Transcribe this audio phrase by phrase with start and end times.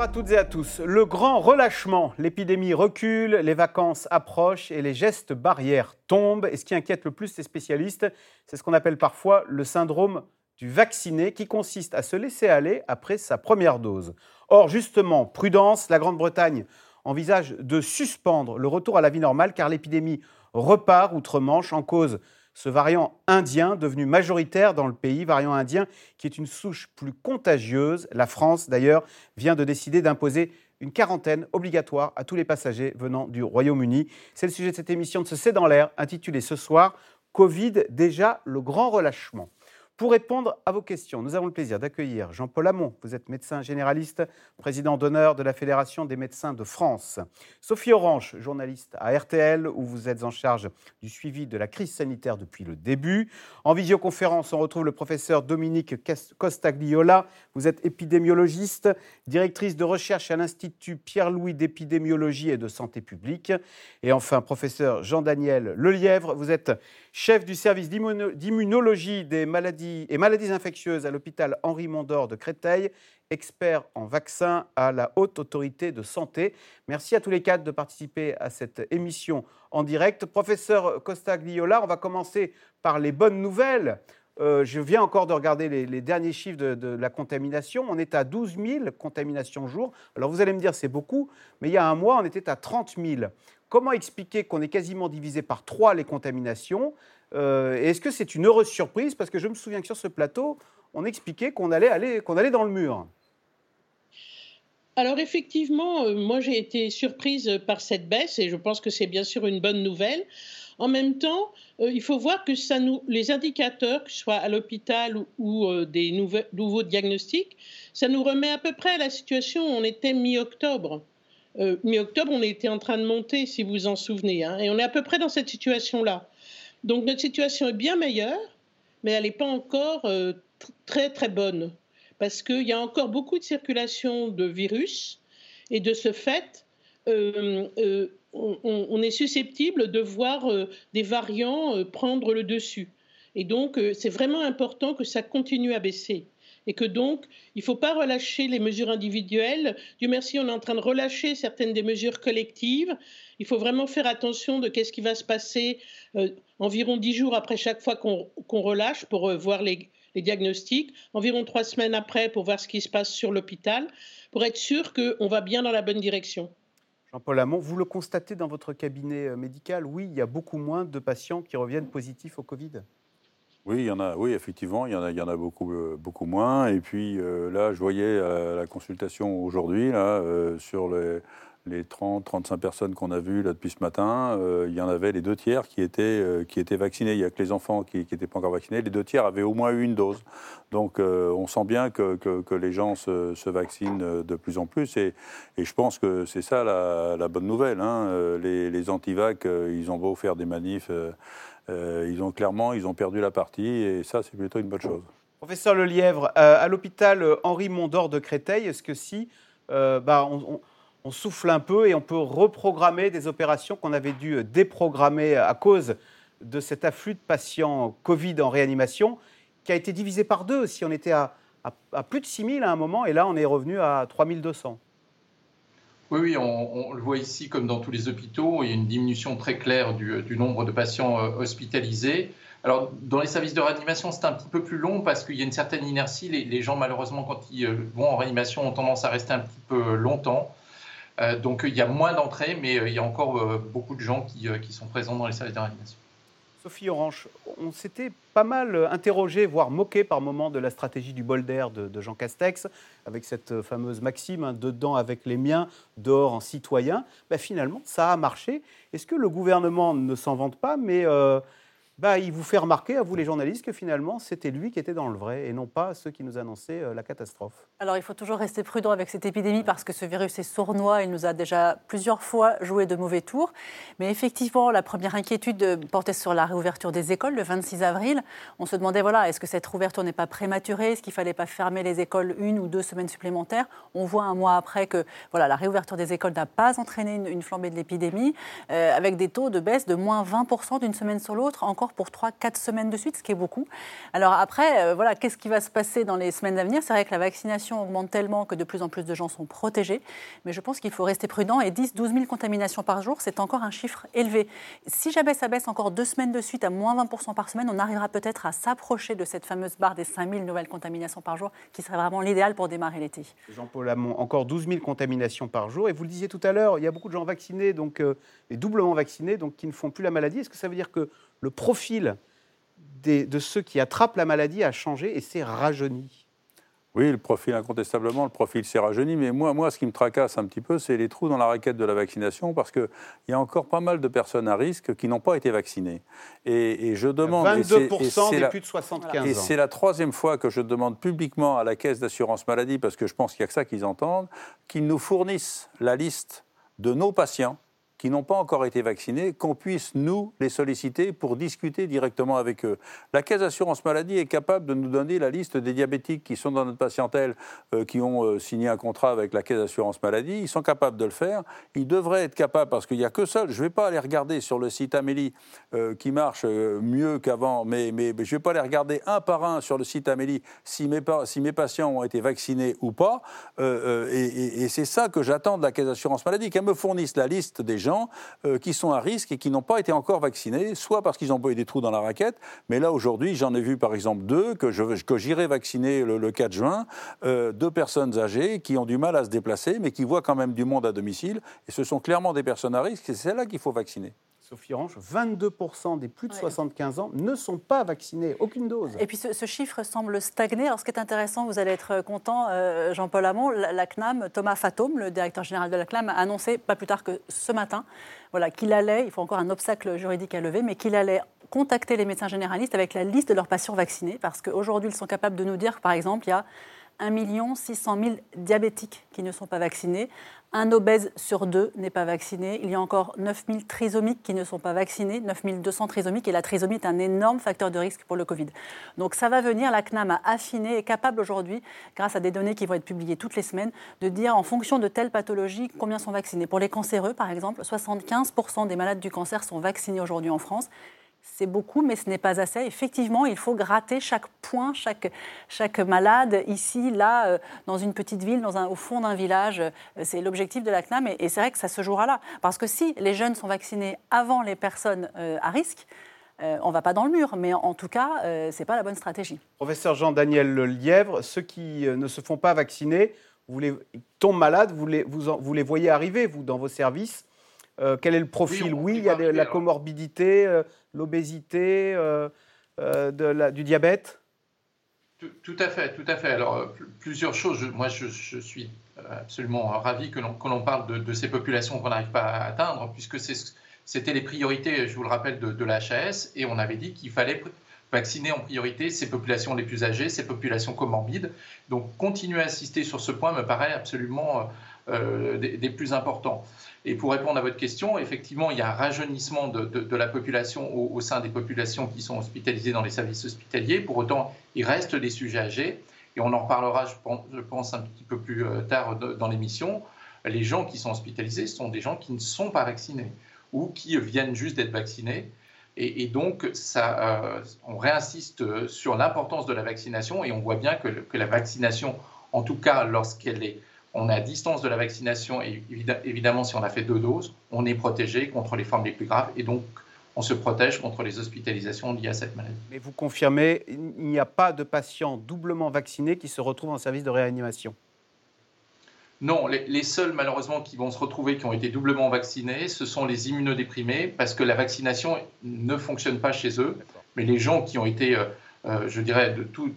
[0.00, 0.80] À toutes et à tous.
[0.80, 6.48] Le grand relâchement, l'épidémie recule, les vacances approchent et les gestes barrières tombent.
[6.50, 8.06] Et ce qui inquiète le plus les spécialistes,
[8.46, 10.22] c'est ce qu'on appelle parfois le syndrome
[10.56, 14.14] du vacciné qui consiste à se laisser aller après sa première dose.
[14.48, 16.64] Or, justement, prudence, la Grande-Bretagne
[17.04, 20.22] envisage de suspendre le retour à la vie normale car l'épidémie
[20.54, 22.20] repart outre-Manche en cause
[22.60, 25.86] ce variant indien devenu majoritaire dans le pays, variant indien
[26.18, 28.06] qui est une souche plus contagieuse.
[28.12, 29.02] La France, d'ailleurs,
[29.38, 34.08] vient de décider d'imposer une quarantaine obligatoire à tous les passagers venant du Royaume-Uni.
[34.34, 36.96] C'est le sujet de cette émission de ce C'est dans l'air, intitulée ce soir
[37.32, 39.48] Covid, déjà le grand relâchement.
[40.00, 42.94] Pour répondre à vos questions, nous avons le plaisir d'accueillir Jean-Paul Hamon.
[43.02, 44.22] Vous êtes médecin généraliste,
[44.56, 47.20] président d'honneur de la Fédération des médecins de France.
[47.60, 50.70] Sophie Orange, journaliste à RTL, où vous êtes en charge
[51.02, 53.30] du suivi de la crise sanitaire depuis le début.
[53.62, 55.96] En visioconférence, on retrouve le professeur Dominique
[56.38, 57.26] Costagliola.
[57.54, 58.88] Vous êtes épidémiologiste,
[59.26, 63.52] directrice de recherche à l'Institut Pierre-Louis d'épidémiologie et de santé publique.
[64.02, 66.34] Et enfin, professeur Jean-Daniel Lelièvre.
[66.34, 66.72] Vous êtes
[67.12, 72.90] chef du service d'immunologie des maladies et maladies infectieuses à l'hôpital Henri Mondor de Créteil,
[73.30, 76.54] expert en vaccins à la Haute Autorité de Santé.
[76.88, 80.26] Merci à tous les quatre de participer à cette émission en direct.
[80.26, 84.00] Professeur Costa Gliola, on va commencer par les bonnes nouvelles.
[84.40, 87.84] Euh, je viens encore de regarder les, derniers chiffres de, la contamination.
[87.88, 89.92] On est à 12 000 contaminations jour.
[90.16, 92.48] Alors vous allez me dire c'est beaucoup, mais il y a un mois, on était
[92.48, 93.30] à 30 000.
[93.70, 96.92] Comment expliquer qu'on est quasiment divisé par trois les contaminations
[97.34, 99.14] euh, Est-ce que c'est une heureuse surprise?
[99.14, 100.58] Parce que je me souviens que sur ce plateau,
[100.92, 103.06] on expliquait qu'on allait, aller, qu'on allait dans le mur.
[104.96, 109.06] Alors effectivement, euh, moi j'ai été surprise par cette baisse et je pense que c'est
[109.06, 110.26] bien sûr une bonne nouvelle.
[110.78, 112.52] En même temps, euh, il faut voir que
[113.08, 116.10] les indicateurs, que ce soit à l'hôpital ou, des
[116.52, 117.56] nouveaux diagnostics,
[117.92, 121.04] ça nous remet à peu près à la situation où on était mi-octobre.
[121.58, 124.70] Euh, mi-octobre, on était en train de monter, si vous vous en souvenez, hein, et
[124.70, 126.28] on est à peu près dans cette situation-là.
[126.84, 128.38] Donc notre situation est bien meilleure,
[129.02, 130.32] mais elle n'est pas encore euh,
[130.86, 131.72] très très bonne,
[132.18, 135.20] parce qu'il y a encore beaucoup de circulation de virus,
[135.70, 136.66] et de ce fait,
[137.08, 137.68] euh,
[138.32, 140.46] on, est susceptible de voir
[140.92, 142.88] des variants prendre le dessus.
[143.34, 146.26] Et donc, c'est vraiment important que ça continue à baisser
[146.66, 149.76] et que donc il ne faut pas relâcher les mesures individuelles.
[149.98, 152.96] Dieu merci, on est en train de relâcher certaines des mesures collectives.
[153.38, 155.78] Il faut vraiment faire attention de qu'est-ce qui va se passer
[156.16, 156.28] euh,
[156.58, 161.62] environ dix jours après chaque fois qu'on relâche pour euh, voir les, diagnostics, environ trois
[161.62, 163.86] semaines après pour voir ce qui se passe sur l'hôpital,
[164.32, 166.50] pour être sûr qu'on va bien dans la bonne direction.
[167.12, 170.58] Jean-Paul Hamon, vous le constatez dans votre cabinet euh, médical, oui, il y a beaucoup
[170.58, 172.82] moins de patients qui reviennent positifs au Covid?
[173.66, 176.68] Oui, il y en a, oui, effectivement, il y en a, beaucoup, euh, beaucoup moins.
[176.68, 180.22] Et puis euh, là, je voyais euh, la consultation aujourd'hui, là,
[180.58, 181.18] sur les,
[181.66, 185.12] les 30, 35 personnes qu'on a vues là, depuis ce matin, il y en avait
[185.12, 187.12] les deux tiers qui étaient, qui étaient vaccinés.
[187.12, 188.80] Il n'y a que les enfants qui n'étaient pas encore vaccinés.
[188.80, 190.24] Les deux tiers avaient au moins une dose.
[190.70, 194.96] Donc on sent bien que, que, les gens se, vaccinent de plus en plus.
[194.96, 195.12] Et,
[195.58, 197.80] et je pense que c'est ça la, bonne nouvelle.
[197.82, 198.38] Hein.
[198.42, 200.90] Les, les antivacs, ils ont beau faire des manifs.
[201.70, 204.80] Euh, ils ont clairement ils ont perdu la partie et ça, c'est plutôt une bonne
[204.80, 205.02] chose.
[205.38, 209.28] Professeur Lelièvre, euh, à l'hôpital Henri Mondor de Créteil, est-ce que si
[209.70, 210.28] euh, bah,
[211.04, 215.54] on, souffle un peu et on peut reprogrammer des opérations qu'on avait dû déprogrammer à
[215.54, 215.96] cause
[216.42, 219.18] de cet afflux de patients Covid en réanimation
[219.64, 222.64] qui a été divisé par deux Si on était à, à, plus de 6 000
[222.64, 224.78] à un moment et là on est revenu à 3 200.
[226.10, 229.36] Oui, on, le voit ici comme dans tous les hôpitaux, il y a une diminution
[229.36, 232.34] très claire du, nombre de patients euh, hospitalisés.
[232.64, 235.42] Alors, dans les services de réanimation, c'est un petit peu plus long parce qu'il y
[235.42, 236.28] a une certaine inertie.
[236.28, 239.60] Les, gens, malheureusement, quand ils euh, vont en réanimation, ont tendance à rester un petit
[239.68, 240.52] peu longtemps.
[241.20, 244.26] Euh, donc, il y a moins d'entrées, mais il y a encore beaucoup de gens
[244.26, 245.99] qui sont présents dans les services de réanimation.
[246.62, 247.26] Sophie Orange,
[247.56, 251.70] on s'était pas mal interrogé, voire moqué par moments de la stratégie du bol d'air
[251.70, 252.66] de, Jean Castex,
[253.06, 257.06] avec cette fameuse maxime, hein, dedans avec les miens, dehors en citoyen.
[257.30, 258.60] Ben, finalement, ça a marché.
[258.92, 261.40] Est-ce que le gouvernement ne s'en vante pas, mais euh,
[262.00, 264.94] bah, il vous fait remarquer, à vous les journalistes, que finalement, c'était lui qui était
[264.94, 267.68] dans le vrai et non pas ceux qui nous annonçaient euh, la catastrophe.
[267.78, 271.02] Alors, il faut toujours rester prudent avec cette épidémie parce que ce virus est sournois,
[271.02, 273.52] il nous a déjà plusieurs fois joué de mauvais tours.
[273.98, 278.22] Mais effectivement, la première inquiétude portait sur la réouverture des écoles le 26 avril.
[278.58, 280.92] On se demandait, voilà, est-ce que cette réouverture n'est pas prématurée?
[280.92, 283.66] Est-ce qu'il ne fallait pas fermer les écoles une ou deux semaines supplémentaires?
[283.94, 287.42] On voit un mois après que voilà, la réouverture des écoles n'a pas entraîné une,
[287.42, 288.34] flambée de l'épidémie,
[288.70, 292.08] euh, avec des taux de baisse de moins 20% d'une semaine sur l'autre, encore pour
[292.08, 293.66] 3-4 semaines de suite, ce qui est beaucoup.
[294.12, 296.82] Alors après, euh, voilà, qu'est-ce qui va se passer dans les semaines à venir?
[296.82, 299.46] C'est vrai que la vaccination augmente tellement que de plus en plus de gens sont
[299.46, 300.00] protégés,
[300.44, 303.62] mais je pense qu'il faut rester prudent et 10-12 000 contaminations par jour, c'est encore
[303.62, 304.46] un chiffre élevé.
[304.86, 307.78] Si jamais ça baisse encore deux semaines de suite à moins 20% par semaine, on
[307.78, 311.50] arrivera peut-être à s'approcher de cette fameuse barre des 5 000 nouvelles contaminations par jour,
[311.72, 313.22] qui serait vraiment l'idéal pour démarrer l'été.
[313.48, 316.78] Jean-Paul Hamon, encore 12 000 contaminations par jour, et vous le disiez tout à l'heure,
[316.78, 318.14] il y a beaucoup de gens vaccinés, donc, euh,
[318.50, 320.40] et doublement vaccinés, donc qui ne font plus la maladie.
[320.40, 321.10] Est-ce que ça veut dire que
[321.40, 322.16] le profil
[323.02, 326.26] de ceux qui attrapent la maladie a changé et s'est rajeuni
[326.96, 329.14] oui, le profil, incontestablement, le profil s'est rajeuni.
[329.14, 331.46] Mais moi, moi, ce qui me tracasse un petit peu, c'est les trous dans la
[331.46, 332.88] raquette de la vaccination, parce qu'il
[333.28, 336.02] y a encore pas mal de personnes à risque qui n'ont pas été vaccinées.
[336.44, 337.46] Et, je demande.
[337.46, 339.24] 22% des plus de 75 ans.
[339.24, 342.96] Et c'est la troisième fois que je demande publiquement à la Caisse d'assurance maladie, parce
[342.96, 344.28] que je pense qu'il n'y a que ça qu'ils entendent,
[344.66, 346.44] qu'ils nous fournissent la liste
[346.80, 347.56] de nos patients
[348.00, 352.64] qui n'ont pas encore été vaccinés, qu'on puisse nous les solliciter pour discuter directement avec
[352.64, 352.78] eux.
[353.12, 356.50] La Caisse d'assurance maladie est capable de nous donner la liste des diabétiques qui sont
[356.50, 357.36] dans notre patientèle,
[357.74, 360.38] euh, qui ont euh, signé un contrat avec la Caisse d'assurance maladie.
[360.38, 361.42] Ils sont capables de le faire.
[361.74, 363.44] Ils devraient être capables, parce qu'il n'y a que ça.
[363.46, 365.34] Je ne vais pas aller regarder sur le site Amélie
[365.74, 369.44] euh, qui marche mieux qu'avant, mais, mais, je ne vais pas aller regarder un par
[369.44, 371.02] un sur le site Amélie si mes,
[371.52, 373.20] patients ont été vaccinés ou pas.
[373.58, 377.26] et, et c'est ça que j'attends de la Caisse d'assurance maladie, qu'elle me fournisse la
[377.26, 377.89] liste des gens
[378.44, 381.32] euh, qui sont à risque et qui n'ont pas été encore vaccinés, soit parce qu'ils
[381.32, 382.36] ont eu des trous dans la raquette,
[382.68, 384.70] mais là aujourd'hui j'en ai vu par exemple deux que,
[385.16, 386.86] j'irai vacciner le, 4 juin,
[387.24, 390.34] euh, deux personnes âgées qui ont du mal à se déplacer mais qui voient quand
[390.36, 393.28] même du monde à domicile et ce sont clairement des personnes à risque et c'est
[393.28, 394.14] celles-là qu'il faut vacciner.
[394.50, 398.96] Sophie Ranch, 22% des plus de 75 ans ne sont pas vaccinés, aucune dose.
[398.98, 400.66] Et puis ce, chiffre semble stagner.
[400.66, 404.56] Alors ce qui est intéressant, vous allez être content, euh, Jean-Paul Hamon, la, CNAM, Thomas
[404.56, 407.84] Fatome, le directeur général de la CNAM, a annoncé pas plus tard que ce matin
[408.32, 411.20] voilà, qu'il allait, il faut encore un obstacle juridique à lever, mais qu'il allait
[411.50, 415.06] contacter les médecins généralistes avec la liste de leurs patients vaccinés, parce qu'aujourd'hui, ils sont
[415.06, 416.44] capables de nous dire par exemple, il y a
[416.98, 420.08] 1 600 000 diabétiques qui ne sont pas vaccinés.
[420.52, 422.58] Un obèse sur deux n'est pas vacciné.
[422.64, 426.26] Il y a encore 9 000 trisomiques qui ne sont pas vaccinés, 9 200 trisomiques.
[426.26, 428.46] Et la trisomie est un énorme facteur de risque pour le Covid.
[428.98, 429.70] Donc ça va venir.
[429.70, 431.62] La CNAM a affiné, est capable aujourd'hui,
[431.94, 433.70] grâce à des données qui vont être publiées toutes les semaines,
[434.00, 436.48] de dire en fonction de telle pathologie combien sont vaccinés.
[436.48, 440.68] Pour les cancéreux, par exemple, 75% des malades du cancer sont vaccinés aujourd'hui en France
[441.22, 442.60] c'est beaucoup, mais ce n'est pas assez.
[442.60, 445.10] Effectivement, il faut gratter chaque point, chaque,
[445.48, 449.60] chaque malade, ici, là, euh, dans une petite ville, dans un, au fond d'un village.
[449.60, 449.70] Euh,
[450.02, 452.20] c'est l'objectif de la CNAM, et, c'est vrai que ça se jouera là.
[452.42, 455.86] Parce que si les jeunes sont vaccinés avant les personnes euh, à risque,
[456.62, 458.82] on ne va pas dans le mur, mais en, tout cas, ce n'est pas la
[458.82, 459.38] bonne stratégie.
[459.58, 463.14] Professeur Jean-Daniel Lièvre, ceux qui ne se font pas vacciner,
[463.46, 463.74] vous les,
[464.18, 467.26] tombent malades, vous les, vous, vous les voyez arriver, vous, dans vos services
[467.80, 470.62] euh, quel est le profil Oui, il y a la comorbidité, euh,
[470.92, 472.28] l'obésité, euh,
[473.50, 474.18] du diabète
[475.42, 476.30] tout, à fait, tout à fait.
[476.30, 477.62] Alors, plusieurs choses.
[477.74, 478.70] moi, je, suis
[479.10, 483.18] absolument ravi que l'on parle de, ces populations qu'on n'arrive pas à atteindre, puisque
[483.84, 487.10] c'était les priorités, je vous le rappelle, de, de l'HAS, et on avait dit qu'il
[487.10, 487.42] fallait
[487.92, 491.32] vacciner en priorité ces populations les plus âgées, ces populations comorbides.
[491.68, 494.50] Donc, continuer à insister sur ce point me paraît absolument
[494.88, 496.44] des, plus importants.
[496.84, 500.74] Et pour répondre à votre question, effectivement, il y a un rajeunissement de, la population
[500.74, 503.80] au, sein des populations qui sont hospitalisées dans les services hospitaliers.
[503.80, 505.80] Pour autant, il reste des sujets âgés,
[506.16, 509.82] et on en reparlera, je pense, un petit peu plus euh, tard dans l'émission.
[510.24, 513.12] Les gens qui sont hospitalisés sont des gens qui ne sont pas vaccinés
[513.52, 515.30] ou qui viennent juste d'être vaccinés.
[515.76, 521.16] Et, donc, euh, on réinsiste sur l'importance de la vaccination et on voit bien que
[521.16, 521.96] la vaccination,
[522.32, 523.60] en tout cas lorsqu'elle est
[523.94, 525.62] on est à distance de la vaccination et
[526.04, 529.06] évidemment, si on a fait deux doses, on est protégé contre les formes les plus
[529.06, 529.62] graves et donc
[530.16, 532.54] on se protège contre les hospitalisations liées à cette maladie.
[532.70, 536.78] Mais vous confirmez, il n'y a pas de patients doublement vaccinés qui se retrouvent en
[536.78, 537.74] service de réanimation?
[539.22, 543.04] Non, les, seuls malheureusement qui vont se retrouver, qui ont été doublement vaccinés, ce sont
[543.04, 546.78] les immunodéprimés, parce que la vaccination ne fonctionne pas chez eux.
[547.16, 548.24] Mais les gens qui ont été euh,
[548.64, 549.72] je dirais, de tout,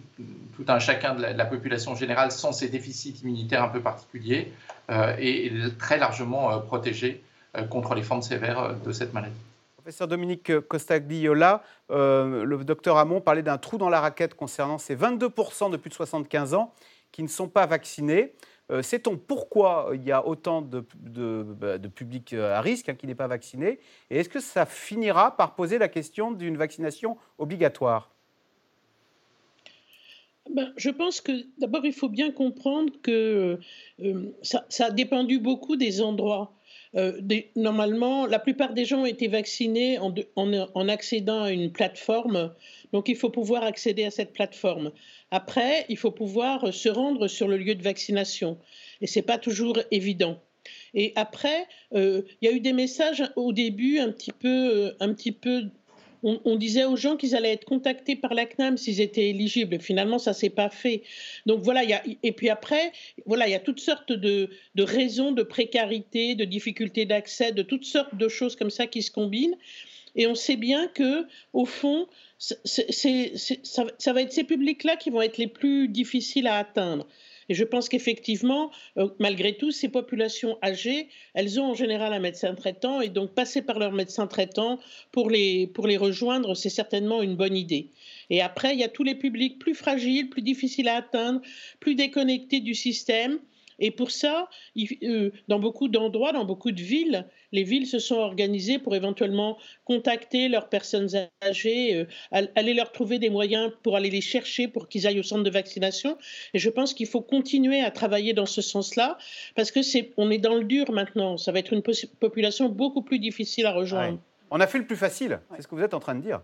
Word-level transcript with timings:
un 0.68 0.78
chacun 0.78 1.14
de 1.14 1.22
la, 1.22 1.44
population 1.44 1.94
générale 1.94 2.30
sans 2.30 2.52
ces 2.52 2.68
déficits 2.68 3.20
immunitaires 3.22 3.62
un 3.62 3.68
peu 3.68 3.80
particuliers 3.80 4.52
euh, 4.90 5.16
et, 5.18 5.52
très 5.78 5.98
largement 5.98 6.52
euh, 6.52 6.58
protégé 6.58 7.22
contre 7.70 7.94
les 7.94 8.02
formes 8.02 8.22
sévères 8.22 8.74
de 8.84 8.90
cette 8.90 9.14
maladie. 9.14 9.38
Professeur 9.76 10.08
Dominique 10.08 10.58
Costagliola, 10.66 11.62
le 11.88 12.56
docteur 12.64 12.96
Hamon 12.96 13.20
parlait 13.20 13.44
d'un 13.44 13.58
trou 13.58 13.78
dans 13.78 13.90
la 13.90 14.00
raquette 14.00 14.34
concernant 14.34 14.76
ces 14.76 14.96
22% 14.96 15.70
de 15.70 15.76
plus 15.76 15.90
de 15.90 15.94
75 15.94 16.54
ans 16.54 16.74
qui 17.12 17.22
ne 17.22 17.28
sont 17.28 17.46
pas 17.46 17.66
vaccinés. 17.66 18.32
Sait-on 18.82 19.16
pourquoi 19.16 19.90
il 19.94 20.02
y 20.02 20.10
a 20.10 20.26
autant 20.26 20.62
de, 20.62 20.84
de, 20.96 21.44
bah, 21.46 21.78
public 21.94 22.32
à 22.32 22.60
risque 22.60 22.88
hein, 22.88 22.94
qui 22.94 23.06
n'est 23.06 23.14
pas 23.14 23.28
vacciné? 23.28 23.78
Et 24.10 24.18
est-ce 24.18 24.30
que 24.30 24.40
ça 24.40 24.66
finira 24.66 25.36
par 25.36 25.54
poser 25.54 25.78
la 25.78 25.88
question 25.88 26.32
d'une 26.32 26.56
vaccination 26.56 27.18
obligatoire? 27.38 28.13
Ben, 30.50 30.72
je 30.76 30.90
pense 30.90 31.20
que 31.20 31.32
d'abord, 31.58 31.84
il 31.84 31.92
faut 31.92 32.08
bien 32.08 32.30
comprendre 32.30 32.92
que 33.02 33.58
euh, 34.02 34.32
ça, 34.42 34.66
a 34.78 34.90
dépendu 34.90 35.38
beaucoup 35.38 35.76
des 35.76 36.00
endroits. 36.00 36.54
normalement, 37.56 38.26
la 38.26 38.38
plupart 38.38 38.72
des 38.72 38.84
gens 38.84 39.00
ont 39.02 39.06
été 39.06 39.26
vaccinés 39.26 39.98
en, 39.98 40.14
en, 40.36 40.88
accédant 40.88 41.42
à 41.42 41.50
une 41.50 41.72
plateforme. 41.72 42.52
Donc, 42.92 43.08
il 43.08 43.16
faut 43.16 43.30
pouvoir 43.30 43.64
accéder 43.64 44.04
à 44.04 44.10
cette 44.10 44.32
plateforme. 44.32 44.92
Après, 45.30 45.86
il 45.88 45.96
faut 45.96 46.12
pouvoir 46.12 46.72
se 46.72 46.88
rendre 46.88 47.26
sur 47.26 47.48
le 47.48 47.56
lieu 47.56 47.74
de 47.74 47.82
vaccination. 47.82 48.58
Et 49.00 49.06
ce 49.08 49.18
n'est 49.18 49.24
pas 49.24 49.38
toujours 49.38 49.78
évident. 49.90 50.40
Et 50.94 51.12
après, 51.16 51.66
il 51.92 52.24
y 52.42 52.48
a 52.48 52.52
eu 52.52 52.60
des 52.60 52.72
messages 52.72 53.24
au 53.34 53.52
début 53.52 53.98
un 53.98 54.12
petit 54.12 54.32
peu, 54.32 54.94
un 55.00 55.12
petit 55.12 55.32
peu 55.32 55.64
on, 56.24 56.56
disait 56.56 56.84
aux 56.84 56.96
gens 56.96 57.16
qu'ils 57.16 57.36
allaient 57.36 57.52
être 57.52 57.66
contactés 57.66 58.16
par 58.16 58.32
la 58.32 58.46
CNAM 58.46 58.78
s'ils 58.78 59.00
étaient 59.00 59.28
éligibles. 59.28 59.78
Finalement, 59.78 60.18
ça 60.18 60.32
s'est 60.32 60.50
pas 60.50 60.70
fait. 60.70 61.02
Donc 61.44 61.60
voilà, 61.60 61.82
et 62.22 62.32
puis 62.32 62.48
après, 62.48 62.92
voilà, 63.26 63.46
il 63.46 63.50
y 63.50 63.54
a 63.54 63.60
toutes 63.60 63.80
sortes 63.80 64.12
de, 64.12 64.48
raisons 64.78 65.32
de 65.32 65.42
précarité, 65.42 66.34
de 66.34 66.44
difficultés 66.44 67.04
d'accès, 67.04 67.52
de 67.52 67.62
toutes 67.62 67.84
sortes 67.84 68.14
de 68.14 68.28
choses 68.28 68.56
comme 68.56 68.70
ça 68.70 68.86
qui 68.86 69.02
se 69.02 69.10
combinent. 69.10 69.56
Et 70.16 70.26
on 70.26 70.34
sait 70.34 70.56
bien 70.56 70.88
que, 70.88 71.26
au 71.52 71.66
fond, 71.66 72.06
ça 72.38 74.12
va 74.12 74.22
être 74.22 74.32
ces 74.32 74.44
publics-là 74.44 74.96
qui 74.96 75.10
vont 75.10 75.20
être 75.20 75.38
les 75.38 75.48
plus 75.48 75.88
difficiles 75.88 76.46
à 76.46 76.56
atteindre. 76.56 77.06
Et 77.48 77.54
je 77.54 77.64
pense 77.64 77.88
qu'effectivement, 77.88 78.70
euh, 78.96 79.08
malgré 79.18 79.56
tout, 79.56 79.70
ces 79.70 79.88
populations 79.88 80.58
âgées, 80.62 81.08
elles 81.34 81.60
ont 81.60 81.70
en 81.70 81.74
général 81.74 82.12
un 82.12 82.20
médecin 82.20 82.54
traitant 82.54 83.00
et 83.00 83.08
donc 83.08 83.34
passer 83.34 83.62
par 83.62 83.78
leur 83.78 83.92
médecin 83.92 84.26
traitant 84.26 84.78
pour 85.12 85.30
les, 85.30 85.66
pour 85.66 85.86
les 85.86 85.96
rejoindre, 85.96 86.54
c'est 86.54 86.70
certainement 86.70 87.22
une 87.22 87.36
bonne 87.36 87.56
idée. 87.56 87.88
Et 88.30 88.40
après, 88.40 88.74
il 88.74 88.80
y 88.80 88.84
a 88.84 88.88
tous 88.88 89.04
les 89.04 89.14
publics 89.14 89.58
plus 89.58 89.74
fragiles, 89.74 90.30
plus 90.30 90.42
difficiles 90.42 90.88
à 90.88 90.96
atteindre, 90.96 91.40
plus 91.80 91.94
déconnectés 91.94 92.60
du 92.60 92.74
système 92.74 93.38
et 93.78 93.90
pour 93.90 94.10
ça, 94.10 94.48
euh, 95.02 95.30
dans 95.48 95.58
beaucoup 95.58 95.88
d'endroits, 95.88 96.32
dans 96.32 96.44
beaucoup 96.44 96.72
de 96.72 96.80
villes, 96.80 97.26
les 97.52 97.64
villes 97.64 97.86
se 97.86 97.98
sont 97.98 98.16
organisées 98.16 98.78
pour 98.78 98.94
éventuellement 98.94 99.58
contacter 99.84 100.48
leurs 100.48 100.68
personnes 100.68 101.08
âgées, 101.42 101.96
euh, 101.96 102.46
aller 102.54 102.74
leur 102.74 102.92
trouver 102.92 103.18
des 103.18 103.30
moyens 103.30 103.72
pour 103.82 103.96
aller 103.96 104.10
les 104.10 104.20
chercher 104.20 104.68
pour 104.68 104.88
qu'ils 104.88 105.06
aillent 105.06 105.20
au 105.20 105.24
centre 105.24 105.42
de 105.42 105.50
vaccination. 105.50 106.18
Et 106.52 106.58
je 106.58 106.70
pense 106.70 106.94
qu'il 106.94 107.06
faut 107.06 107.20
continuer 107.20 107.80
à 107.80 107.90
travailler 107.90 108.32
dans 108.32 108.46
ce 108.46 108.62
sens-là 108.62 109.18
parce 109.54 109.70
que 109.70 109.82
c'est, 109.82 110.12
on 110.16 110.30
est 110.30 110.38
dans 110.38 110.54
le 110.54 110.64
dur 110.64 110.90
maintenant. 110.92 111.36
Ça 111.36 111.52
va 111.52 111.58
être 111.58 111.72
une 111.72 111.82
population 111.82 112.68
beaucoup 112.68 113.02
plus 113.02 113.18
difficile 113.18 113.66
à 113.66 113.72
rejoindre. 113.72 114.18
On 114.50 114.60
a 114.60 114.66
fait 114.66 114.78
le 114.78 114.86
plus 114.86 114.96
facile. 114.96 115.40
C'est 115.56 115.62
ce 115.62 115.68
que 115.68 115.74
vous 115.74 115.82
êtes 115.82 115.94
en 115.94 116.00
train 116.00 116.14
de 116.14 116.20
dire. 116.20 116.42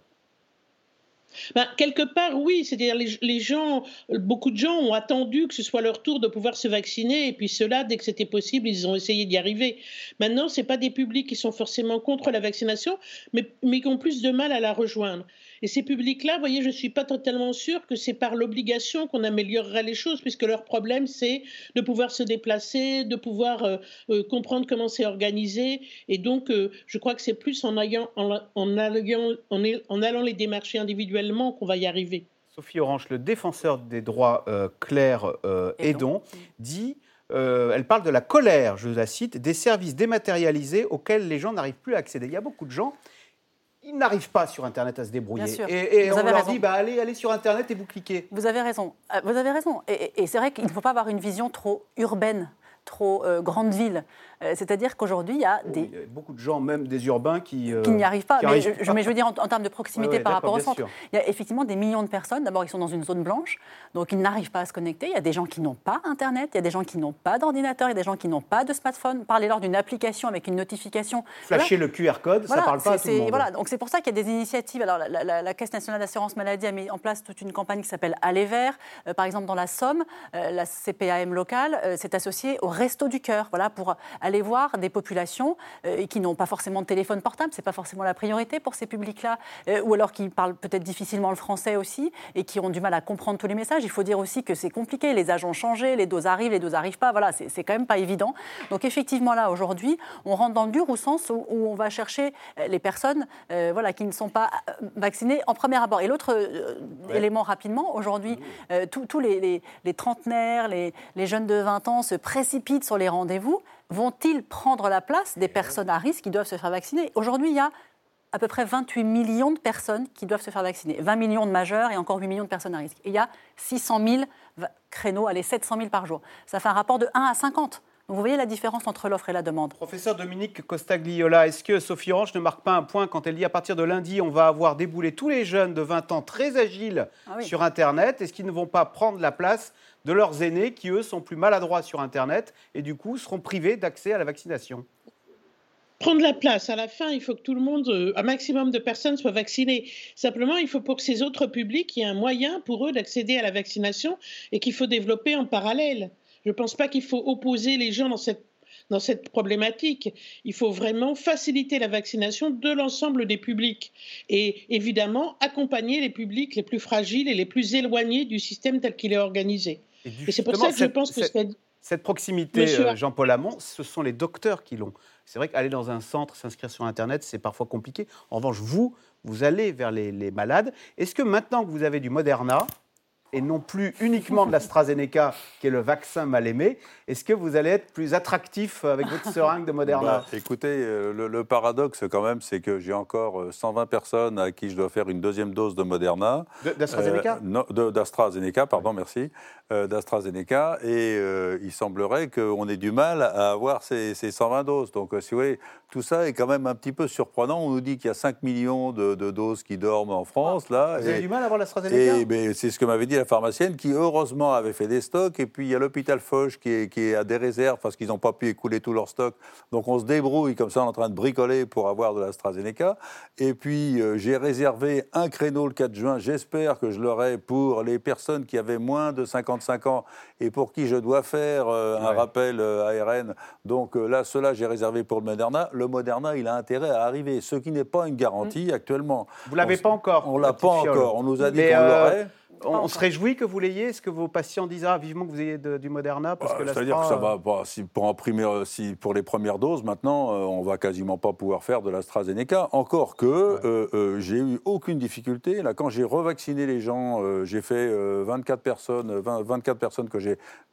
Ben, 1.54 1.66
quelque 1.76 2.02
part, 2.02 2.40
oui. 2.40 2.64
C'est-à-dire 2.64 2.94
les, 2.94 3.40
gens, 3.40 3.84
beaucoup 4.08 4.50
de 4.50 4.56
gens 4.56 4.76
ont 4.78 4.92
attendu 4.92 5.46
que 5.48 5.54
ce 5.54 5.62
soit 5.62 5.80
leur 5.80 6.02
tour 6.02 6.20
de 6.20 6.28
pouvoir 6.28 6.56
se 6.56 6.68
vacciner, 6.68 7.28
et 7.28 7.32
puis 7.32 7.48
ceux-là, 7.48 7.84
dès 7.84 7.96
que 7.96 8.04
c'était 8.04 8.26
possible, 8.26 8.68
ils 8.68 8.86
ont 8.86 8.94
essayé 8.94 9.24
d'y 9.24 9.36
arriver. 9.36 9.78
Maintenant, 10.18 10.48
ce 10.48 10.60
pas 10.60 10.76
des 10.76 10.90
publics 10.90 11.26
qui 11.26 11.36
sont 11.36 11.52
forcément 11.52 12.00
contre 12.00 12.30
la 12.30 12.40
vaccination, 12.40 12.98
mais, 13.32 13.50
mais 13.62 13.80
qui 13.80 13.88
ont 13.88 13.98
plus 13.98 14.22
de 14.22 14.30
mal 14.30 14.52
à 14.52 14.60
la 14.60 14.72
rejoindre. 14.72 15.24
Et 15.62 15.66
ces 15.66 15.82
publics-là, 15.82 16.34
vous 16.34 16.40
voyez, 16.40 16.62
je 16.62 16.68
ne 16.68 16.72
suis 16.72 16.88
pas 16.88 17.04
totalement 17.04 17.52
sûre 17.52 17.86
que 17.86 17.94
c'est 17.94 18.14
par 18.14 18.34
l'obligation 18.34 19.06
qu'on 19.06 19.24
améliorerait 19.24 19.82
les 19.82 19.94
choses, 19.94 20.20
puisque 20.22 20.42
leur 20.42 20.64
problème, 20.64 21.06
c'est 21.06 21.42
de 21.74 21.80
pouvoir 21.82 22.10
se 22.10 22.22
déplacer, 22.22 23.04
de 23.04 23.16
pouvoir 23.16 23.62
euh, 23.62 23.76
euh, 24.08 24.22
comprendre 24.22 24.66
comment 24.66 24.88
c'est 24.88 25.04
organisé. 25.04 25.82
Et 26.08 26.18
donc, 26.18 26.50
euh, 26.50 26.70
je 26.86 26.98
crois 26.98 27.14
que 27.14 27.20
c'est 27.20 27.34
plus 27.34 27.62
en, 27.64 27.76
ayant, 27.78 28.10
en, 28.16 28.40
en, 28.54 28.78
allant, 28.78 29.34
en, 29.50 30.02
allant 30.02 30.22
les 30.22 30.32
démarcher 30.32 30.78
individuellement 30.78 31.52
qu'on 31.52 31.66
va 31.66 31.76
y 31.76 31.86
arriver. 31.86 32.24
Sophie 32.48 32.80
Orange, 32.80 33.06
le 33.10 33.18
défenseur 33.18 33.78
des 33.78 34.02
droits 34.02 34.44
Claire 34.80 35.32
Edon, 35.78 36.20
dit 36.58 36.96
elle 37.30 37.86
parle 37.86 38.02
de 38.02 38.10
la 38.10 38.20
colère, 38.20 38.76
je 38.76 38.88
la 38.88 39.06
cite, 39.06 39.36
des 39.36 39.54
services 39.54 39.94
dématérialisés 39.94 40.84
auxquels 40.84 41.28
les 41.28 41.38
gens 41.38 41.52
n'arrivent 41.52 41.78
plus 41.80 41.94
à 41.94 41.98
accéder. 41.98 42.26
Il 42.26 42.32
y 42.32 42.36
a 42.36 42.40
beaucoup 42.40 42.66
de 42.66 42.72
gens 42.72 42.92
ils 43.82 43.96
n'arrivent 43.96 44.30
pas 44.30 44.46
sur 44.46 44.64
Internet 44.64 44.98
à 44.98 45.04
se 45.04 45.10
débrouiller. 45.10 45.60
Et, 45.68 46.12
on 46.12 46.22
leur 46.22 46.44
dit, 46.46 46.58
bah, 46.58 46.72
allez, 46.72 47.00
allez 47.00 47.14
sur 47.14 47.32
Internet 47.32 47.70
et 47.70 47.74
vous 47.74 47.86
cliquez. 47.86 48.28
Vous 48.30 48.46
avez 48.46 48.60
raison. 48.60 48.94
Euh, 49.14 49.20
vous 49.24 49.36
avez 49.36 49.50
raison. 49.50 49.82
Et, 49.88 50.22
et 50.22 50.26
c'est 50.26 50.38
vrai 50.38 50.50
qu'il 50.50 50.64
ne 50.64 50.70
faut 50.70 50.80
pas 50.80 50.90
avoir 50.90 51.08
une 51.08 51.20
vision 51.20 51.48
trop 51.48 51.86
urbaine 51.96 52.50
trop 52.84 53.24
euh, 53.24 53.40
grande 53.40 53.72
ville. 53.72 54.04
Euh, 54.42 54.54
c'est-à-dire 54.56 54.96
qu'aujourd'hui, 54.96 55.34
il 55.34 55.40
y 55.42 55.44
a 55.44 55.60
des... 55.66 55.80
Il 55.80 55.98
y 55.98 56.02
a 56.02 56.06
beaucoup 56.08 56.32
de 56.32 56.38
gens, 56.38 56.60
même 56.60 56.88
des 56.88 57.06
urbains, 57.06 57.40
qui... 57.40 57.74
Euh, 57.74 57.82
qui 57.82 57.90
n'y 57.90 58.04
arrivent 58.04 58.24
pas. 58.24 58.40
mais, 58.42 58.60
je, 58.62 58.70
mais, 58.92 59.02
je, 59.02 59.08
veux 59.08 59.14
dire, 59.14 59.26
en, 59.26 59.32
termes 59.32 59.62
de 59.62 59.68
proximité 59.68 60.20
par 60.20 60.32
rapport 60.32 60.54
au 60.54 60.60
centre, 60.60 60.82
il 61.12 61.16
y 61.16 61.18
a 61.18 61.28
effectivement 61.28 61.64
des 61.64 61.76
millions 61.76 62.02
de 62.02 62.08
personnes. 62.08 62.44
D'abord, 62.44 62.64
ils 62.64 62.70
sont 62.70 62.78
dans 62.78 62.88
une 62.88 63.04
zone 63.04 63.22
blanche, 63.22 63.58
donc 63.92 64.12
ils 64.12 64.18
n'arrivent 64.18 64.50
pas 64.50 64.60
à 64.60 64.66
se 64.66 64.72
connecter. 64.72 65.08
Il 65.08 65.12
y 65.12 65.16
a 65.16 65.20
des 65.20 65.34
gens 65.34 65.44
qui 65.44 65.60
n'ont 65.60 65.74
pas 65.74 66.00
Internet, 66.04 66.50
il 66.54 66.56
y 66.56 66.58
a 66.58 66.62
des 66.62 66.70
gens 66.70 66.84
qui 66.84 66.96
n'ont 66.96 67.12
pas 67.12 67.38
d'ordinateur, 67.38 67.88
il 67.88 67.90
y 67.90 67.92
a 67.92 67.96
des 67.96 68.02
gens 68.02 68.16
qui 68.16 68.28
n'ont 68.28 68.40
pas 68.40 68.64
de 68.64 68.72
smartphone. 68.72 69.26
Parlez-leur 69.26 69.60
d'une 69.60 69.76
application 69.76 70.28
avec 70.28 70.46
une 70.46 70.56
notification. 70.56 71.22
Flasher 71.42 71.76
le 71.76 71.88
QR 71.88 72.20
code, 72.22 72.46
ça 72.46 72.56
ne 72.56 72.62
parle 72.62 72.80
pas 72.80 72.92
à 72.92 72.98
tout 72.98 73.08
le 73.08 73.18
monde. 73.18 73.28
Voilà, 73.28 73.50
donc 73.50 73.68
c'est 73.68 73.78
pour 73.78 73.90
ça 73.90 74.00
qu'il 74.00 74.16
y 74.16 74.18
a 74.18 74.22
des 74.22 74.30
initiatives. 74.30 74.80
Alors, 74.80 74.98
la, 74.98 75.54
Caisse 75.54 75.72
nationale 75.72 76.00
d'assurance 76.00 76.36
maladie 76.36 76.66
a 76.66 76.72
mis 76.72 76.90
en 76.90 76.96
place 76.96 77.22
toute 77.22 77.42
une 77.42 77.52
campagne 77.52 77.82
qui 77.82 77.88
s'appelle 77.88 78.14
Aller 78.22 78.46
Vert. 78.46 78.78
par 79.16 79.26
exemple, 79.26 79.44
dans 79.46 79.54
la 79.54 79.66
Somme, 79.66 80.04
la 80.32 80.64
CPAM 80.64 81.34
locale 81.34 81.98
s'est 81.98 82.14
associée 82.14 82.58
au 82.62 82.68
Resto 82.68 83.08
du 83.08 83.20
Cœur 83.20 83.48
voilà, 83.50 83.68
pour 83.68 83.96
aller 84.20 84.29
voir 84.38 84.78
des 84.78 84.88
populations 84.88 85.56
euh, 85.84 86.06
qui 86.06 86.20
n'ont 86.20 86.36
pas 86.36 86.46
forcément 86.46 86.82
de 86.82 86.86
téléphone 86.86 87.20
portable, 87.20 87.52
ce 87.52 87.60
n'est 87.60 87.64
pas 87.64 87.72
forcément 87.72 88.04
la 88.04 88.14
priorité 88.14 88.60
pour 88.60 88.74
ces 88.74 88.86
publics-là, 88.86 89.38
euh, 89.68 89.82
ou 89.82 89.94
alors 89.94 90.12
qui 90.12 90.28
parlent 90.28 90.54
peut-être 90.54 90.84
difficilement 90.84 91.30
le 91.30 91.36
français 91.36 91.74
aussi 91.74 92.12
et 92.36 92.44
qui 92.44 92.60
ont 92.60 92.70
du 92.70 92.80
mal 92.80 92.94
à 92.94 93.00
comprendre 93.00 93.38
tous 93.38 93.48
les 93.48 93.56
messages. 93.56 93.82
Il 93.82 93.90
faut 93.90 94.04
dire 94.04 94.18
aussi 94.18 94.44
que 94.44 94.54
c'est 94.54 94.70
compliqué, 94.70 95.12
les 95.12 95.30
âges 95.30 95.44
ont 95.44 95.52
changé, 95.52 95.96
les 95.96 96.06
doses 96.06 96.26
arrivent, 96.26 96.52
les 96.52 96.60
doses 96.60 96.72
n'arrivent 96.72 96.98
pas, 96.98 97.10
voilà, 97.10 97.32
c'est 97.32 97.64
quand 97.64 97.72
même 97.72 97.86
pas 97.86 97.98
évident. 97.98 98.34
Donc 98.70 98.84
effectivement 98.84 99.34
là, 99.34 99.50
aujourd'hui, 99.50 99.98
on 100.24 100.36
rentre 100.36 100.54
dans 100.54 100.66
le 100.66 100.70
dur 100.70 100.88
au 100.88 100.96
sens 100.96 101.30
où, 101.30 101.44
on 101.50 101.74
va 101.74 101.90
chercher 101.90 102.32
euh, 102.58 102.68
les 102.68 102.78
personnes 102.78 103.26
voilà, 103.48 103.92
qui 103.92 104.04
ne 104.04 104.12
sont 104.12 104.28
pas 104.28 104.50
vaccinées 104.96 105.40
en 105.48 105.54
premier 105.54 105.76
abord. 105.76 106.00
Et 106.00 106.06
l'autre 106.06 106.36
élément 107.12 107.42
rapidement, 107.42 107.94
aujourd'hui, 107.96 108.38
tous 108.90 109.20
les, 109.20 109.62
les, 109.84 109.94
trentenaires, 109.94 110.68
les, 110.68 110.94
les 111.16 111.26
jeunes 111.26 111.46
de 111.46 111.54
20 111.54 111.88
ans 111.88 112.02
se 112.02 112.14
précipitent 112.14 112.84
sur 112.84 112.98
les 112.98 113.08
rendez-vous 113.08 113.40
vous 113.40 113.62
vont-ils 113.90 114.42
prendre 114.42 114.88
la 114.88 115.00
place 115.00 115.36
des 115.36 115.48
personnes 115.48 115.90
à 115.90 115.98
risque 115.98 116.24
qui 116.24 116.30
doivent 116.30 116.46
se 116.46 116.56
faire 116.56 116.70
vacciner? 116.70 117.12
Aujourd'hui, 117.14 117.50
il 117.50 117.56
y 117.56 117.60
a 117.60 117.70
à 118.32 118.38
peu 118.38 118.46
près 118.46 118.64
28 118.64 119.02
millions 119.04 119.50
de 119.50 119.58
personnes 119.58 120.06
qui 120.14 120.24
doivent 120.24 120.42
se 120.42 120.50
faire 120.50 120.62
vacciner. 120.62 120.98
20 121.00 121.16
millions 121.16 121.46
de 121.46 121.50
majeurs 121.50 121.90
et 121.90 121.96
encore 121.96 122.18
8 122.18 122.28
millions 122.28 122.44
de 122.44 122.48
personnes 122.48 122.74
à 122.74 122.78
risque. 122.78 122.98
Et 123.04 123.08
il 123.08 123.14
y 123.14 123.18
a 123.18 123.28
600 123.56 124.06
000 124.06 124.24
créneaux, 124.90 125.26
allez, 125.26 125.42
700 125.42 125.76
000 125.76 125.88
par 125.88 126.06
jour. 126.06 126.20
Ça 126.46 126.60
fait 126.60 126.68
un 126.68 126.72
rapport 126.72 126.98
de 126.98 127.08
1 127.14 127.22
à 127.22 127.34
50. 127.34 127.82
Donc 128.10 128.16
vous 128.16 128.22
voyez 128.22 128.36
la 128.36 128.46
différence 128.46 128.88
entre 128.88 129.08
l'offre 129.08 129.28
et 129.28 129.32
la 129.32 129.42
demande. 129.42 129.72
Professeur 129.74 130.16
Dominique 130.16 130.66
Costagliola, 130.66 131.46
est-ce 131.46 131.62
que 131.62 131.78
Sophie 131.78 132.10
Orange 132.10 132.34
ne 132.34 132.40
marque 132.40 132.62
pas 132.62 132.74
un 132.74 132.82
point 132.82 133.06
quand 133.06 133.26
elle 133.28 133.36
dit 133.36 133.44
à 133.44 133.48
partir 133.48 133.76
de 133.76 133.84
lundi, 133.84 134.20
on 134.20 134.30
va 134.30 134.48
avoir 134.48 134.74
déboulé 134.74 135.14
tous 135.14 135.28
les 135.28 135.44
jeunes 135.44 135.74
de 135.74 135.82
20 135.82 136.10
ans 136.10 136.20
très 136.20 136.56
agiles 136.56 137.08
ah 137.28 137.40
sur 137.40 137.62
Internet? 137.62 138.20
Est-ce 138.20 138.32
qu'ils 138.32 138.46
ne 138.46 138.50
vont 138.50 138.66
pas 138.66 138.84
prendre 138.84 139.20
la 139.20 139.30
place 139.30 139.72
de 140.04 140.12
leurs 140.12 140.42
aînés 140.42 140.72
qui, 140.72 140.88
eux, 140.88 141.02
sont 141.02 141.20
plus 141.20 141.36
maladroits 141.36 141.82
sur 141.82 142.00
Internet 142.00 142.54
et 142.74 142.82
du 142.82 142.94
coup 142.94 143.18
seront 143.18 143.40
privés 143.40 143.76
d'accès 143.76 144.12
à 144.12 144.18
la 144.18 144.24
vaccination 144.24 144.84
prendre 146.00 146.22
la 146.22 146.32
place. 146.32 146.70
À 146.70 146.76
la 146.76 146.88
fin, 146.88 147.10
il 147.10 147.20
faut 147.20 147.34
que 147.34 147.42
tout 147.42 147.54
le 147.54 147.60
monde, 147.60 147.86
euh, 147.88 148.12
un 148.16 148.22
maximum 148.22 148.72
de 148.72 148.78
personnes 148.78 149.18
soient 149.18 149.30
vaccinées. 149.30 149.84
Simplement, 150.16 150.56
il 150.56 150.66
faut 150.66 150.80
pour 150.80 151.00
ces 151.00 151.22
autres 151.22 151.46
publics, 151.46 151.94
il 151.96 152.00
y 152.00 152.02
ait 152.02 152.06
un 152.06 152.14
moyen 152.14 152.60
pour 152.60 152.88
eux 152.88 152.92
d'accéder 152.92 153.36
à 153.36 153.42
la 153.42 153.50
vaccination 153.50 154.18
et 154.50 154.58
qu'il 154.58 154.72
faut 154.72 154.86
développer 154.86 155.36
en 155.36 155.44
parallèle. 155.44 156.10
Je 156.44 156.50
ne 156.50 156.54
pense 156.54 156.74
pas 156.74 156.88
qu'il 156.88 157.02
faut 157.02 157.22
opposer 157.26 157.76
les 157.76 157.92
gens 157.92 158.08
dans 158.08 158.16
cette 158.16 158.44
dans 158.88 158.98
cette 158.98 159.28
problématique. 159.28 160.12
Il 160.44 160.52
faut 160.52 160.72
vraiment 160.72 161.14
faciliter 161.14 161.78
la 161.78 161.86
vaccination 161.86 162.50
de 162.50 162.70
l'ensemble 162.70 163.26
des 163.26 163.36
publics 163.36 163.92
et 164.28 164.64
évidemment 164.68 165.36
accompagner 165.40 166.00
les 166.00 166.10
publics 166.10 166.56
les 166.56 166.64
plus 166.64 166.80
fragiles 166.80 167.28
et 167.28 167.34
les 167.34 167.44
plus 167.44 167.74
éloignés 167.74 168.24
du 168.24 168.40
système 168.40 168.80
tel 168.80 168.96
qu'il 168.96 169.12
est 169.12 169.18
organisé. 169.18 169.80
Et, 170.04 170.32
c'est 170.32 170.42
pour 170.42 170.56
ça 170.56 170.70
que 170.70 170.76
je 170.76 170.84
pense 170.86 171.12
que 171.12 171.22
cette, 171.24 171.56
cette 171.80 172.02
proximité, 172.02 172.78
euh, 172.78 172.94
Jean-Paul 172.96 173.30
Hamon, 173.30 173.56
ce 173.58 173.82
sont 173.82 174.02
les 174.02 174.12
docteurs 174.12 174.62
qui 174.62 174.76
l'ont. 174.76 174.92
C'est 175.24 175.38
vrai 175.38 175.48
qu'aller 175.48 175.68
dans 175.68 175.90
un 175.90 176.00
centre, 176.00 176.36
s'inscrire 176.36 176.70
sur 176.70 176.84
Internet, 176.84 177.22
c'est 177.22 177.38
parfois 177.38 177.66
compliqué. 177.66 178.06
En 178.30 178.36
revanche, 178.36 178.58
vous, 178.60 178.94
vous 179.24 179.44
allez 179.44 179.72
vers 179.72 179.90
les, 179.90 180.12
les 180.12 180.30
malades. 180.30 180.72
Est-ce 180.98 181.14
que 181.14 181.22
maintenant 181.22 181.64
que 181.64 181.70
vous 181.70 181.82
avez 181.82 182.00
du 182.00 182.10
Moderna, 182.10 182.66
et 183.32 183.40
non 183.40 183.60
plus 183.60 183.94
uniquement 184.00 184.46
de 184.46 184.52
l'AstraZeneca, 184.52 185.34
qui 185.60 185.66
est 185.66 185.70
le 185.70 185.80
vaccin 185.80 186.26
mal 186.26 186.46
aimé, 186.46 186.78
est-ce 187.06 187.24
que 187.24 187.32
vous 187.32 187.56
allez 187.56 187.70
être 187.70 187.92
plus 187.92 188.14
attractif 188.14 188.84
avec 188.84 189.08
votre 189.08 189.32
seringue 189.32 189.64
de 189.64 189.72
Moderna 189.72 190.18
bah, 190.18 190.26
Écoutez, 190.32 190.68
euh, 190.68 191.28
le, 191.28 191.44
paradoxe 191.44 192.04
quand 192.10 192.22
même, 192.22 192.40
c'est 192.40 192.60
que 192.60 192.78
j'ai 192.78 192.92
encore 192.92 193.52
120 193.52 193.82
euh, 193.82 193.86
personnes 193.86 194.38
à 194.38 194.52
qui 194.52 194.70
je 194.70 194.76
dois 194.76 194.88
faire 194.88 195.08
une 195.08 195.20
deuxième 195.20 195.52
dose 195.52 195.74
de 195.74 195.82
Moderna. 195.82 196.44
D'AstraZeneca 196.78 197.40
euh, 197.44 197.90
D'AstraZeneca, 197.90 198.66
pardon, 198.66 198.92
merci. 198.92 199.30
D'AstraZeneca. 199.70 200.78
Et 200.82 201.16
il 201.62 201.70
semblerait 201.70 202.28
qu'on 202.28 202.68
ait 202.68 202.76
du 202.76 202.90
mal 202.90 203.22
à 203.22 203.52
avoir 203.52 203.84
ces, 203.84 204.14
120 204.14 204.64
doses. 204.64 204.90
Donc, 204.90 205.14
si 205.20 205.30
vous 205.30 205.36
voyez, 205.36 205.60
tout 205.92 206.02
ça 206.02 206.26
est 206.26 206.32
quand 206.32 206.48
même 206.48 206.66
un 206.66 206.74
petit 206.74 206.90
peu 206.90 207.06
surprenant. 207.06 207.60
On 207.60 207.70
nous 207.70 207.80
dit 207.80 207.96
qu'il 207.96 208.08
y 208.08 208.10
a 208.10 208.14
5 208.14 208.42
millions 208.42 208.90
de, 208.90 209.14
doses 209.30 209.62
qui 209.62 209.78
dorment 209.78 210.10
en 210.10 210.24
France. 210.24 210.70
là, 210.70 210.98
vous 210.98 211.06
avez 211.06 211.20
du 211.20 211.28
mal 211.28 211.42
à 211.42 211.44
avoir 211.44 211.58
l'AstraZeneca? 211.58 212.18
Et 212.18 212.24
ben, 212.24 212.52
c'est 212.52 212.70
ce 212.70 212.80
que 212.80 212.84
m'avait 212.84 213.06
dit 213.06 213.16
la 213.20 213.26
pharmacienne 213.26 213.76
qui, 213.76 213.92
heureusement, 213.92 214.54
avait 214.54 214.72
fait 214.72 214.86
des 214.86 215.02
stocks. 215.02 215.38
Et 215.40 215.46
puis, 215.46 215.66
il 215.66 215.70
y 215.70 215.74
a 215.74 215.78
l'hôpital 215.78 216.20
Foch 216.20 216.58
qui, 216.58 216.88
qui 216.88 217.14
a 217.14 217.22
des 217.22 217.36
réserves 217.36 217.78
parce 217.80 217.94
qu'ils 217.94 218.08
n'ont 218.08 218.18
pas 218.18 218.32
pu 218.32 218.48
écouler 218.48 218.80
tous 218.80 218.94
leurs 218.94 219.08
stocks. 219.08 219.34
Donc, 219.72 219.88
on 219.88 219.98
se 219.98 220.04
débrouille 220.04 220.54
comme 220.54 220.70
ça, 220.70 220.80
on 220.82 220.86
est 220.86 220.88
en 220.88 220.92
train 220.92 221.08
de 221.10 221.14
bricoler 221.14 221.66
pour 221.66 221.88
avoir 221.88 222.14
de 222.14 222.20
l'AstraZeneca. 222.20 222.96
Et 223.38 223.52
puis, 223.52 224.00
euh, 224.00 224.16
j'ai 224.16 224.38
réservé 224.38 225.04
un 225.12 225.28
créneau 225.28 225.66
le 225.66 225.74
4 225.74 225.94
juin. 225.94 226.18
J'espère 226.18 226.78
que 226.78 226.90
je 226.90 226.98
l'aurai 226.98 227.36
pour 227.36 227.82
les 227.82 227.98
personnes 227.98 228.46
qui 228.46 228.56
avaient 228.56 228.78
moins 228.78 229.12
de 229.12 229.26
55 229.26 229.86
ans 229.86 230.04
et 230.40 230.50
pour 230.50 230.72
qui 230.72 230.86
je 230.86 230.96
dois 230.96 231.22
faire 231.22 231.68
euh, 231.68 231.98
un 231.98 232.12
rappel 232.12 232.58
ARN. 232.60 233.34
Donc, 233.66 233.96
là, 233.96 234.24
cela, 234.24 234.54
j'ai 234.54 234.66
réservé 234.66 235.04
pour 235.04 235.20
le 235.20 235.26
Moderna. 235.26 235.68
Le 235.72 235.86
Moderna, 235.86 236.36
il 236.36 236.48
a 236.48 236.54
intérêt 236.54 236.90
à 236.90 237.02
arriver, 237.02 237.42
ce 237.42 237.56
qui 237.56 237.70
n'est 237.70 237.84
pas 237.84 238.08
une 238.08 238.16
garantie 238.16 238.68
mm. 238.68 238.74
actuellement. 238.74 239.26
Vous 239.48 239.56
l'avez 239.56 239.76
pas 239.76 239.90
encore 239.90 240.24
On 240.26 240.38
l'a 240.38 240.54
pas 240.54 240.68
encore. 240.68 241.16
On 241.16 241.22
nous 241.22 241.42
a 241.42 241.50
dit 241.50 241.60
qu'on 241.60 241.86
l'aurait 241.86 242.28
on, 242.64 242.88
se 242.88 242.98
réjouit 242.98 243.36
que 243.36 243.44
vous 243.44 243.58
l'ayez 243.58 243.84
Est-ce 243.84 244.02
que 244.02 244.10
vos 244.10 244.28
patients 244.28 244.66
disent 244.66 244.84
ah, 244.84 244.98
vivement 244.98 245.26
que 245.26 245.30
vous 245.30 245.40
ayez 245.40 245.58
du 245.58 245.88
Moderna 245.88 246.36
parce 246.36 246.52
bah, 246.52 246.72
C'est-à-dire 246.72 247.00
que 247.00 247.06
ça 247.06 247.16
va 247.16 247.38
pas. 247.38 247.64
Si 247.64 247.84
pour, 247.84 248.04
en 248.04 248.14
euh, 248.28 248.64
si 248.64 248.94
pour 248.96 249.14
les 249.14 249.22
premières 249.22 249.58
doses, 249.58 249.82
maintenant, 249.82 250.32
euh, 250.32 250.38
on 250.44 250.62
va 250.62 250.78
quasiment 250.78 251.18
pas 251.18 251.32
pouvoir 251.32 251.64
faire 251.64 251.82
de 251.82 251.90
l'AstraZeneca. 251.90 252.68
Encore 252.72 253.16
que 253.16 253.26
euh, 253.26 254.20
j'ai 254.20 254.38
eu 254.38 254.60
aucune 254.64 254.98
difficulté. 254.98 255.62
Là, 255.62 255.74
quand 255.74 255.88
j'ai 255.88 256.04
revacciné 256.04 256.66
les 256.66 256.80
gens, 256.80 257.20
j'ai 257.44 257.62
fait 257.62 257.88
24 258.24 258.60
personnes, 258.60 259.20
24 259.20 259.78
personnes 259.78 260.08
que 260.08 260.18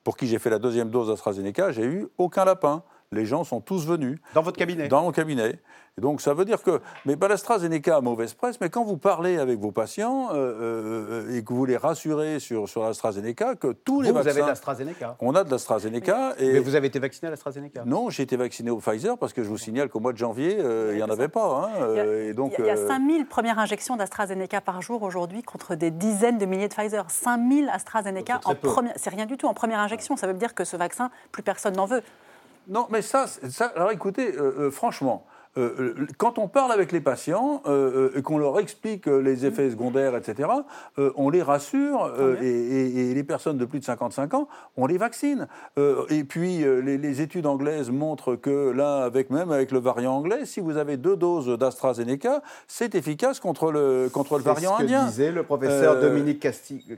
pour 0.04 0.18
qui 0.18 0.28
j'ai 0.28 0.40
fait 0.40 0.50
la 0.50 0.60
deuxième 0.60 0.90
dose 0.90 1.08
d'AstraZeneca, 1.08 1.72
j'ai 1.72 1.86
eu 1.86 2.08
aucun 2.18 2.46
lapin. 2.46 2.84
Les 3.12 3.26
gens 3.26 3.44
sont 3.44 3.62
tous 3.62 3.86
venus. 3.86 4.20
Dans 4.34 4.42
votre 4.42 4.58
cabinet 4.58 4.88
Dans 4.88 5.04
mon 5.04 5.12
cabinet 5.12 5.60
donc 6.00 6.22
ça 6.22 6.36
veut 6.36 6.46
dire 6.46 6.62
que, 6.62 6.80
mais 7.06 7.16
l'AstraZeneca 7.16 7.98
a 7.98 8.02
mauvaise 8.02 8.36
presse, 8.36 8.62
mais 8.62 8.70
quand 8.70 8.84
vous 8.84 8.98
parlez 8.98 9.40
avec 9.40 9.60
vos 9.60 9.72
patients 9.72 10.30
euh, 10.32 11.26
euh, 11.26 11.36
et 11.36 11.44
que 11.44 11.52
vous 11.52 11.66
les 11.66 11.76
rassurez 11.76 12.40
sur, 12.40 12.70
sur 12.70 12.84
l'AstraZeneca, 12.84 13.56
que 13.56 13.72
tous 13.72 14.02
les 14.02 14.10
vous, 14.10 14.16
vaccins... 14.16 14.30
Vous 14.30 14.38
avez 14.38 14.44
de 14.44 14.48
l'AstraZeneca 14.48 15.18
On 15.22 15.34
a 15.34 15.44
de 15.44 15.50
l'AstraZeneca. 15.50 16.36
Mais, 16.40 16.46
et... 16.46 16.54
mais 16.54 16.60
vous 16.60 16.76
avez 16.76 16.86
été 16.86 17.00
vacciné 17.00 17.30
à 17.30 17.32
l'AstraZeneca 17.32 17.84
Non, 17.86 18.12
j'ai 18.12 18.22
été 18.22 18.38
vacciné 18.38 18.70
au 18.70 18.78
Pfizer 18.78 19.18
parce 19.18 19.34
que 19.34 19.42
je 19.42 19.50
vous 19.50 19.58
signale 19.58 19.90
qu'au 19.90 20.00
mois 20.00 20.14
de 20.14 20.20
janvier, 20.20 20.58
euh, 20.60 20.92
il 20.92 20.98
n'y 20.98 21.04
en 21.04 21.10
avait 21.10 21.30
pas. 21.30 21.64
Hein, 21.64 21.88
il, 21.90 21.96
y 21.96 22.00
a, 22.00 22.06
et 22.30 22.34
donc, 22.34 22.54
il 22.60 22.66
y 22.66 22.70
a 22.70 22.78
5000 22.78 23.26
premières 23.26 23.58
injections 23.58 23.96
d'AstraZeneca 23.96 24.62
par 24.62 24.84
jour 24.84 25.02
aujourd'hui 25.02 25.42
contre 25.42 25.74
des 25.74 25.90
dizaines 25.90 26.38
de 26.38 26.46
milliers 26.46 26.68
de 26.68 26.76
Pfizer. 26.76 27.10
5000 27.10 27.70
AstraZeneca 27.70 28.42
en 28.46 28.54
première... 28.54 28.94
C'est 28.98 29.10
rien 29.10 29.26
du 29.26 29.36
tout 29.36 29.48
en 29.48 29.56
première 29.56 29.80
injection. 29.80 30.16
Ça 30.16 30.28
veut 30.28 30.36
dire 30.36 30.54
que 30.54 30.64
ce 30.64 30.78
vaccin, 30.78 31.10
plus 31.32 31.42
personne 31.42 31.76
n'en 31.76 31.88
veut. 31.88 32.04
Non, 32.68 32.88
mais 32.90 33.02
ça, 33.02 33.28
ça 33.28 33.68
alors 33.76 33.92
écoutez, 33.92 34.34
franchement, 34.34 34.44
euh, 34.44 34.68
euh, 34.68 34.72
quand 36.18 36.38
on 36.40 36.48
parle 36.48 36.72
avec 36.72 36.92
les 36.92 37.02
patients 37.02 37.62
euh, 37.66 38.12
et 38.16 38.22
qu'on 38.22 38.38
leur 38.38 38.60
explique 38.60 39.08
les 39.08 39.46
effets 39.46 39.70
secondaires, 39.70 40.16
etc., 40.16 40.50
on 41.16 41.30
les 41.30 41.42
rassure 41.42 42.14
et, 42.42 43.14
les 43.14 43.24
personnes 43.24 43.58
de 43.58 43.66
plus 43.66 43.80
de 43.80 43.86
55 43.86 44.34
ans, 44.34 44.48
on 44.76 44.86
les 44.86 44.98
vaccine. 44.98 45.48
et 46.10 46.24
puis 46.24 46.64
les, 46.84 47.22
études 47.22 47.46
anglaises 47.46 47.90
montrent 47.90 48.36
que 48.36 48.72
là, 48.72 49.04
avec 49.04 49.30
même 49.30 49.52
avec 49.52 49.72
le 49.72 49.80
variant 49.80 50.18
anglais, 50.18 50.46
si 50.46 50.60
vous 50.60 50.78
avez 50.78 50.98
deux 50.98 51.16
doses 51.16 51.48
d'AstraZeneca, 51.58 52.42
c'est 52.68 52.96
efficace 52.96 53.40
contre 53.40 53.72
le 53.72 54.10
contre 54.12 54.38
le 54.38 54.44
variant 54.44 54.78
ce 54.78 54.84
indien. 54.84 55.06
Que 55.06 55.10
disait 55.10 55.32
le 55.32 55.44
professeur 55.44 56.00
Dominique 56.00 56.46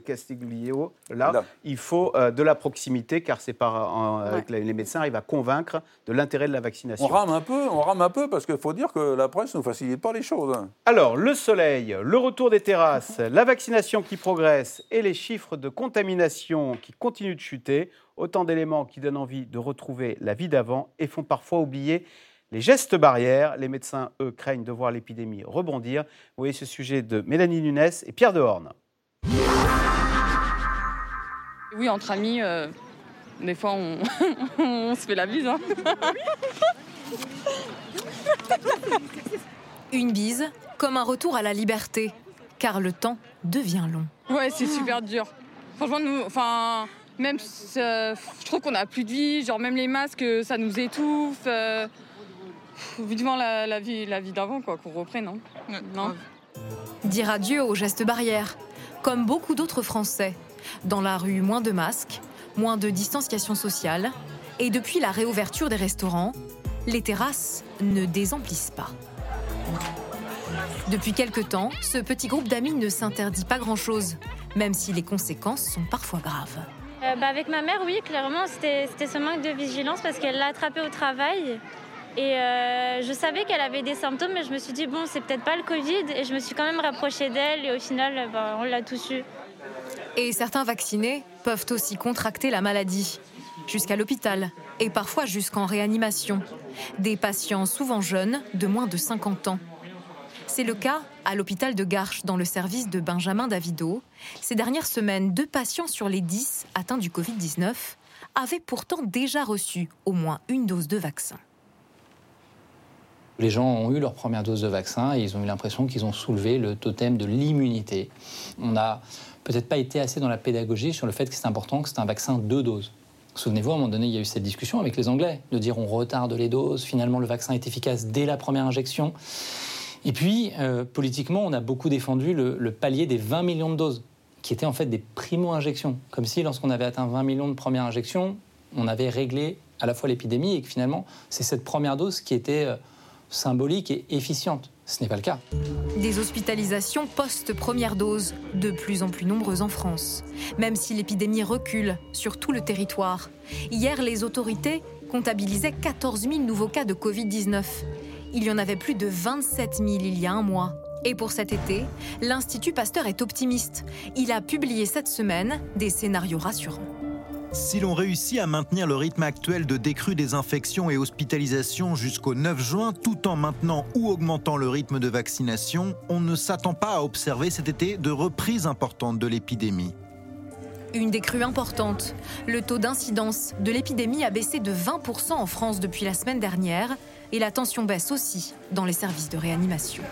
Castiglio. 0.04 0.92
Là, 1.10 1.44
il 1.64 1.76
faut 1.76 2.12
de 2.14 2.42
la 2.42 2.54
proximité 2.54 3.22
car 3.22 3.40
c'est 3.40 3.52
par 3.52 4.24
avec 4.26 4.50
les 4.50 4.72
médecins 4.72 5.00
arrivent 5.00 5.16
à 5.16 5.20
convaincre 5.20 5.82
de 6.06 6.12
l'intérêt 6.12 6.48
de 6.48 6.52
la 6.52 6.60
vaccination. 6.60 7.06
On 7.06 7.08
rame 7.08 7.30
un 7.30 7.40
peu, 7.40 7.68
on 7.68 7.80
rame 7.80 8.02
un 8.02 8.10
peu 8.10 8.28
parce 8.28 8.46
que 8.46 8.49
il 8.50 8.58
faut 8.58 8.72
dire 8.72 8.92
que 8.92 9.14
la 9.14 9.28
presse 9.28 9.54
ne 9.54 9.62
facilite 9.62 10.00
pas 10.00 10.12
les 10.12 10.22
choses. 10.22 10.56
Alors, 10.86 11.16
le 11.16 11.34
soleil, 11.34 11.96
le 12.02 12.16
retour 12.18 12.50
des 12.50 12.60
terrasses, 12.60 13.18
la 13.18 13.44
vaccination 13.44 14.02
qui 14.02 14.16
progresse 14.16 14.84
et 14.90 15.02
les 15.02 15.14
chiffres 15.14 15.56
de 15.56 15.68
contamination 15.68 16.76
qui 16.82 16.92
continuent 16.92 17.34
de 17.34 17.40
chuter, 17.40 17.90
autant 18.16 18.44
d'éléments 18.44 18.84
qui 18.84 19.00
donnent 19.00 19.16
envie 19.16 19.46
de 19.46 19.58
retrouver 19.58 20.16
la 20.20 20.34
vie 20.34 20.48
d'avant 20.48 20.92
et 20.98 21.06
font 21.06 21.22
parfois 21.22 21.60
oublier 21.60 22.04
les 22.52 22.60
gestes 22.60 22.96
barrières. 22.96 23.56
Les 23.56 23.68
médecins, 23.68 24.10
eux, 24.20 24.30
craignent 24.30 24.64
de 24.64 24.72
voir 24.72 24.90
l'épidémie 24.90 25.42
rebondir. 25.44 26.02
Vous 26.02 26.42
voyez 26.42 26.52
ce 26.52 26.66
sujet 26.66 27.02
de 27.02 27.22
Mélanie 27.26 27.62
Nunes 27.62 27.90
et 28.06 28.12
Pierre 28.12 28.32
Dehorne. 28.32 28.72
Oui, 31.76 31.88
entre 31.88 32.10
amis, 32.10 32.42
euh, 32.42 32.66
des 33.40 33.54
fois, 33.54 33.72
on, 33.72 34.94
se 34.94 35.06
fait 35.06 35.14
la 35.14 35.26
bise. 35.26 35.46
Hein. 35.46 35.58
Une 39.92 40.12
bise 40.12 40.50
comme 40.78 40.96
un 40.96 41.02
retour 41.02 41.36
à 41.36 41.42
la 41.42 41.52
liberté, 41.52 42.12
car 42.58 42.80
le 42.80 42.92
temps 42.92 43.18
devient 43.44 43.84
long. 43.92 44.06
Ouais, 44.34 44.50
c'est 44.50 44.66
super 44.66 45.02
dur. 45.02 45.26
Franchement, 45.76 46.00
nous, 46.00 46.22
enfin, 46.24 46.86
même, 47.18 47.38
je 47.38 48.44
trouve 48.44 48.60
qu'on 48.60 48.74
a 48.74 48.86
plus 48.86 49.04
de 49.04 49.10
vie. 49.10 49.44
Genre 49.44 49.58
même 49.58 49.76
les 49.76 49.88
masques, 49.88 50.24
ça 50.42 50.56
nous 50.58 50.78
étouffe. 50.78 51.42
Euh, 51.46 51.86
vivement 52.98 53.36
la, 53.36 53.80
vie, 53.80 54.06
la 54.06 54.20
vie 54.20 54.32
d'avant, 54.32 54.60
quoi, 54.60 54.76
qu'on 54.78 54.90
reprenne, 54.90 55.24
non, 55.24 55.38
non 55.94 56.14
Dire 57.04 57.30
adieu 57.30 57.62
aux 57.62 57.74
gestes 57.74 58.04
barrières, 58.04 58.56
comme 59.02 59.26
beaucoup 59.26 59.54
d'autres 59.54 59.82
Français. 59.82 60.34
Dans 60.84 61.00
la 61.00 61.18
rue, 61.18 61.40
moins 61.40 61.60
de 61.60 61.72
masques, 61.72 62.20
moins 62.56 62.76
de 62.76 62.90
distanciation 62.90 63.54
sociale, 63.54 64.10
et 64.58 64.70
depuis 64.70 65.00
la 65.00 65.10
réouverture 65.10 65.68
des 65.68 65.76
restaurants, 65.76 66.32
les 66.86 67.02
terrasses 67.02 67.64
ne 67.80 68.04
désemplissent 68.04 68.72
pas. 68.74 68.90
Depuis 70.88 71.12
quelque 71.12 71.40
temps, 71.40 71.70
ce 71.80 71.98
petit 71.98 72.26
groupe 72.26 72.48
d'amis 72.48 72.72
ne 72.72 72.88
s'interdit 72.88 73.44
pas 73.44 73.58
grand-chose, 73.58 74.16
même 74.56 74.74
si 74.74 74.92
les 74.92 75.02
conséquences 75.02 75.64
sont 75.64 75.84
parfois 75.90 76.18
graves. 76.18 76.58
Euh, 77.02 77.16
bah 77.16 77.28
avec 77.28 77.48
ma 77.48 77.62
mère, 77.62 77.80
oui, 77.84 78.00
clairement, 78.04 78.46
c'était 78.46 79.06
ce 79.06 79.18
manque 79.18 79.42
de 79.42 79.50
vigilance 79.50 80.00
parce 80.00 80.18
qu'elle 80.18 80.36
l'a 80.36 80.46
attrapé 80.46 80.80
au 80.80 80.88
travail. 80.88 81.60
Et 82.16 82.34
euh, 82.34 83.02
je 83.02 83.12
savais 83.12 83.44
qu'elle 83.44 83.60
avait 83.60 83.82
des 83.82 83.94
symptômes, 83.94 84.32
mais 84.34 84.42
je 84.42 84.50
me 84.50 84.58
suis 84.58 84.72
dit, 84.72 84.86
bon, 84.86 85.04
c'est 85.06 85.20
peut-être 85.20 85.44
pas 85.44 85.56
le 85.56 85.62
Covid. 85.62 86.12
Et 86.16 86.24
je 86.24 86.34
me 86.34 86.40
suis 86.40 86.54
quand 86.54 86.64
même 86.64 86.80
rapprochée 86.80 87.30
d'elle, 87.30 87.64
et 87.64 87.76
au 87.76 87.78
final, 87.78 88.28
bah, 88.32 88.56
on 88.58 88.64
l'a 88.64 88.82
tous 88.82 89.10
eu. 89.10 89.22
Et 90.16 90.32
certains 90.32 90.64
vaccinés 90.64 91.22
peuvent 91.44 91.66
aussi 91.70 91.96
contracter 91.96 92.50
la 92.50 92.60
maladie 92.60 93.20
jusqu'à 93.66 93.96
l'hôpital 93.96 94.50
et 94.78 94.90
parfois 94.90 95.26
jusqu'en 95.26 95.66
réanimation. 95.66 96.40
Des 96.98 97.16
patients 97.16 97.66
souvent 97.66 98.00
jeunes, 98.00 98.42
de 98.54 98.66
moins 98.66 98.86
de 98.86 98.96
50 98.96 99.48
ans. 99.48 99.58
C'est 100.46 100.64
le 100.64 100.74
cas 100.74 101.02
à 101.24 101.34
l'hôpital 101.34 101.74
de 101.74 101.84
Garches, 101.84 102.24
dans 102.24 102.36
le 102.36 102.44
service 102.44 102.88
de 102.88 102.98
Benjamin 102.98 103.46
Davido. 103.46 104.02
Ces 104.40 104.54
dernières 104.54 104.86
semaines, 104.86 105.32
deux 105.32 105.46
patients 105.46 105.86
sur 105.86 106.08
les 106.08 106.20
10 106.20 106.66
atteints 106.74 106.98
du 106.98 107.10
Covid-19 107.10 107.74
avaient 108.34 108.60
pourtant 108.60 109.02
déjà 109.02 109.44
reçu 109.44 109.88
au 110.06 110.12
moins 110.12 110.40
une 110.48 110.66
dose 110.66 110.88
de 110.88 110.96
vaccin. 110.96 111.36
Les 113.38 113.48
gens 113.48 113.64
ont 113.64 113.90
eu 113.92 114.00
leur 114.00 114.12
première 114.12 114.42
dose 114.42 114.60
de 114.60 114.68
vaccin 114.68 115.14
et 115.14 115.22
ils 115.22 115.36
ont 115.36 115.42
eu 115.42 115.46
l'impression 115.46 115.86
qu'ils 115.86 116.04
ont 116.04 116.12
soulevé 116.12 116.58
le 116.58 116.76
totem 116.76 117.16
de 117.16 117.24
l'immunité. 117.24 118.10
On 118.60 118.72
n'a 118.72 119.00
peut-être 119.44 119.68
pas 119.68 119.78
été 119.78 119.98
assez 119.98 120.20
dans 120.20 120.28
la 120.28 120.36
pédagogie 120.36 120.92
sur 120.92 121.06
le 121.06 121.12
fait 121.12 121.26
que 121.30 121.34
c'est 121.34 121.46
important 121.46 121.80
que 121.80 121.88
c'est 121.88 122.00
un 122.00 122.04
vaccin 122.04 122.38
de 122.38 122.60
doses. 122.60 122.92
Souvenez-vous, 123.40 123.70
à 123.70 123.74
un 123.74 123.78
moment 123.78 123.88
donné, 123.88 124.06
il 124.06 124.12
y 124.12 124.18
a 124.18 124.20
eu 124.20 124.26
cette 124.26 124.42
discussion 124.42 124.80
avec 124.80 124.98
les 124.98 125.08
Anglais, 125.08 125.40
de 125.50 125.56
dire 125.56 125.78
on 125.78 125.86
retarde 125.86 126.30
les 126.34 126.50
doses, 126.50 126.84
finalement 126.84 127.20
le 127.20 127.26
vaccin 127.26 127.54
est 127.54 127.66
efficace 127.66 128.04
dès 128.04 128.26
la 128.26 128.36
première 128.36 128.66
injection. 128.66 129.14
Et 130.04 130.12
puis, 130.12 130.52
euh, 130.58 130.84
politiquement, 130.84 131.46
on 131.46 131.54
a 131.54 131.60
beaucoup 131.60 131.88
défendu 131.88 132.34
le, 132.34 132.70
palier 132.70 133.06
des 133.06 133.16
20 133.16 133.42
millions 133.42 133.70
de 133.70 133.76
doses, 133.76 134.02
qui 134.42 134.52
étaient 134.52 134.66
en 134.66 134.74
fait 134.74 134.84
des 134.84 135.02
primo-injections. 135.14 135.96
Comme 136.10 136.26
si, 136.26 136.42
lorsqu'on 136.42 136.68
avait 136.68 136.84
atteint 136.84 137.06
20 137.06 137.22
millions 137.22 137.48
de 137.48 137.54
premières 137.54 137.84
injections, 137.84 138.36
on 138.76 138.86
avait 138.86 139.08
réglé 139.08 139.56
à 139.80 139.86
la 139.86 139.94
fois 139.94 140.10
l'épidémie 140.10 140.56
et 140.56 140.60
que 140.60 140.68
finalement, 140.68 141.06
c'est 141.30 141.42
cette 141.42 141.64
première 141.64 141.96
dose 141.96 142.20
qui 142.20 142.34
était 142.34 142.66
euh, 142.66 142.76
symbolique 143.30 143.90
et 143.90 144.04
efficiente. 144.10 144.68
Ce 144.90 145.00
n'est 145.00 145.08
pas 145.08 145.14
le 145.14 145.22
cas. 145.22 145.38
Des 145.98 146.18
hospitalisations 146.18 147.06
post-première 147.06 147.94
dose, 147.94 148.34
de 148.54 148.72
plus 148.72 149.04
en 149.04 149.08
plus 149.08 149.24
nombreuses 149.24 149.62
en 149.62 149.68
France, 149.68 150.24
même 150.58 150.74
si 150.74 150.94
l'épidémie 150.94 151.44
recule 151.44 151.96
sur 152.12 152.38
tout 152.38 152.50
le 152.50 152.60
territoire. 152.60 153.30
Hier, 153.70 154.02
les 154.02 154.24
autorités 154.24 154.82
comptabilisaient 155.08 155.70
14 155.70 156.22
000 156.22 156.38
nouveaux 156.40 156.66
cas 156.66 156.84
de 156.84 156.94
Covid-19. 156.94 157.64
Il 158.34 158.42
y 158.42 158.50
en 158.50 158.58
avait 158.58 158.74
plus 158.74 158.94
de 158.94 159.06
27 159.06 159.76
000 159.76 159.88
il 160.00 160.18
y 160.18 160.26
a 160.26 160.32
un 160.32 160.42
mois. 160.42 160.72
Et 161.04 161.14
pour 161.14 161.30
cet 161.30 161.52
été, 161.52 161.84
l'Institut 162.20 162.72
Pasteur 162.72 163.06
est 163.06 163.22
optimiste. 163.22 163.84
Il 164.16 164.32
a 164.32 164.40
publié 164.40 164.86
cette 164.86 165.08
semaine 165.08 165.60
des 165.76 165.90
scénarios 165.90 166.38
rassurants. 166.38 166.99
Si 167.52 167.80
l'on 167.80 167.94
réussit 167.94 168.38
à 168.38 168.46
maintenir 168.46 168.86
le 168.86 168.94
rythme 168.94 169.24
actuel 169.24 169.66
de 169.66 169.76
décrue 169.76 170.14
des 170.14 170.34
infections 170.34 170.88
et 170.88 170.96
hospitalisations 170.96 171.96
jusqu'au 171.96 172.34
9 172.36 172.60
juin, 172.60 172.92
tout 172.92 173.26
en 173.26 173.34
maintenant 173.34 173.84
ou 173.96 174.08
augmentant 174.08 174.56
le 174.56 174.68
rythme 174.68 175.00
de 175.00 175.08
vaccination, 175.08 175.96
on 176.08 176.20
ne 176.20 176.36
s'attend 176.36 176.74
pas 176.74 176.94
à 176.94 177.02
observer 177.02 177.50
cet 177.50 177.68
été 177.68 177.96
de 177.96 178.10
reprise 178.10 178.68
importante 178.68 179.18
de 179.18 179.26
l'épidémie. 179.26 179.92
Une 180.94 181.10
décrue 181.10 181.42
importante. 181.42 182.14
Le 182.46 182.62
taux 182.62 182.78
d'incidence 182.78 183.54
de 183.58 183.72
l'épidémie 183.72 184.22
a 184.22 184.30
baissé 184.30 184.60
de 184.60 184.72
20% 184.72 185.32
en 185.32 185.46
France 185.46 185.80
depuis 185.80 186.04
la 186.04 186.14
semaine 186.14 186.38
dernière 186.38 186.96
et 187.32 187.40
la 187.40 187.50
tension 187.50 187.82
baisse 187.82 188.12
aussi 188.12 188.54
dans 188.70 188.84
les 188.84 188.92
services 188.92 189.28
de 189.28 189.36
réanimation. 189.36 190.04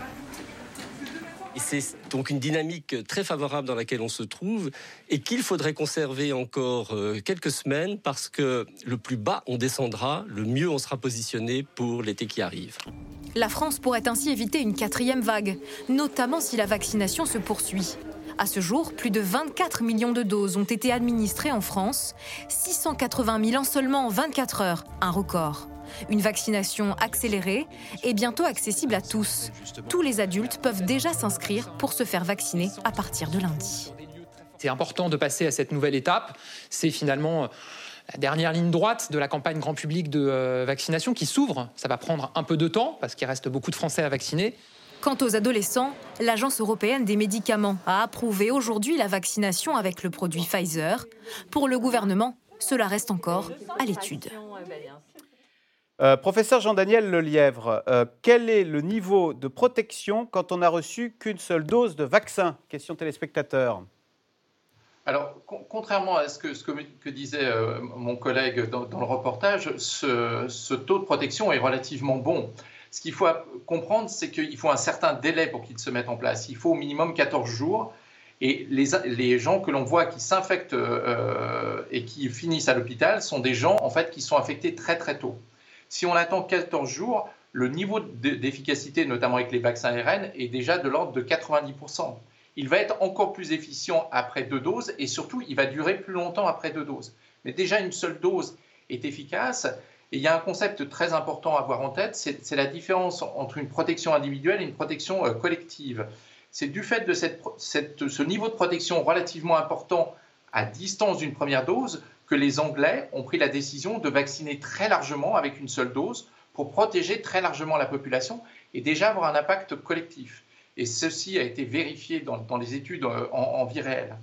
C'est 1.57 1.83
donc 2.11 2.31
une 2.31 2.39
dynamique 2.39 2.97
très 3.07 3.25
favorable 3.25 3.67
dans 3.67 3.75
laquelle 3.75 4.01
on 4.01 4.09
se 4.09 4.23
trouve 4.23 4.71
et 5.09 5.21
qu'il 5.21 5.43
faudrait 5.43 5.75
conserver 5.75 6.33
encore 6.33 6.95
euh, 6.95 7.21
quelques 7.21 7.51
semaines 7.51 7.99
parce 7.99 8.29
que 8.29 8.67
le 8.87 8.97
plus 8.97 9.17
bas 9.17 9.43
on 9.47 9.57
descendra, 9.57 10.25
le 10.29 10.45
mieux 10.45 10.71
on 10.71 10.79
sera 10.79 10.97
positionné 10.97 11.65
pour 11.75 12.03
l'été 12.03 12.27
qui 12.27 12.43
arrive. 12.43 12.77
La 13.35 13.49
France 13.49 13.79
pourrait 13.79 14.09
ainsi 14.09 14.31
éviter 14.31 14.61
une 14.61 14.75
quatrième 14.75 15.21
vague, 15.21 15.59
notamment 15.89 16.41
si 16.41 16.57
la 16.57 16.67
vaccination 16.67 17.27
se 17.27 17.39
poursuit. 17.39 17.97
À 18.39 18.47
ce 18.47 18.61
jour, 18.61 18.93
plus 18.93 19.11
de 19.11 19.21
24 19.21 19.83
millions 19.83 20.13
de 20.13 20.23
doses 20.23 20.57
ont 20.57 20.65
été 20.65 20.93
administrées 20.93 21.51
en 21.51 21.61
France, 21.61 22.15
680 22.49 23.45
000 23.45 23.61
en 23.61 23.65
seulement 23.65 24.09
24 24.09 24.61
heures, 24.61 24.85
un 25.01 25.11
record. 25.11 25.67
Une 26.09 26.21
vaccination 26.21 26.95
accélérée 27.01 27.67
est 28.05 28.15
bientôt 28.15 28.45
accessible 28.45 28.95
à 28.95 29.01
tous. 29.01 29.51
Tous 29.89 30.03
les 30.03 30.21
adultes 30.21 30.61
peuvent 30.63 30.85
déjà 30.85 31.13
s'inscrire 31.13 31.77
pour 31.79 31.93
se 31.93 32.05
faire 32.05 32.23
vacciner 32.23 32.71
à 32.85 32.93
partir 32.93 33.29
de 33.31 33.41
lundi. 33.41 33.93
C'est 34.59 34.69
important 34.69 35.09
de 35.09 35.17
passer 35.17 35.47
à 35.47 35.51
cette 35.51 35.73
nouvelle 35.73 35.97
étape. 35.97 36.39
C'est 36.71 36.91
finalement 36.91 37.45
euh, 37.45 37.49
la 38.13 38.19
dernière 38.19 38.53
ligne 38.53 38.71
droite 38.71 39.11
de 39.11 39.19
la 39.19 39.27
campagne 39.27 39.59
grand 39.59 39.75
public 39.75 40.11
de 40.11 40.21
euh, 40.21 40.65
vaccination 40.65 41.13
qui 41.13 41.27
s'ouvre. 41.27 41.71
Ça 41.75 41.89
va 41.89 41.97
prendre 41.97 42.31
un 42.37 42.45
peu 42.45 42.57
de 42.57 42.69
temps 42.69 42.99
parce 43.01 43.17
qu'il 43.17 43.27
reste 43.27 43.49
beaucoup 43.49 43.73
de 43.73 43.77
Français 43.77 44.03
à 44.03 44.09
vacciner. 44.09 44.57
Quant 45.01 45.17
aux 45.23 45.37
adolescents, 45.37 45.95
l'Agence 46.21 46.61
européenne 46.61 47.05
des 47.05 47.17
médicaments 47.17 47.77
a 47.87 48.03
approuvé 48.03 48.51
aujourd'hui 48.51 48.97
la 48.97 49.07
vaccination 49.07 49.77
avec 49.77 50.03
le 50.03 50.11
produit 50.11 50.43
Pfizer. 50.43 51.07
Pour 51.51 51.69
le 51.69 51.79
gouvernement, 51.79 52.37
cela 52.59 52.89
reste 52.89 53.13
encore 53.13 53.51
à 53.79 53.85
l'étude. 53.85 54.29
Euh, 56.01 56.17
professeur 56.17 56.61
Jean-Daniel 56.61 57.11
Lelièvre, 57.11 57.83
euh, 57.89 58.05
quel 58.23 58.51
est 58.51 58.65
le 58.65 58.81
niveau 58.81 59.35
de 59.35 59.49
protection 59.49 60.27
quand 60.27 60.53
on 60.53 60.59
n'a 60.59 60.69
reçu 60.69 61.15
qu'une 61.19 61.39
seule 61.39 61.65
dose 61.65 61.97
de 61.97 62.05
vaccin? 62.05 62.57
Question 62.69 62.95
téléspectateur. 62.95 63.83
Alors, 65.07 65.35
contrairement 65.47 66.17
à 66.17 66.29
ce 66.29 66.39
que, 66.39 66.55
ce 66.55 66.63
que, 66.65 67.09
disait 67.09 67.45
euh, 67.47 67.79
mon 67.81 68.15
collègue 68.15 68.69
dans, 68.69 68.83
le 68.83 69.05
reportage, 69.07 69.75
ce, 69.79 70.75
taux 70.75 70.99
de 70.99 71.05
protection 71.05 71.51
est 71.51 71.59
relativement 71.59 72.17
bon. 72.17 72.51
Ce 72.91 73.01
qu'il 73.01 73.13
faut 73.13 73.27
comprendre, 73.67 74.09
c'est 74.09 74.31
qu'il 74.31 74.57
faut 74.57 74.71
un 74.71 74.77
certain 74.77 75.13
délai 75.13 75.47
pour 75.49 75.63
qu'il 75.63 75.79
se 75.79 75.91
mette 75.91 76.09
en 76.09 76.17
place. 76.17 76.49
Il 76.49 76.57
faut 76.57 76.71
au 76.71 76.75
minimum 76.75 77.15
14 77.15 77.49
jours. 77.49 77.93
Et 78.41 78.67
les, 78.71 78.91
les 79.05 79.39
gens 79.39 79.61
que 79.61 79.71
l'on 79.73 79.83
voit 79.83 80.07
qui 80.07 80.21
s'infectent 80.21 80.77
et 81.91 82.05
qui 82.05 82.29
finissent 82.29 82.69
à 82.69 82.75
l'hôpital 82.75 83.21
sont 83.21 83.41
des 83.41 83.55
gens 83.55 83.77
en 83.83 83.91
fait 83.91 84.11
qui 84.11 84.21
sont 84.21 84.37
infectés 84.37 84.77
très 84.77 84.97
très 84.97 85.19
tôt. 85.19 85.37
Si 85.89 86.07
on 86.07 86.15
attend 86.15 86.43
14 86.43 86.89
jours, 86.89 87.29
le 87.53 87.69
niveau 87.69 88.01
d'efficacité, 88.01 89.05
notamment 89.07 89.37
avec 89.37 89.51
les 89.51 89.59
vaccins 89.59 89.97
ARN, 89.97 90.31
est 90.37 90.49
déjà 90.49 90.79
de 90.79 90.89
l'ordre 90.89 91.13
de 91.13 91.23
90%. 91.23 92.15
Il 92.57 92.69
va 92.69 92.79
être 92.79 92.97
encore 93.01 93.33
plus 93.33 93.53
efficient 93.53 94.09
après 94.13 94.43
deux 94.43 94.61
doses 94.61 94.93
et 94.99 95.07
surtout, 95.07 95.43
il 95.49 95.57
va 95.57 95.67
durer 95.67 95.99
plus 95.99 96.13
longtemps 96.13 96.47
après 96.47 96.71
deux 96.71 96.85
doses. 96.85 97.15
Mais 97.45 97.53
déjà, 97.53 97.81
une 97.81 97.93
seule 97.93 98.21
dose 98.21 98.57
est 98.91 99.05
efficace. 99.05 99.67
Et 100.11 100.17
il 100.17 100.23
y 100.23 100.27
a 100.27 100.35
un 100.35 100.41
concept 100.41 100.89
très 100.89 101.13
important 101.13 101.57
à 101.57 101.61
avoir 101.61 101.83
en 101.83 101.91
tête, 101.91 102.17
c'est 102.17 102.57
la 102.57 102.67
différence 102.67 103.23
entre 103.23 103.59
une 103.59 103.69
protection 103.69 104.15
individuelle 104.15 104.63
et 104.63 104.65
une 104.65 104.75
protection 104.75 105.27
euh, 105.27 105.33
collective. 105.33 106.07
C'est 106.51 106.69
du 106.69 106.83
fait 106.83 107.07
de 107.07 107.13
ce 107.13 108.23
niveau 108.23 108.49
de 108.49 108.55
protection 108.55 109.03
relativement 109.03 109.59
important 109.59 110.15
à 110.53 110.65
distance 110.65 111.19
d'une 111.19 111.35
première 111.35 111.67
dose 111.67 112.03
que 112.27 112.35
les 112.35 112.61
Anglais 112.61 113.09
ont 113.13 113.23
pris 113.23 113.39
la 113.39 113.49
décision 113.49 113.99
de 113.99 114.09
vacciner 114.09 114.59
très 114.59 114.89
largement 114.89 115.37
avec 115.37 115.61
une 115.61 115.69
seule 115.69 115.93
dose 115.93 116.29
pour 116.53 116.71
protéger 116.71 117.23
très 117.23 117.41
largement 117.41 117.77
la 117.77 117.87
population 117.87 118.43
et 118.75 118.81
déjà 118.81 119.11
avoir 119.11 119.33
un 119.33 119.39
impact 119.39 119.77
collectif. 119.77 120.45
Et 120.77 120.87
ceci 120.87 121.39
a 121.39 121.43
été 121.43 121.65
vérifié 121.65 122.21
dans, 122.21 122.57
les 122.59 122.75
études 122.75 123.05
euh, 123.05 123.29
en, 123.33 123.65
vie 123.65 123.81
réelle. 123.81 124.17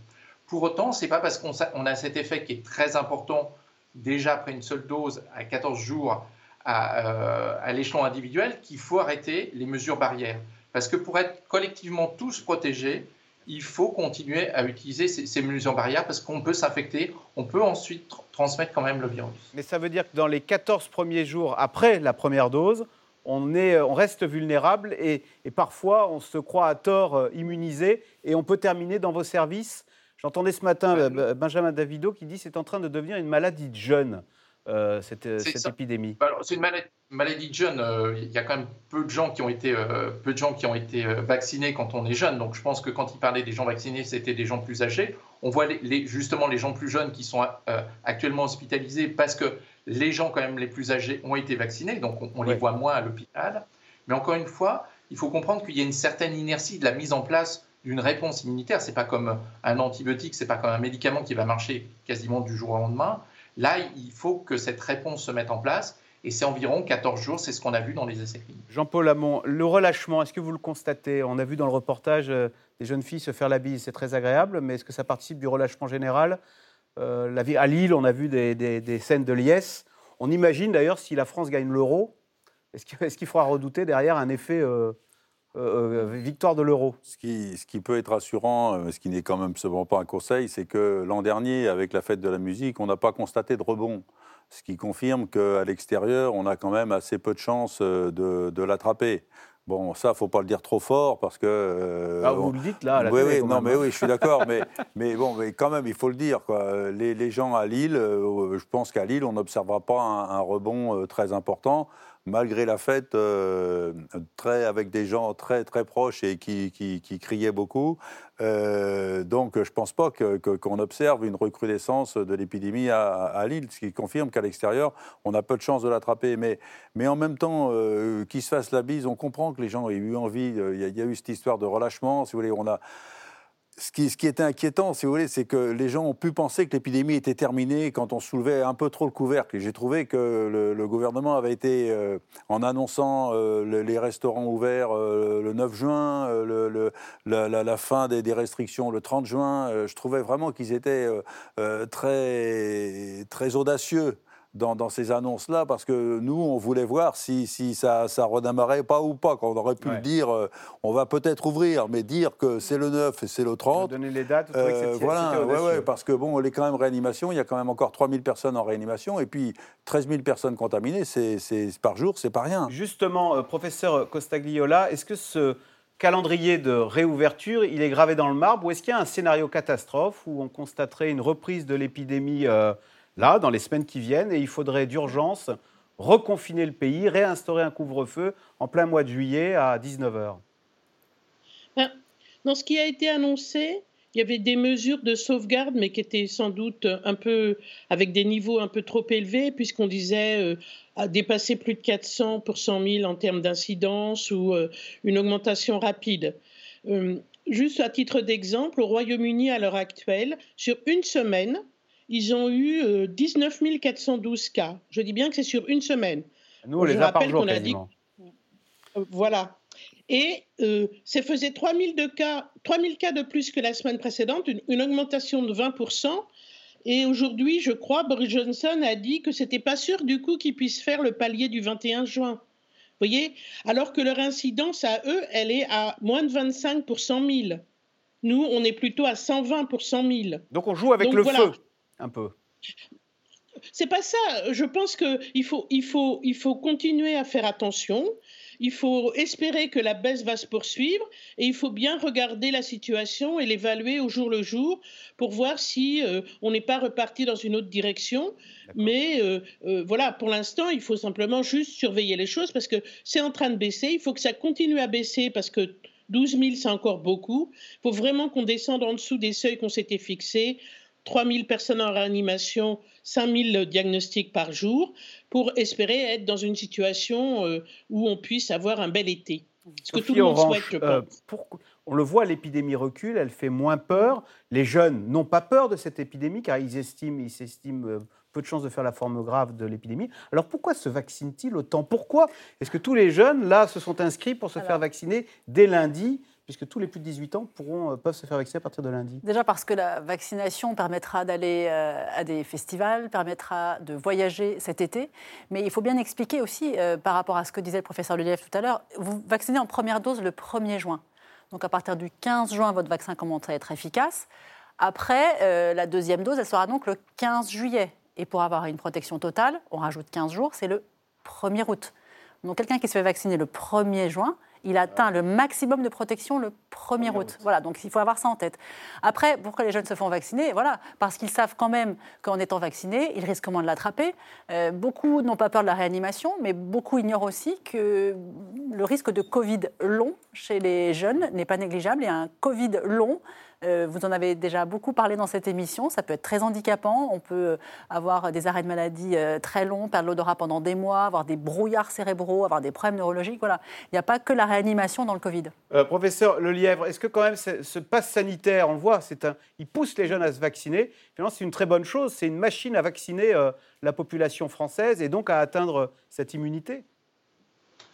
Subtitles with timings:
[0.48, 3.56] Pour autant, ce n'est pas parce qu'on a cet effet qui est très important
[3.95, 6.25] déjà après une seule dose à 14 jours
[6.63, 10.39] à, euh, à l'échelon individuel qu'il faut arrêter les mesures barrières.
[10.73, 13.08] Parce que pour être collectivement tous protégés,
[13.47, 18.12] il faut continuer à utiliser ces, mesures barrières parce qu'on peut s'infecter, on peut ensuite
[18.31, 19.34] transmettre quand même le virus.
[19.53, 22.86] Mais ça veut dire que dans les 14 premiers jours après la première dose,
[23.23, 25.23] on, est, on reste vulnérable et,
[25.55, 29.86] parfois on se croit à tort euh, immunisé et on peut terminer dans vos services.
[30.17, 33.69] J'entendais ce matin euh, Benjamin Davido qui dit c'est en train de devenir une maladie
[33.69, 34.23] de jeunes.
[34.67, 35.28] Euh, cette,
[35.67, 36.65] épidémie bah, C'est une
[37.12, 37.80] maladie, de jeunes.
[37.80, 40.39] Euh, il y a quand même peu de gens qui ont été, euh, peu de
[40.39, 42.39] gens qui ont été vaccinés quand on est jeune.
[42.39, 45.15] Donc je pense que quand il parlait des gens vaccinés, c'était des gens plus âgés.
[45.43, 47.45] On voit les, justement les gens plus jeunes qui sont
[48.04, 51.99] actuellement hospitalisés parce que les gens quand même les plus âgés ont été vaccinés.
[51.99, 53.67] Donc on, les voit moins à l'hôpital.
[54.08, 56.91] Mais encore une fois, il faut comprendre qu'il y a une certaine inertie de la
[56.91, 58.82] mise en place d'une réponse immunitaire.
[58.82, 62.56] C'est pas comme un antibiotique, c'est pas comme un médicament qui va marcher quasiment du
[62.56, 63.21] jour au lendemain.
[63.58, 66.00] Là, il faut que cette réponse se mette en place.
[66.26, 68.65] Et c'est environ 14 jours, c'est ce qu'on a vu dans les essais cliniques.
[68.67, 71.21] Jean-Paul Lamont, le relâchement, est-ce que vous le constatez?
[71.21, 73.91] On a vu dans le reportage euh, des jeunes filles se faire la bise, c'est
[73.91, 76.39] très agréable, mais est-ce que ça participe du relâchement général?
[76.98, 79.86] Euh, À Lille, on a vu des, scènes de liesse.
[80.19, 82.17] On imagine d'ailleurs si la France gagne l'euro,
[82.74, 84.93] est-ce qu'il faudra redouter derrière un effet euh,
[85.57, 86.95] euh, euh, victoire de l'euro.
[87.01, 89.99] Ce qui, ce qui, peut être rassurant, euh, ce qui n'est quand même absolument pas
[89.99, 93.13] un conseil, c'est que l'an dernier, avec la fête de la musique, on n'a pas
[93.13, 94.03] constaté de rebond.
[94.49, 98.11] Ce qui confirme qu'à l'extérieur, on a quand même assez peu de chances de,
[98.49, 99.23] de l'attraper.
[99.65, 102.21] Bon, ça, faut pas le dire trop fort parce que.
[102.23, 102.97] ah, vous le dites là.
[102.97, 104.61] À la oui, oui, non, mais oui, je suis d'accord, mais,
[104.95, 106.91] mais bon, mais quand même, il faut le dire, quoi.
[106.91, 111.07] Les, les gens à Lille, je pense qu'à Lille, on n'observera pas un, un rebond
[111.07, 111.87] très important
[112.25, 113.93] malgré la fête, euh,
[114.35, 117.97] très, avec des gens très très proches et qui, qui, criaient beaucoup.
[118.41, 123.79] Euh, donc je ne pense pas qu'on observe une recrudescence de l'épidémie à, Lille, ce
[123.79, 126.35] qui confirme qu'à l'extérieur, on a peu de chances de l'attraper.
[126.35, 126.59] Mais,
[126.95, 129.89] mais en même temps, euh, qu'ils se fassent la bise, on comprend que les gens
[129.89, 132.51] aient eu envie, il y, y, a eu cette histoire de relâchement, si vous voulez,
[132.51, 132.79] on a
[133.77, 136.71] ce qui, était inquiétant, si vous voulez, c'est que les gens ont pu penser que
[136.71, 139.59] l'épidémie était terminée quand on soulevait un peu trop le couvercle.
[139.59, 145.41] J'ai trouvé que le, gouvernement avait été, euh, en annonçant euh, les restaurants ouverts euh,
[145.41, 146.29] le 9 juin,
[147.25, 151.09] la, fin des, des, restrictions le 30 juin, je trouvais vraiment qu'ils étaient
[151.91, 154.17] très, très audacieux
[154.55, 159.01] dans, ces annonces-là, parce que nous, on voulait voir si, si ça, ça redémarrait pas
[159.01, 159.35] ou pas.
[159.35, 160.49] Quand on aurait pu le dire, euh,
[160.81, 163.89] on va peut-être ouvrir, mais dire que c'est le 9 et c'est le 30.
[163.89, 167.31] Donner les dates, euh, voilà, ouais, ouais, parce que bon, on est quand même réanimation,
[167.31, 170.55] il y a quand même encore 3000 personnes en réanimation, et puis 13 000 personnes
[170.55, 171.37] contaminées, c'est
[171.81, 172.67] par jour, c'est pas rien.
[172.69, 175.57] Justement, euh, professeur Costagliola, est-ce que ce
[175.97, 179.05] calendrier de réouverture, il est gravé dans le marbre ou est-ce qu'il y a un
[179.05, 182.73] scénario catastrophe où on constaterait une reprise de l'épidémie euh,
[183.17, 185.49] là, dans les semaines qui viennent, et il faudrait d'urgence
[185.97, 190.36] reconfiner le pays, réinstaurer un couvre-feu en plein mois de juillet à 19h
[191.75, 191.91] ben,
[192.43, 193.82] Dans ce qui a été annoncé,
[194.13, 197.58] il y avait des mesures de sauvegarde, mais qui étaient sans doute un peu
[197.89, 200.56] avec des niveaux un peu trop élevés, puisqu'on disait
[200.97, 204.69] euh, dépasser plus de 400 pour 100 000 en termes d'incidence ou euh,
[205.04, 206.34] une augmentation rapide.
[206.88, 211.62] Euh, juste à titre d'exemple, au Royaume-Uni à l'heure actuelle, sur une semaine,
[212.09, 214.77] ils ont eu 19 412 cas.
[214.89, 216.23] Je dis bien que c'est sur une semaine.
[216.67, 217.89] Nous, on les a par jour quasiment.
[219.11, 219.57] Voilà.
[220.07, 224.47] Et euh, ça faisait 3000 de cas, 3000 cas de plus que la semaine précédente,
[224.67, 226.09] une, augmentation de 20%.
[226.85, 230.55] Et aujourd'hui, je crois, Boris Johnson a dit que c'était pas sûr du coup qu'ils
[230.55, 232.33] puissent faire le palier du 21 juin.
[232.33, 233.33] Vous voyez?
[233.65, 237.59] Alors que leur incidence à eux, elle est à moins de 25 pour 100 000.
[238.23, 240.41] Nous, on est plutôt à 120 pour 100 000.
[240.51, 241.51] Donc on joue avec le feu,
[241.99, 242.29] un peu.
[243.71, 244.17] C'est pas ça.
[244.51, 248.05] Je pense qu'il faut, il faut, il faut continuer à faire attention
[248.60, 252.62] il faut espérer que la baisse va se poursuivre et il faut bien regarder la
[252.62, 254.79] situation et l'évaluer au jour le jour
[255.17, 258.34] pour voir si euh, on n'est pas reparti dans une autre direction.
[258.75, 262.77] Mais euh, euh, voilà, pour l'instant, il faut simplement juste surveiller les choses parce que
[263.03, 263.89] c'est en train de baisser.
[263.91, 265.75] Il faut que ça continue à baisser parce que
[266.10, 267.51] 12 000, c'est encore beaucoup.
[267.53, 270.60] Il faut vraiment qu'on descende en dessous des seuils qu'on s'était fixés.
[271.05, 274.93] 3 000 personnes en réanimation, 5 000 diagnostics par jour,
[275.29, 279.45] pour espérer être dans une situation euh, où on puisse avoir un bel été.
[279.83, 281.39] Ce que tout le monde souhaite, je euh, pense.
[281.87, 284.23] on le voit, l'épidémie recule, elle fait moins peur.
[284.51, 287.99] Les jeunes n'ont pas peur de cette épidémie car ils estiment, ils s'estiment euh,
[288.31, 290.09] peu de chances de faire la forme grave de l'épidémie.
[290.31, 291.83] Alors pourquoi se vaccinent-ils autant?
[291.83, 292.27] Pourquoi?
[292.59, 296.21] Est-ce que tous les jeunes, là, se sont inscrits pour se faire vacciner dès lundi?
[296.45, 298.84] Puisque tous les plus de 18 ans pourront, euh, peuvent se faire vacciner à partir
[298.84, 303.95] de lundi Déjà parce que la vaccination permettra d'aller euh, à des festivals, permettra de
[303.95, 305.12] voyager cet été.
[305.49, 308.15] Mais il faut bien expliquer aussi, euh, par rapport à ce que disait le professeur
[308.15, 311.01] Lelièvre tout à l'heure, vous vaccinez en première dose le 1er juin.
[311.51, 314.27] Donc à partir du 15 juin, votre vaccin commence à être efficace.
[314.77, 317.93] Après, la deuxième dose, elle sera donc le 15 juillet.
[318.17, 320.84] Et pour avoir une protection totale, on rajoute 15 jours, c'est le
[321.23, 321.93] 1er août.
[322.43, 326.39] Donc quelqu'un qui se fait vacciner le 1er juin, il atteint le maximum de protection
[326.39, 327.38] le 1er août.
[327.41, 328.58] Voilà, donc il faut avoir ça en tête.
[329.01, 332.60] Après, pourquoi les jeunes se font vacciner Voilà, parce qu'ils savent quand même qu'en étant
[332.60, 334.13] vaccinés, ils risquent moins de l'attraper.
[334.51, 338.15] Euh, beaucoup n'ont pas peur de la réanimation, mais beaucoup ignorent aussi que
[338.71, 343.21] le risque de Covid long chez les jeunes n'est pas négligeable et un Covid long
[343.65, 345.89] euh, vous en avez déjà beaucoup parlé dans cette émission.
[345.89, 347.10] Ça peut être très handicapant.
[347.12, 347.58] On peut
[347.89, 351.36] avoir des arrêts de maladie euh, très longs, perdre l'odorat pendant des mois, avoir des
[351.36, 353.39] brouillards cérébraux, avoir des problèmes neurologiques.
[353.39, 353.60] Voilà.
[353.86, 355.43] Il n'y a pas que la réanimation dans le Covid.
[355.73, 359.67] Euh, professeur Lelièvre, est-ce que quand même ce passe sanitaire, on le voit, un, il
[359.67, 360.91] pousse les jeunes à se vacciner.
[361.15, 362.13] Finalement, c'est une très bonne chose.
[362.13, 363.34] C'est une machine à vacciner
[363.82, 366.84] la population française et donc à atteindre cette immunité.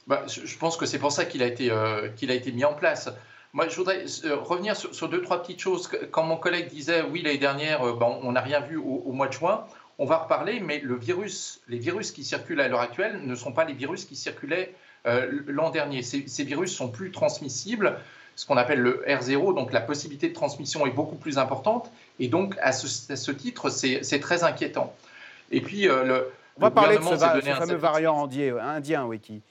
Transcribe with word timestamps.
Bah, 0.07 0.23
je 0.27 0.57
pense 0.57 0.77
que 0.77 0.85
c'est 0.85 0.99
pour 0.99 1.11
ça 1.11 1.25
qu'il 1.25 1.43
a, 1.43 1.47
été, 1.47 1.71
qu'il 2.15 2.31
a 2.31 2.33
été 2.33 2.51
mis 2.51 2.65
en 2.65 2.73
place. 2.73 3.09
Moi, 3.53 3.67
je 3.67 3.75
voudrais 3.75 4.05
euh, 4.23 4.37
revenir 4.37 4.75
sur, 4.75 5.09
deux, 5.09 5.21
trois 5.21 5.41
petites 5.41 5.59
choses. 5.59 5.89
Quand 6.11 6.23
mon 6.23 6.37
collègue 6.37 6.69
disait, 6.69 7.01
oui, 7.01 7.21
l'année 7.21 7.37
dernière, 7.37 7.85
euh, 7.85 7.93
bon, 7.93 8.19
on 8.23 8.31
n'a 8.31 8.41
rien 8.41 8.61
vu 8.61 8.77
au, 8.77 9.11
mois 9.11 9.27
de 9.27 9.33
juin, 9.33 9.65
on 9.99 10.05
va 10.05 10.19
reparler, 10.19 10.61
mais 10.61 10.79
le 10.79 10.95
virus, 10.95 11.61
les 11.67 11.77
virus 11.77 12.11
qui 12.11 12.23
circulent 12.23 12.61
à 12.61 12.69
l'heure 12.69 12.79
actuelle 12.79 13.21
ne 13.25 13.35
sont 13.35 13.51
pas 13.51 13.65
les 13.65 13.73
virus 13.73 14.05
qui 14.05 14.15
circulaient 14.15 14.73
euh, 15.05 15.41
l'an 15.47 15.69
dernier. 15.69 16.01
Ces, 16.01 16.43
virus 16.43 16.73
sont 16.73 16.87
plus 16.87 17.11
transmissibles, 17.11 17.97
ce 18.35 18.45
qu'on 18.45 18.55
appelle 18.55 18.79
le 18.79 19.03
R0, 19.05 19.53
donc 19.53 19.73
la 19.73 19.81
possibilité 19.81 20.29
de 20.29 20.33
transmission 20.33 20.87
est 20.87 20.91
beaucoup 20.91 21.17
plus 21.17 21.37
importante, 21.37 21.91
et 22.19 22.29
donc 22.29 22.55
à 22.61 22.71
ce, 22.71 23.31
titre, 23.31 23.69
c'est 23.69 24.19
très 24.21 24.43
inquiétant. 24.45 24.95
Et 25.51 25.59
puis, 25.59 25.83
le, 25.83 26.31
on 26.57 26.61
va 26.61 26.71
parler 26.71 26.97
de 26.97 27.03
ce, 27.03 27.17
fameux 27.17 27.75
variant 27.75 28.29
indien, 28.61 29.05
oui, 29.05 29.19
qui, 29.19 29.41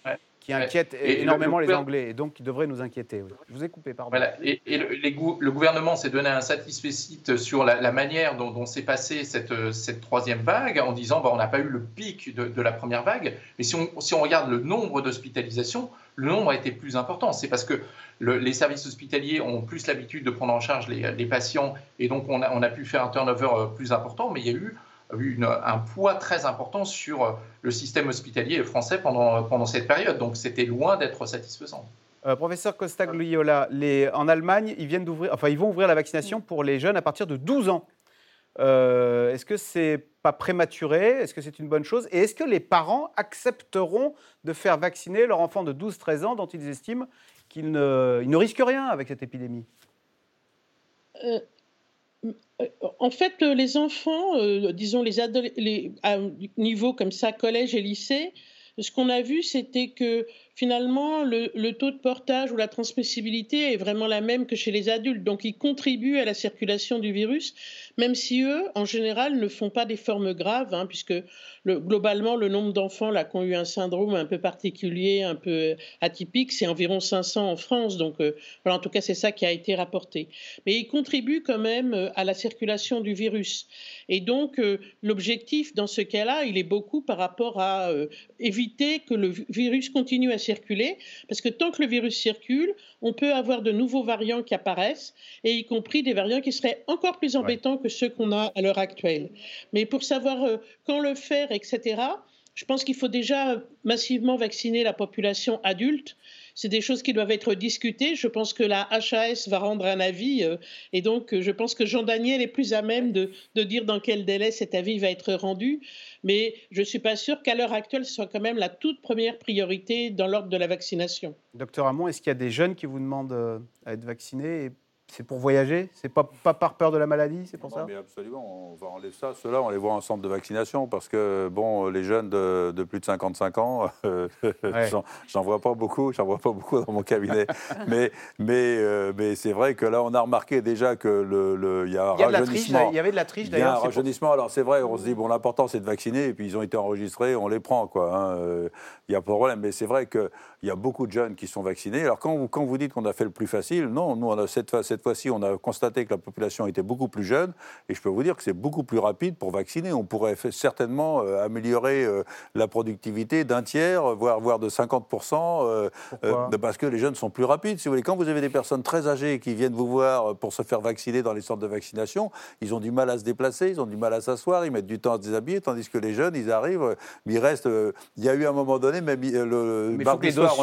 qui 0.51 0.65
inquiète 0.65 0.97
énormément 1.03 1.59
les 1.59 1.73
Anglais 1.73 2.11
et 2.11 2.15
donc 2.15 2.35
qui 2.35 2.43
devrait 2.43 2.67
nous 2.67 2.81
inquiéter. 2.81 3.23
Je 3.49 3.55
vous 3.55 3.65
ai 3.65 3.69
coupé, 3.69 3.95
pardon. 3.95 4.19
Et, 4.43 4.61
le, 4.67 5.51
gouvernement 5.51 5.97
s'est 5.97 6.11
donné 6.11 6.29
un 6.29 6.41
satisfait 6.41 6.91
sur 7.37 7.65
la, 7.65 7.93
manière 7.93 8.37
dont, 8.37 8.67
s'est 8.67 8.83
passée 8.83 9.25
cette, 9.25 9.73
cette, 9.73 10.01
troisième 10.01 10.41
vague 10.41 10.79
en 10.79 10.93
disant 10.93 11.21
bah, 11.21 11.31
on 11.33 11.37
n'a 11.37 11.47
pas 11.47 11.59
eu 11.59 11.69
le 11.69 11.81
pic 11.81 12.35
de, 12.35 12.63
la 12.63 12.73
première 12.73 13.03
vague, 13.03 13.37
mais 13.59 13.65
si 13.65 13.75
on, 13.75 14.01
si 14.01 14.15
on 14.15 14.21
regarde 14.21 14.51
le 14.51 14.61
nombre 14.61 15.01
d'hospitalisations, 15.01 15.91
le 16.17 16.29
nombre 16.29 16.51
a 16.51 16.55
été 16.55 16.71
plus 16.71 16.97
important. 16.97 17.33
C'est 17.33 17.49
parce 17.49 17.65
que 17.65 17.81
les 18.21 18.53
services 18.53 18.87
hospitaliers 18.87 19.41
ont 19.41 19.63
plus 19.63 19.87
l'habitude 19.87 20.25
de 20.25 20.31
prendre 20.31 20.53
en 20.53 20.61
charge 20.61 20.89
les, 20.89 21.27
patients 21.27 21.75
et 21.99 22.09
donc 22.09 22.25
on 22.29 22.43
a, 22.43 22.51
on 22.53 22.63
a 22.63 22.69
pu 22.69 22.85
faire 22.85 23.05
un 23.05 23.09
turnover 23.09 23.49
euh, 23.55 23.67
plus 23.67 23.93
important, 23.93 24.31
mais 24.31 24.41
il 24.41 24.47
y 24.47 24.51
a 24.51 24.53
eu 24.53 24.77
eu 25.19 25.39
un 25.45 25.79
poids 25.79 26.15
très 26.15 26.47
important 26.47 26.85
sur 26.85 27.23
euh, 27.23 27.33
le 27.63 27.71
système 27.71 28.09
hospitalier 28.09 28.63
français 28.63 29.01
pendant, 29.01 29.43
pendant 29.45 29.67
cette 29.67 29.87
période. 29.87 30.19
Donc 30.19 30.37
c'était 30.37 30.65
loin 30.65 30.97
d'être 30.97 31.27
satisfaisant. 31.27 31.85
Euh, 32.27 32.37
professeur 32.37 32.77
Costa 32.77 33.07
Gliola, 33.07 33.69
les, 33.71 34.11
en 34.11 34.29
Allemagne, 34.29 34.75
ils, 34.79 34.87
viennent 34.87 35.05
d'ouvrir, 35.05 35.33
enfin, 35.33 35.49
ils 35.49 35.59
vont 35.59 35.71
ouvrir 35.71 35.89
la 35.89 35.95
vaccination 35.95 36.41
pour 36.41 36.65
les 36.65 36.79
jeunes 36.79 36.97
à 36.97 37.03
partir 37.03 37.27
de 37.27 37.37
12 37.37 37.71
ans. 37.71 37.87
Euh, 38.59 39.33
est-ce 39.33 39.47
que 39.47 39.57
c'est 39.57 40.07
pas 40.23 40.33
prématuré? 40.33 41.09
Est-ce 41.21 41.33
que 41.33 41.41
c'est 41.41 41.59
une 41.59 41.69
bonne 41.69 41.85
chose? 41.85 42.09
Et 42.11 42.19
est-ce 42.19 42.35
que 42.35 42.45
les 42.45 42.61
parents 42.61 43.11
accepteront 43.17 44.15
de 44.45 44.53
faire 44.53 44.77
vacciner 44.77 45.27
leur 45.27 45.41
enfant 45.41 45.63
de 45.63 45.73
12-13 45.73 46.25
ans 46.25 46.35
dont 46.35 46.47
ils 46.47 46.69
estiment 46.69 47.07
qu'ils 47.49 47.71
ne, 47.71 48.23
ne 48.25 48.37
risquent 48.37 48.63
rien 48.65 48.87
avec 48.87 49.09
cette 49.09 49.23
épidémie? 49.23 49.65
En 52.99 53.11
fait, 53.11 53.41
les 53.43 53.77
enfants, 53.77 54.37
euh, 54.37 54.73
disons 54.73 55.03
les, 55.03 55.17
les, 55.57 55.93
à 56.03 56.19
niveau 56.57 56.93
comme 56.93 57.13
ça, 57.13 57.33
collège 57.33 57.75
et 57.75 57.81
lycée, 57.81 58.33
ce 58.79 58.91
qu'on 58.91 59.09
a 59.09 59.23
vu, 59.23 59.43
c'était 59.43 59.89
que 59.89 60.27
finalement, 60.55 61.23
le, 61.25 61.71
taux 61.73 61.91
de 61.91 61.99
portage 61.99 62.53
ou 62.53 62.57
la 62.57 62.69
transmissibilité 62.69 63.73
est 63.73 63.77
vraiment 63.77 64.07
la 64.07 64.21
même 64.21 64.47
que 64.47 64.57
chez 64.57 64.71
les 64.71 64.89
adultes. 64.89 65.25
Donc, 65.25 65.45
ils 65.45 65.57
contribuent 65.57 66.19
à 66.19 66.25
la 66.25 66.35
circulation 66.35 66.99
du 66.99 67.13
virus, 67.13 67.55
même 67.97 68.15
si 68.15 68.43
eux, 68.43 68.65
en 68.75 68.85
général, 68.85 69.39
ne 69.39 69.49
font 69.49 69.71
pas 69.71 69.85
des 69.85 69.97
formes 69.97 70.33
graves, 70.35 70.75
hein, 70.75 70.87
puisque 70.87 71.15
globalement, 71.67 72.37
le 72.37 72.49
nombre 72.49 72.73
d'enfants 72.73 73.11
qui 73.13 73.37
ont 73.37 73.43
eu 73.43 73.55
un 73.55 73.65
syndrome 73.65 74.15
un 74.15 74.25
peu 74.25 74.39
particulier, 74.39 75.23
un 75.23 75.35
peu 75.35 75.77
atypique, 76.01 76.53
c'est 76.53 76.67
environ 76.67 77.01
500 77.01 77.51
en 77.51 77.57
France. 77.57 77.97
Donc, 77.97 78.21
euh, 78.21 78.33
voilà, 78.65 78.79
en 78.79 78.81
tout 78.81 78.89
cas, 78.89 79.01
c'est 79.01 79.15
ça 79.15 79.33
qui 79.33 79.45
a 79.45 79.53
été 79.53 79.75
rapporté. 79.75 80.29
Mais 80.67 80.75
ils 80.77 80.87
contribuent 80.87 81.43
quand 81.43 81.59
même 81.59 81.95
euh, 81.95 82.11
à 82.15 82.25
la 82.25 82.35
circulation 82.35 83.01
du 83.01 83.13
virus. 83.13 83.67
Et 84.09 84.21
donc, 84.21 84.59
euh, 84.59 84.79
l'objectif 85.03 85.75
dans 85.75 85.87
ce 85.87 86.01
cas-là, 86.01 86.45
il 86.45 86.57
est 86.57 86.65
beaucoup 86.65 87.03
par 87.03 87.19
rapport 87.19 87.61
à 87.61 87.91
éviter 88.39 89.01
que 89.01 89.15
le 89.15 89.33
virus 89.49 89.91
continue 89.91 90.33
à 90.33 90.39
circuler, 90.39 90.50
parce 91.29 91.41
que 91.41 91.49
tant 91.49 91.71
que 91.71 91.83
le 91.83 91.89
virus 91.89 92.17
circule, 92.17 92.75
on 93.03 93.13
peut 93.13 93.33
avoir 93.33 93.63
de 93.63 93.73
nouveaux 93.73 94.03
variants 94.03 94.43
qui 94.43 94.55
apparaissent, 94.55 95.15
et 95.45 95.53
y 95.53 95.65
compris 95.65 96.03
des 96.03 96.13
variants 96.13 96.41
qui 96.41 96.53
seraient 96.53 96.83
encore 96.87 97.19
plus 97.19 97.37
embêtants 97.37 97.77
que 97.77 97.89
ceux 97.89 98.09
qu'on 98.09 98.33
a 98.33 98.53
à 98.55 98.63
l'heure 98.63 98.79
actuelle. 98.79 99.31
Mais 99.73 99.87
pour 99.87 100.03
savoir 100.03 100.43
euh, 100.45 100.57
quand 100.87 101.01
le 101.01 101.15
faire, 101.15 101.53
etc., 101.53 101.97
je 102.55 102.65
pense 102.65 102.85
qu'il 102.85 102.95
faut 102.95 103.09
déjà 103.09 103.63
massivement 103.85 104.37
vacciner 104.37 104.83
la 104.85 104.93
population 104.93 105.61
adulte 105.63 106.17
c'est 106.55 106.69
des 106.69 106.83
choses 106.83 107.03
qui 107.03 107.15
doivent 107.15 107.31
être 107.31 107.55
discutées. 107.55 108.15
Je 108.15 108.27
pense 108.27 108.53
que 108.53 108.63
la 108.63 108.87
HAS 108.91 109.49
va 109.49 109.59
rendre 109.59 109.87
un 109.87 109.99
avis 110.01 110.45
euh, 110.45 110.57
et 110.93 111.03
donc 111.03 111.33
euh, 111.33 111.41
je 111.41 111.51
pense 111.51 111.75
que 111.75 111.87
Jean 111.87 112.03
Daniel 112.03 112.43
est 112.43 112.49
plus 112.49 112.75
à 112.75 112.83
même 112.83 113.13
de, 113.13 113.31
dire 113.55 113.85
dans 113.87 114.01
quel 114.01 114.25
délai 114.25 114.51
cet 114.51 114.75
avis 114.75 114.99
va 114.99 115.11
être 115.11 115.33
rendu. 115.33 115.81
Mais 116.23 116.55
je 116.71 116.81
ne 116.81 116.85
suis 116.85 116.99
pas 116.99 117.17
sûre 117.17 117.43
qu'à 117.43 117.55
l'heure 117.55 117.73
actuelle, 117.73 118.05
ce 118.05 118.13
soit 118.13 118.27
quand 118.27 118.41
même 118.41 118.59
la 118.59 118.69
toute 118.69 119.01
première 119.01 119.39
priorité 119.39 120.11
dans 120.11 120.27
l'ordre 120.27 120.49
de 120.49 120.57
la 120.57 120.67
vaccination. 120.67 121.35
Docteur 121.55 121.87
Hamon, 121.87 122.09
est-ce 122.09 122.21
qu'il 122.21 122.29
y 122.29 122.33
a 122.33 122.35
des 122.35 122.51
jeunes 122.51 122.75
qui 122.75 122.85
vous 122.85 122.99
demandent 122.99 123.33
euh, 123.33 123.59
à 123.87 123.95
être 123.95 124.05
vaccinés 124.05 124.71
c'est 125.11 125.25
pour 125.25 125.39
voyager? 125.39 125.91
C'est 125.95 126.09
pas, 126.09 126.29
pas 126.43 126.55
par 126.55 126.75
peur 126.75 126.91
de 126.91 126.99
la 126.99 127.07
maladie, 127.07 127.47
c'est 127.47 127.59
pour 127.59 127.71
ça? 127.71 127.85
mais 127.87 127.97
Absolument, 127.97 128.73
on 128.73 128.75
va 128.75 128.89
enlever 128.89 129.13
ça. 129.13 129.33
Ceux-là, 129.35 129.63
on 129.63 129.71
les 129.71 129.77
voit 129.77 129.93
en 129.93 130.01
centre 130.01 130.23
de 130.23 130.29
vaccination 130.29 130.87
parce 130.87 131.09
que, 131.09 131.49
bon, 131.51 131.89
les 131.89 132.05
jeunes 132.05 132.31
de, 132.31 132.85
plus 132.85 133.01
de 133.01 133.05
55 133.05 133.59
ans, 133.59 133.91
j'en 135.29 135.43
vois 135.43 135.61
pas 135.61 135.75
beaucoup, 135.75 136.13
j'en 136.13 136.25
vois 136.25 136.39
pas 136.39 136.53
beaucoup 136.53 136.81
dans 136.85 136.93
mon 136.93 137.03
cabinet. 137.03 137.47
mais 137.89 138.11
mais, 138.39 138.77
euh, 138.79 139.13
mais 139.17 139.35
c'est 139.35 139.53
vrai 139.53 139.75
que 139.75 139.87
là, 139.87 140.03
on 140.03 140.15
a 140.15 140.21
remarqué 140.21 140.63
déjà 140.63 140.97
que 140.97 141.09
le, 141.09 141.85
il 141.87 141.93
y 141.93 141.99
a 141.99 142.11
un 142.11 142.13
rajeunissement. 142.15 142.91
il 142.91 142.97
y 142.97 142.99
avait 142.99 143.11
de 143.11 143.17
la 143.17 143.25
triche 143.25 143.51
d'ailleurs. 143.51 143.69
Il 143.69 143.71
y 143.71 143.75
a 143.75 143.79
un 143.79 143.83
rajeunissement. 143.83 144.33
Alors 144.33 144.51
c'est 144.51 144.63
vrai, 144.63 144.83
on 144.83 144.97
se 144.97 145.05
dit, 145.05 145.15
bon, 145.15 145.29
l'important 145.29 145.69
c'est 145.69 145.81
de 145.81 145.85
vacciner 145.85 146.27
et 146.27 146.35
puis 146.35 146.47
ils 146.47 146.57
ont 146.57 146.63
été 146.63 146.77
enregistrés, 146.77 147.37
on 147.37 147.49
les 147.49 147.61
prend, 147.61 147.87
quoi. 147.87 148.17
Hein, 148.17 148.37
euh, 148.37 148.69
il 149.09 149.13
n'y 149.13 149.17
a 149.17 149.21
pas 149.21 149.33
de 149.33 149.37
problème. 149.37 149.61
Mais 149.61 149.73
c'est 149.73 149.87
vrai 149.87 150.07
qu'il 150.07 150.31
y 150.63 150.71
a 150.71 150.77
beaucoup 150.77 151.07
de 151.07 151.13
jeunes 151.13 151.35
qui 151.35 151.47
sont 151.47 151.63
vaccinés. 151.63 152.03
Alors 152.03 152.19
quand 152.19 152.35
vous, 152.37 152.49
quand 152.49 152.65
vous 152.65 152.79
dites 152.79 152.93
qu'on 152.93 153.05
a 153.05 153.13
fait 153.13 153.25
le 153.25 153.31
plus 153.31 153.47
facile, 153.47 153.87
non, 153.87 154.17
nous, 154.17 154.29
on 154.29 154.39
a 154.39 154.47
cette, 154.47 154.83
cette 154.83 155.00
cette 155.01 155.05
fois-ci, 155.05 155.31
on 155.31 155.43
a 155.43 155.57
constaté 155.57 156.05
que 156.05 156.11
la 156.11 156.19
population 156.19 156.67
était 156.67 156.83
beaucoup 156.83 157.09
plus 157.09 157.25
jeune, 157.25 157.55
et 157.89 157.95
je 157.95 158.03
peux 158.03 158.11
vous 158.11 158.23
dire 158.23 158.37
que 158.37 158.43
c'est 158.43 158.53
beaucoup 158.53 158.83
plus 158.83 158.99
rapide 158.99 159.35
pour 159.35 159.51
vacciner. 159.51 159.95
On 159.95 160.05
pourrait 160.05 160.37
certainement 160.51 161.23
euh, 161.23 161.43
améliorer 161.43 162.05
euh, 162.05 162.23
la 162.55 162.69
productivité 162.69 163.45
d'un 163.45 163.63
tiers, 163.63 164.15
voire, 164.15 164.41
voire 164.41 164.59
de 164.59 164.69
50%, 164.69 165.91
euh, 166.23 166.59
parce 166.61 166.77
que 166.77 166.85
les 166.85 166.99
jeunes 166.99 167.15
sont 167.15 167.31
plus 167.31 167.45
rapides. 167.45 167.79
Si 167.79 167.89
vous 167.89 167.93
voulez, 167.93 168.03
quand 168.03 168.15
vous 168.15 168.29
avez 168.29 168.43
des 168.43 168.51
personnes 168.51 168.83
très 168.83 169.09
âgées 169.09 169.39
qui 169.39 169.55
viennent 169.55 169.73
vous 169.73 169.87
voir 169.87 170.37
pour 170.37 170.53
se 170.53 170.63
faire 170.63 170.83
vacciner 170.83 171.23
dans 171.23 171.33
les 171.33 171.41
centres 171.41 171.63
de 171.63 171.67
vaccination, 171.67 172.31
ils 172.61 172.75
ont 172.75 172.81
du 172.81 172.91
mal 172.91 173.09
à 173.09 173.19
se 173.19 173.25
déplacer, 173.25 173.71
ils 173.71 173.81
ont 173.81 173.87
du 173.87 173.97
mal 173.97 174.13
à 174.13 174.21
s'asseoir, 174.21 174.67
ils 174.67 174.71
mettent 174.71 174.87
du 174.87 174.99
temps 174.99 175.15
à 175.15 175.17
se 175.17 175.23
déshabiller, 175.23 175.63
tandis 175.63 175.89
que 175.89 175.97
les 175.97 176.13
jeunes, 176.13 176.37
ils 176.37 176.53
arrivent, 176.53 176.95
ils 177.25 177.39
restent. 177.39 177.71
il 178.19 178.25
y 178.25 178.29
a 178.29 178.35
eu 178.35 178.45
un 178.45 178.53
moment 178.53 178.79
donné, 178.79 179.01
même 179.01 179.19
le 179.23 179.97
mardi, 180.05 180.31
soir, 180.31 180.55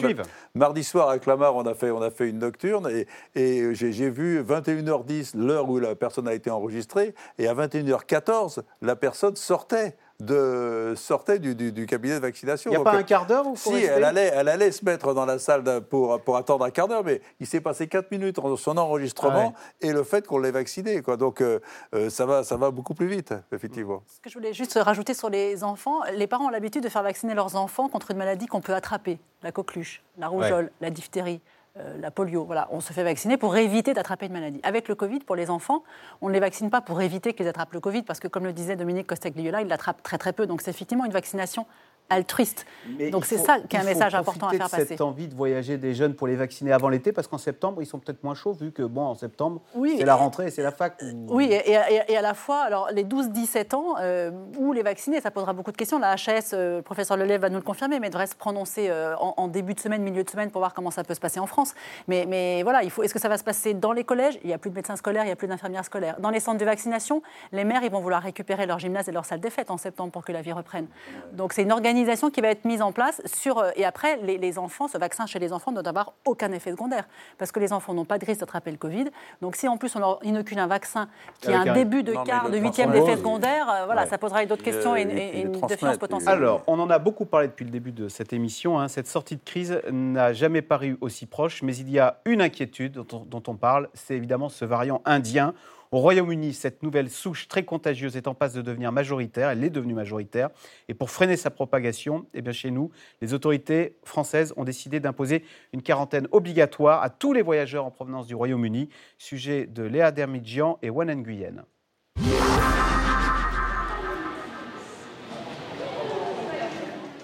mardi 0.54 0.84
soir, 0.84 1.10
à 1.10 1.17
Clamart, 1.17 1.56
on 1.56 1.65
a 1.65 1.73
fait, 1.73 1.89
on 1.89 2.04
a 2.04 2.12
fait 2.12 2.30
une 2.30 2.38
nocturne, 2.38 2.88
et, 2.91 3.08
et 3.34 3.73
j'ai 3.73 4.10
vu 4.12 4.27
21h10, 4.28 5.38
l'heure 5.38 5.70
où 5.70 5.80
la 5.80 5.96
personne 5.96 6.28
a 6.28 6.34
été 6.34 6.50
enregistrée, 6.50 7.13
et 7.38 7.48
à 7.48 7.54
21h14, 7.54 8.62
la 8.82 8.96
personne 8.96 9.36
sortait 9.36 9.96
de, 10.20 10.94
sortait 10.96 11.38
du, 11.38 11.54
du, 11.54 11.86
cabinet 11.86 12.16
de 12.16 12.20
vaccination. 12.20 12.72
Il 12.72 12.76
n'y 12.76 12.82
a 12.82 12.84
pas 12.84 12.96
un 12.96 13.04
quart 13.04 13.28
d'heure 13.28 13.46
Si, 13.56 13.74
elle 13.74 14.04
allait, 14.04 14.32
elle 14.34 14.50
allait 14.50 14.72
se 14.72 14.84
mettre 14.84 15.13
dans 15.13 15.26
la 15.26 15.38
salle 15.38 15.63
pour, 15.82 16.20
pour 16.22 16.38
attendre 16.38 16.66
un 16.66 16.72
quart 16.72 16.88
d'heure, 16.88 17.04
mais 17.04 17.22
il 17.40 17.46
s'est 17.46 17.62
passé 17.62 17.88
4 17.88 18.10
minutes 18.12 18.40
entre 18.40 18.56
son 18.56 18.78
enregistrement 18.78 19.54
ah 19.56 19.60
et 19.82 19.92
le 19.92 20.04
fait 20.04 20.26
qu'on 20.26 20.40
l'ait 20.40 20.52
vacciné. 20.52 21.02
Quoi. 21.02 21.18
Donc 21.18 21.42
euh, 21.42 21.60
euh, 21.94 22.10
ça, 22.10 22.26
va, 22.26 22.44
ça 22.44 22.58
va 22.58 22.72
beaucoup 22.72 22.96
plus 22.96 23.08
vite, 23.08 23.34
effectivement. 23.52 24.02
Ce 24.08 24.20
que 24.20 24.30
je 24.30 24.34
voulais 24.34 24.54
juste 24.54 24.80
rajouter 24.82 25.13
sur 25.13 25.30
les 25.30 25.63
enfants, 25.63 26.02
les 26.13 26.28
parents 26.28 26.46
ont 26.46 26.52
l'habitude 26.52 26.84
de 26.84 26.90
faire 26.90 27.04
vacciner 27.04 27.36
leurs 27.36 27.56
enfants 27.56 27.88
contre 27.88 28.12
une 28.12 28.18
maladie 28.18 28.48
qu'on 28.48 28.62
peut 28.62 28.74
attraper, 28.74 29.20
la 29.44 29.52
coqueluche, 29.52 30.02
la 30.18 30.28
rougeole, 30.28 30.72
la 30.82 30.90
diphtérie. 30.90 31.42
Euh, 31.80 31.98
la 32.00 32.12
polio. 32.12 32.44
Voilà, 32.46 32.68
on 32.72 32.80
se 32.80 32.94
fait 32.94 33.04
vacciner 33.04 33.38
pour 33.38 33.56
éviter 33.56 33.94
d'attraper 33.94 34.28
une 34.28 34.34
maladie. 34.34 34.60
Avec 34.63 34.88
le 34.88 34.96
Covid, 34.96 35.20
pour 35.20 35.36
les 35.36 35.50
enfants, 35.50 35.84
on 36.22 36.30
ne 36.30 36.34
les 36.34 36.40
vaccine 36.40 36.70
pas 36.70 36.82
pour 36.82 37.02
éviter 37.02 37.34
qu'ils 37.34 37.48
attrapent 37.48 37.74
le 37.74 37.80
Covid, 37.80 38.04
parce 38.04 38.20
que 38.20 38.28
comme 38.28 38.46
le 38.46 38.54
disait 38.54 38.76
Dominique 38.76 39.08
Costagliola, 39.08 39.62
ils 39.62 39.68
l'attrapent 39.68 40.02
très 40.02 40.18
très 40.18 40.34
peu. 40.34 40.48
Donc 40.48 40.62
c'est 40.62 40.72
effectivement 40.72 41.06
une 41.06 41.12
vaccination 41.12 41.66
altruiste. 42.10 42.65
Donc 43.12 43.26
c'est 43.26 43.38
ça 43.38 43.60
qui 43.60 43.76
est 43.76 43.80
un 43.80 43.84
message 43.84 44.15
important 44.15 44.48
à 44.48 44.52
faire 44.52 44.70
passer. 44.70 44.86
cette 44.86 45.02
envie 45.02 45.28
de 45.28 45.36
voyager 45.36 45.78
des 45.78 45.93
jeunes 45.93 46.15
pour 46.15 46.28
les 46.28 46.36
vacciner 46.36 46.72
avant 46.72 46.89
l'été, 46.89 47.12
parce 47.12 47.28
qu'en 47.28 47.38
septembre, 47.38 47.82
ils 47.82 47.86
sont 47.86 48.00
peut-être 48.00 48.24
moins 48.24 48.36
chauds, 48.36 48.54
vu 48.54 48.72
que, 48.72 48.84
bon, 48.84 49.02
en 49.02 49.15
septembre, 49.15 49.62
c'est 49.98 50.06
la 50.06 50.15
rentrée, 50.15 50.52
c'est 50.52 50.63
la 50.63 50.72
fac. 50.72 51.02
Oui, 51.28 51.50
et, 51.52 51.76
à 51.76 52.22
la 52.22 52.34
fois, 52.34 52.62
alors 52.62 52.89
les 52.91 53.04
12-17 53.04 53.76
ans, 53.76 53.96
euh, 54.00 54.32
où 54.58 54.74
les 54.74 54.84
vacciner, 54.84 55.22
ça 55.22 55.32
posera 55.32 55.54
beaucoup 55.54 55.72
de 55.72 55.78
questions. 55.78 56.00
La 56.00 56.13
HAS, 56.13 56.52
euh, 56.54 56.78
le 56.78 56.82
professeur 56.82 57.17
Lelev 57.17 57.41
va 57.41 57.50
nous 57.50 57.58
le 57.58 57.62
confirmer, 57.62 58.00
mais 58.00 58.10
devrait 58.10 58.28
se 58.28 58.36
prononcer 58.36 58.88
euh, 58.89 59.15
en, 59.17 59.48
début 59.48 59.74
de 59.74 59.80
semaine, 59.80 60.02
milieu 60.02 60.24
de 60.24 60.30
semaine, 60.30 60.52
pour 60.52 60.62
voir 60.62 60.74
comment 60.74 60.91
ça 60.91 61.04
peut 61.04 61.13
se 61.13 61.20
passer 61.20 61.39
en 61.39 61.48
France. 61.48 61.74
Mais, 62.08 62.26
mais 62.28 62.63
voilà, 62.63 62.84
il 62.84 62.89
faut, 62.89 63.04
est-ce 63.04 63.13
que 63.13 63.20
ça 63.20 63.30
va 63.30 63.38
se 63.38 63.43
passer 63.43 63.74
dans 63.74 63.91
les 63.91 64.04
collèges? 64.04 64.39
Il 64.43 64.48
n'y 64.48 64.54
a 64.54 64.58
plus 64.58 64.70
de 64.70 64.76
médecins 64.76 64.96
scolaires, 64.96 65.24
il 65.24 65.28
n'y 65.28 65.32
a 65.32 65.36
plus 65.36 65.48
d'infirmières 65.48 65.86
scolaires. 65.86 66.20
Dans 66.20 66.30
les 66.30 66.39
centres 66.39 66.60
de 66.60 66.65
vaccination, 66.65 67.22
les 67.52 67.63
maires, 67.63 67.84
ils 67.84 67.91
vont 67.91 68.02
vouloir 68.02 68.22
récupérer 68.22 68.65
leur 68.65 68.80
gymnase 68.80 69.10
et 69.10 69.12
leur 69.12 69.26
salle 69.26 69.39
des 69.39 69.50
fêtes 69.50 69.72
en 69.72 69.78
septembre 69.78 70.12
pour 70.12 70.24
que 70.24 70.32
la 70.32 70.41
vie 70.41 70.54
reprenne. 70.54 70.88
Donc 71.34 71.54
c'est 71.54 71.63
une 71.63 71.72
organisation 71.72 71.96
qui 72.33 72.41
va 72.41 72.49
être 72.49 72.65
mise 72.65 72.81
en 72.81 72.91
place 72.91 73.21
sur. 73.25 73.60
Euh, 73.60 73.69
et 73.75 73.86
après, 73.86 74.17
les, 74.17 74.57
enfants, 74.57 74.88
ce 74.88 74.97
vaccin 74.97 75.25
chez 75.25 75.39
les 75.39 75.53
enfants 75.53 75.71
ne 75.71 75.81
doit 75.81 75.89
avoir 75.89 76.13
aucun 76.25 76.51
effet 76.51 76.71
secondaire. 76.71 77.07
Parce 77.38 77.51
que 77.51 77.60
les 77.60 77.73
enfants 77.73 77.93
n'ont 77.93 78.05
pas 78.05 78.17
de 78.17 78.25
risque 78.25 78.39
d'attraper 78.39 78.71
le 78.71 78.77
Covid. 78.77 79.05
Donc 79.41 79.55
si 79.55 79.67
en 79.67 79.77
plus 79.77 79.95
on 79.95 79.99
leur 79.99 80.19
inocule 80.23 80.60
un 80.60 80.67
vaccin 80.67 81.07
qui 81.41 81.51
a 81.51 81.62
un, 81.62 81.73
début 81.73 82.03
de 82.03 82.13
quart, 82.25 82.49
de 82.49 82.57
huitième 82.57 82.91
d'effet 82.91 83.17
secondaire, 83.17 83.69
euh, 83.69 83.86
voilà, 83.86 84.05
ça 84.05 84.17
posera 84.17 84.45
d'autres 84.45 84.63
questions 84.63 84.95
et, 84.95 85.01
une 85.01 85.60
défiance 85.67 85.97
potentielle. 85.97 86.33
Alors, 86.33 86.63
on 86.67 86.79
en 86.79 86.89
a 86.89 86.99
beaucoup 86.99 87.25
parlé 87.25 87.47
depuis 87.47 87.65
le 87.65 87.71
début 87.71 87.91
de 87.91 88.07
cette 88.07 88.33
émission. 88.33 88.79
Hein. 88.79 88.88
Cette 88.88 89.07
sortie 89.07 89.36
de 89.36 89.43
crise 89.43 89.81
n'a 89.91 90.33
jamais 90.33 90.62
paru 90.62 90.97
aussi 91.01 91.25
proche, 91.25 91.62
mais 91.62 91.75
il 91.75 91.89
y 91.89 91.99
a 91.99 92.19
une 92.25 92.41
inquiétude 92.41 92.93
dont 92.93 93.25
dont 93.25 93.51
on 93.51 93.55
parle, 93.55 93.89
c'est 93.93 94.15
évidemment 94.15 94.49
ce 94.49 94.65
variant 94.65 95.01
indien 95.05 95.53
au 95.91 96.00
Royaume-Uni, 96.00 96.54
cette 96.54 96.84
nouvelle 96.84 97.10
souche 97.10 97.47
très 97.47 97.63
contagieuse 97.63 98.17
est 98.17 98.28
en 98.28 98.34
passe 98.34 98.54
de 98.54 98.62
devenir 98.62 98.91
majoritaire, 98.91 99.50
elle 99.50 99.63
est 99.63 99.69
devenue 99.69 99.93
majoritaire, 99.93 100.50
et 100.88 100.93
pour 100.93 101.10
freiner 101.10 101.38
sa 101.38 101.50
propagation, 101.50 102.26
eh 102.34 102.41
bien 102.41 102.54
chez 102.54 102.71
nous, 102.71 102.91
les 103.21 103.34
autorités 103.34 103.97
françaises 104.04 104.54
ont 104.58 104.63
décidé 104.63 105.00
d'imposer 105.00 105.43
une 105.73 105.82
quarantaine 105.82 106.28
obligatoire 106.32 107.02
à 107.04 107.10
tous 107.10 107.34
les 107.34 107.41
voyageurs 107.41 107.86
en 107.86 107.91
provenance 107.91 108.28
du 108.28 108.36
Royaume-Uni, 108.36 108.89
sujet 109.17 109.65
de 109.65 109.84
Léa 109.84 110.12
Dermidjian 110.12 110.78
et 110.82 110.89
Wan 110.89 111.13
Nguyen. 111.13 111.63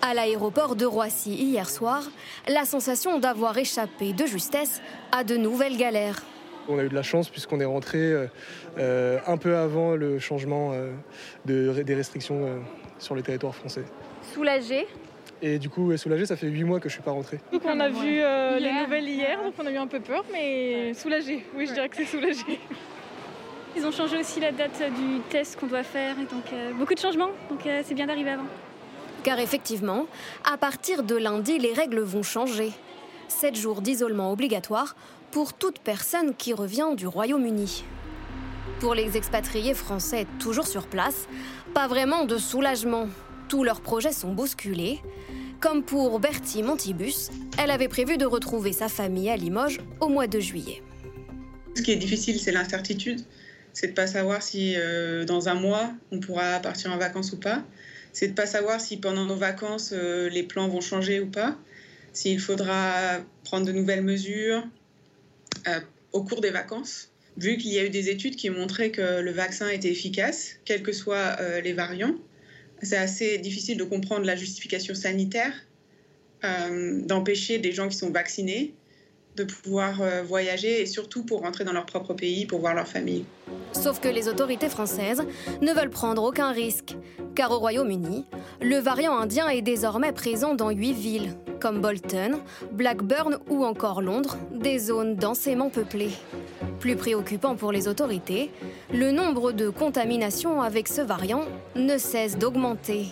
À 0.02 0.14
l'aéroport 0.14 0.76
de 0.76 0.86
Roissy 0.86 1.34
hier 1.34 1.70
soir, 1.70 2.04
la 2.48 2.66
sensation 2.66 3.20
d'avoir 3.20 3.58
échappé 3.58 4.14
de 4.14 4.26
justesse 4.26 4.82
à 5.12 5.24
de 5.24 5.38
nouvelles 5.38 5.78
galères. 5.78 6.22
On 6.68 6.80
a 6.80 6.84
eu 6.84 6.90
de 6.90 6.94
la 6.94 7.04
chance 7.04 7.30
puisqu'on 7.30 7.60
est 7.60 7.66
rentré 7.66 8.00
euh, 8.00 8.28
euh, 8.78 9.20
un 9.28 9.38
peu 9.38 9.58
avant 9.58 9.96
le 9.96 10.20
changement 10.20 10.72
euh, 10.74 10.92
des 11.46 11.96
restrictions 11.96 12.64
sur 13.00 13.16
le 13.16 13.22
territoire 13.22 13.56
français. 13.56 13.84
Soulagé 14.34 14.88
et 15.46 15.60
du 15.60 15.70
coup, 15.70 15.96
soulagé, 15.98 16.26
ça 16.26 16.38
fait 16.38 16.48
huit 16.48 16.64
mois 16.64 16.80
que 16.80 16.88
je 16.88 16.94
suis 16.94 17.02
pas 17.02 17.12
rentré. 17.12 17.38
Donc 17.52 17.64
on 17.66 17.80
a 17.82 17.90
vu 17.90 18.22
les 18.62 18.72
nouvelles 18.82 19.10
hier, 19.10 19.44
donc 19.44 19.54
on 19.60 19.66
a 19.66 19.72
eu 19.72 19.76
un 19.76 19.88
peu 19.88 20.00
peur, 20.00 20.24
mais 20.32 20.94
soulagé. 20.94 21.44
Oui, 21.58 21.66
je 21.68 21.74
dirais 21.74 21.90
que 21.90 21.98
c'est 21.98 22.06
soulagé. 22.06 22.60
Ils 23.76 23.86
ont 23.86 23.92
changé 23.92 24.18
aussi 24.18 24.40
la 24.40 24.54
date 24.54 24.82
du 24.96 25.20
test 25.30 25.60
qu'on 25.60 25.68
doit 25.68 25.84
faire, 25.84 26.16
et 26.18 26.24
donc 26.34 26.46
beaucoup 26.78 26.94
de 26.94 27.00
changements, 27.00 27.32
donc 27.50 27.60
c'est 27.84 27.94
bien 27.94 28.06
d'arriver 28.06 28.30
avant. 28.30 28.46
Car 29.24 29.40
effectivement, 29.40 30.06
à 30.50 30.58
partir 30.58 31.04
de 31.04 31.16
lundi, 31.16 31.60
les 31.60 31.74
règles 31.74 32.00
vont 32.00 32.24
changer. 32.24 32.72
Sept 33.28 33.56
jours 33.56 33.82
d'isolement 33.82 34.32
obligatoire 34.32 34.96
pour 35.34 35.54
toute 35.54 35.80
personne 35.80 36.36
qui 36.36 36.54
revient 36.54 36.90
du 36.96 37.08
Royaume-Uni. 37.08 37.84
Pour 38.80 38.94
les 38.94 39.18
expatriés 39.18 39.74
français 39.74 40.28
toujours 40.38 40.68
sur 40.68 40.86
place, 40.86 41.28
pas 41.74 41.88
vraiment 41.88 42.26
de 42.26 42.38
soulagement. 42.38 43.10
Tous 43.50 43.64
leurs 43.64 43.82
projets 43.82 44.12
sont 44.12 44.32
bousculés. 44.32 45.00
Comme 45.60 45.84
pour 45.84 46.20
Bertie 46.20 46.62
Montibus, 46.62 47.32
elle 47.58 47.72
avait 47.72 47.88
prévu 47.88 48.18
de 48.18 48.26
retrouver 48.26 48.74
sa 48.74 48.90
famille 48.90 49.28
à 49.32 49.36
Limoges 49.36 49.80
au 50.02 50.08
mois 50.08 50.28
de 50.28 50.40
juillet. 50.40 50.84
Ce 51.76 51.82
qui 51.82 51.92
est 51.92 51.98
difficile, 51.98 52.40
c'est 52.40 52.52
l'incertitude. 52.52 53.22
C'est 53.74 53.88
de 53.88 53.92
ne 53.94 53.96
pas 53.96 54.06
savoir 54.06 54.44
si 54.44 54.76
euh, 54.78 55.26
dans 55.26 55.50
un 55.50 55.56
mois, 55.56 55.94
on 56.12 56.20
pourra 56.20 56.60
partir 56.60 56.92
en 56.92 57.00
vacances 57.00 57.34
ou 57.34 57.40
pas. 57.40 57.64
c'est 58.12 58.28
de 58.28 58.32
ne 58.34 58.38
pas 58.38 58.46
savoir 58.46 58.80
si 58.80 58.98
pendant 58.98 59.26
nos 59.26 59.38
vacances, 59.38 59.94
euh, 59.94 60.30
les 60.30 60.44
plans 60.44 60.68
vont 60.68 60.82
changer 60.82 61.22
ou 61.22 61.26
pas, 61.26 61.58
s'il 62.12 62.40
faudra 62.40 63.18
prendre 63.44 63.66
de 63.66 63.72
nouvelles 63.72 64.04
mesures 64.04 64.64
euh, 65.68 65.80
au 66.12 66.24
cours 66.24 66.42
des 66.42 66.52
vacances, 66.52 67.12
vu 67.38 67.58
qu'il 67.58 67.72
y 67.72 67.80
a 67.80 67.86
eu 67.86 67.90
des 67.90 68.10
études 68.10 68.36
qui 68.36 68.50
ont 68.50 68.54
montré 68.54 68.92
que 68.92 69.22
le 69.22 69.32
vaccin 69.32 69.70
était 69.70 69.92
efficace, 69.92 70.58
quels 70.66 70.84
que 70.84 70.92
soient 70.92 71.38
euh, 71.40 71.62
les 71.62 71.74
variants. 71.74 72.16
C'est 72.82 72.98
assez 72.98 73.38
difficile 73.38 73.78
de 73.78 73.84
comprendre 73.84 74.26
la 74.26 74.36
justification 74.36 74.94
sanitaire 74.94 75.54
d'empêcher 77.06 77.58
des 77.58 77.72
gens 77.72 77.88
qui 77.88 77.96
sont 77.96 78.12
vaccinés 78.12 78.74
de 79.36 79.44
pouvoir 79.44 79.96
voyager 80.26 80.82
et 80.82 80.86
surtout 80.86 81.24
pour 81.24 81.42
rentrer 81.42 81.64
dans 81.64 81.74
leur 81.74 81.86
propre 81.86 82.14
pays, 82.14 82.46
pour 82.46 82.60
voir 82.60 82.74
leur 82.74 82.88
famille. 82.88 83.26
Sauf 83.72 84.00
que 84.00 84.08
les 84.08 84.28
autorités 84.28 84.70
françaises 84.70 85.24
ne 85.62 85.74
veulent 85.74 85.90
prendre 85.90 86.24
aucun 86.24 86.52
risque, 86.52 86.96
car 87.36 87.52
au 87.52 87.60
Royaume-Uni, 87.60 88.26
le 88.62 88.78
variant 88.78 89.18
indien 89.18 89.50
est 89.50 89.62
désormais 89.62 90.12
présent 90.12 90.54
dans 90.54 90.70
huit 90.70 90.94
villes, 90.94 91.36
comme 91.60 91.82
Bolton, 91.82 92.40
Blackburn 92.72 93.40
ou 93.50 93.66
encore 93.66 94.02
Londres, 94.02 94.38
des 94.52 94.78
zones 94.78 95.16
densément 95.16 95.70
peuplées. 95.70 96.12
Plus 96.80 96.96
préoccupant 96.96 97.56
pour 97.56 97.72
les 97.72 97.88
autorités, 97.88 98.52
le 98.94 99.12
nombre 99.12 99.52
de 99.52 99.70
contaminations 99.70 100.62
avec 100.62 100.88
ce 100.88 101.02
variant 101.02 101.46
ne 101.76 101.98
cesse 101.98 102.38
d'augmenter. 102.38 103.08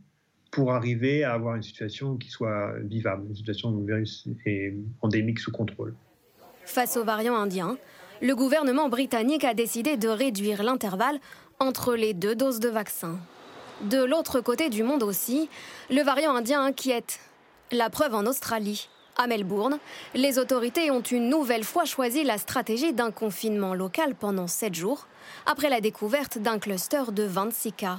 pour 0.50 0.72
arriver 0.72 1.22
à 1.22 1.32
avoir 1.32 1.54
une 1.54 1.62
situation 1.62 2.16
qui 2.16 2.28
soit 2.28 2.74
vivable, 2.80 3.26
une 3.28 3.36
situation 3.36 3.70
où 3.70 3.80
le 3.80 3.86
virus 3.86 4.28
est 4.44 4.74
endémique 5.00 5.38
sous 5.38 5.52
contrôle. 5.52 5.94
Face 6.64 6.96
au 6.96 7.04
variant 7.04 7.36
indien, 7.36 7.78
le 8.20 8.34
gouvernement 8.34 8.88
britannique 8.88 9.44
a 9.44 9.54
décidé 9.54 9.96
de 9.96 10.08
réduire 10.08 10.62
l'intervalle 10.62 11.18
entre 11.58 11.94
les 11.94 12.14
deux 12.14 12.34
doses 12.34 12.60
de 12.60 12.68
vaccin. 12.68 13.18
De 13.82 14.04
l'autre 14.04 14.40
côté 14.40 14.70
du 14.70 14.84
monde 14.84 15.02
aussi, 15.02 15.48
le 15.90 16.02
variant 16.02 16.36
indien 16.36 16.64
inquiète. 16.64 17.18
La 17.72 17.90
preuve 17.90 18.14
en 18.14 18.26
Australie. 18.26 18.88
À 19.16 19.26
Melbourne, 19.26 19.78
les 20.14 20.38
autorités 20.38 20.90
ont 20.92 21.02
une 21.02 21.28
nouvelle 21.28 21.64
fois 21.64 21.84
choisi 21.84 22.22
la 22.22 22.38
stratégie 22.38 22.92
d'un 22.92 23.10
confinement 23.10 23.74
local 23.74 24.14
pendant 24.14 24.46
7 24.46 24.74
jours, 24.74 25.08
après 25.46 25.68
la 25.68 25.80
découverte 25.80 26.38
d'un 26.38 26.60
cluster 26.60 27.02
de 27.10 27.24
26 27.24 27.72
cas. 27.72 27.98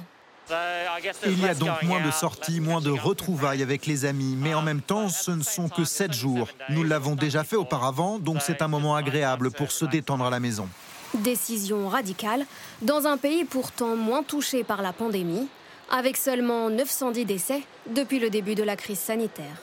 Il 1.26 1.40
y 1.40 1.46
a 1.46 1.54
donc 1.54 1.82
moins 1.82 2.04
de 2.04 2.10
sorties, 2.10 2.60
moins 2.60 2.80
de 2.80 2.90
retrouvailles 2.90 3.62
avec 3.62 3.84
les 3.86 4.06
amis, 4.06 4.36
mais 4.38 4.54
en 4.54 4.62
même 4.62 4.80
temps, 4.80 5.08
ce 5.10 5.30
ne 5.32 5.42
sont 5.42 5.68
que 5.68 5.84
7 5.84 6.14
jours. 6.14 6.48
Nous 6.70 6.82
l'avons 6.82 7.14
déjà 7.14 7.44
fait 7.44 7.56
auparavant, 7.56 8.18
donc 8.18 8.38
c'est 8.40 8.62
un 8.62 8.68
moment 8.68 8.96
agréable 8.96 9.50
pour 9.50 9.70
se 9.70 9.84
détendre 9.84 10.24
à 10.24 10.30
la 10.30 10.40
maison. 10.40 10.66
Décision 11.12 11.88
radicale 11.88 12.46
dans 12.82 13.06
un 13.06 13.18
pays 13.18 13.44
pourtant 13.44 13.96
moins 13.96 14.22
touché 14.22 14.64
par 14.64 14.82
la 14.82 14.92
pandémie, 14.92 15.46
avec 15.90 16.16
seulement 16.16 16.70
910 16.70 17.24
décès 17.24 17.60
depuis 17.86 18.18
le 18.18 18.30
début 18.30 18.54
de 18.54 18.62
la 18.62 18.76
crise 18.76 18.98
sanitaire. 18.98 19.62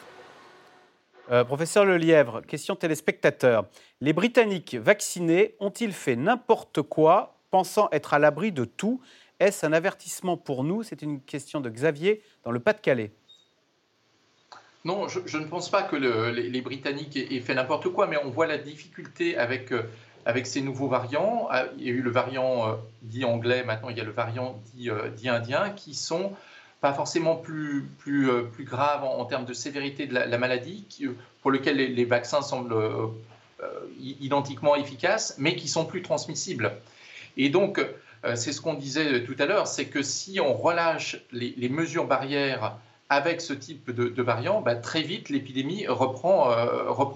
Euh, 1.31 1.43
professeur 1.43 1.85
Lelièvre, 1.85 2.41
question 2.41 2.75
téléspectateur. 2.75 3.65
Les 4.01 4.11
Britanniques 4.11 4.75
vaccinés 4.75 5.55
ont-ils 5.59 5.93
fait 5.93 6.15
n'importe 6.15 6.81
quoi 6.81 7.37
pensant 7.51 7.87
être 7.91 8.13
à 8.13 8.19
l'abri 8.19 8.51
de 8.51 8.65
tout? 8.65 9.01
Est-ce 9.39 9.65
un 9.65 9.73
avertissement 9.73 10.37
pour 10.37 10.63
nous? 10.63 10.83
C'est 10.83 11.01
une 11.01 11.21
question 11.21 11.61
de 11.61 11.69
Xavier 11.69 12.21
dans 12.43 12.51
le 12.51 12.59
Pas-de-Calais. 12.59 13.11
Non, 14.83 15.07
je, 15.07 15.37
ne 15.37 15.45
pense 15.45 15.69
pas 15.69 15.83
que 15.83 15.95
les, 15.95 16.61
Britanniques 16.61 17.15
aient, 17.15 17.39
fait 17.39 17.53
n'importe 17.53 17.89
quoi, 17.89 18.07
mais 18.07 18.17
on 18.23 18.31
voit 18.31 18.47
la 18.47 18.57
difficulté 18.57 19.37
avec, 19.37 19.71
euh, 19.71 19.83
avec 20.25 20.47
ces 20.47 20.61
nouveaux 20.61 20.87
variants. 20.87 21.47
Ah, 21.51 21.65
il 21.77 21.85
y 21.85 21.89
a 21.89 21.91
eu 21.91 22.01
le 22.01 22.11
variant 22.11 22.67
euh, 22.67 22.73
dit 23.01 23.25
anglais, 23.25 23.63
maintenant 23.63 23.89
il 23.89 23.97
y 23.97 24.01
a 24.01 24.03
le 24.03 24.11
variant 24.11 24.59
dit, 24.73 24.89
dit 25.15 25.29
indien, 25.29 25.69
qui 25.71 25.93
sont 25.93 26.33
pas 26.81 26.93
forcément 26.93 27.35
plus, 27.35 27.87
plus, 27.99 28.29
euh, 28.29 28.41
plus 28.41 28.65
grave 28.65 29.03
en, 29.03 29.23
termes 29.25 29.45
de 29.45 29.53
sévérité 29.53 30.07
de 30.07 30.15
la, 30.15 30.37
maladie, 30.37 30.85
euh, 31.03 31.15
pour 31.41 31.51
lequel 31.51 31.77
les, 31.77 32.05
vaccins 32.05 32.41
semblent 32.41 32.73
euh, 32.73 33.07
identiquement 33.99 34.75
efficaces, 34.75 35.35
mais 35.37 35.55
qui 35.55 35.67
sont 35.67 35.85
plus 35.85 36.01
transmissibles. 36.01 36.73
Et 37.37 37.49
donc, 37.49 37.79
c'est 38.35 38.51
ce 38.51 38.61
qu'on 38.61 38.73
disait 38.73 39.23
tout 39.23 39.35
à 39.39 39.45
l'heure, 39.45 39.67
c'est 39.67 39.85
que 39.85 40.01
si 40.03 40.39
on 40.39 40.53
relâche 40.53 41.17
les, 41.31 41.69
mesures 41.69 42.05
barrières 42.05 42.77
avec 43.09 43.39
ce 43.41 43.53
type 43.53 43.89
de, 43.91 44.21
variant, 44.21 44.61
bah, 44.61 44.75
très 44.75 45.01
vite 45.01 45.29
l'épidémie 45.29 45.87
reprend 45.87 46.51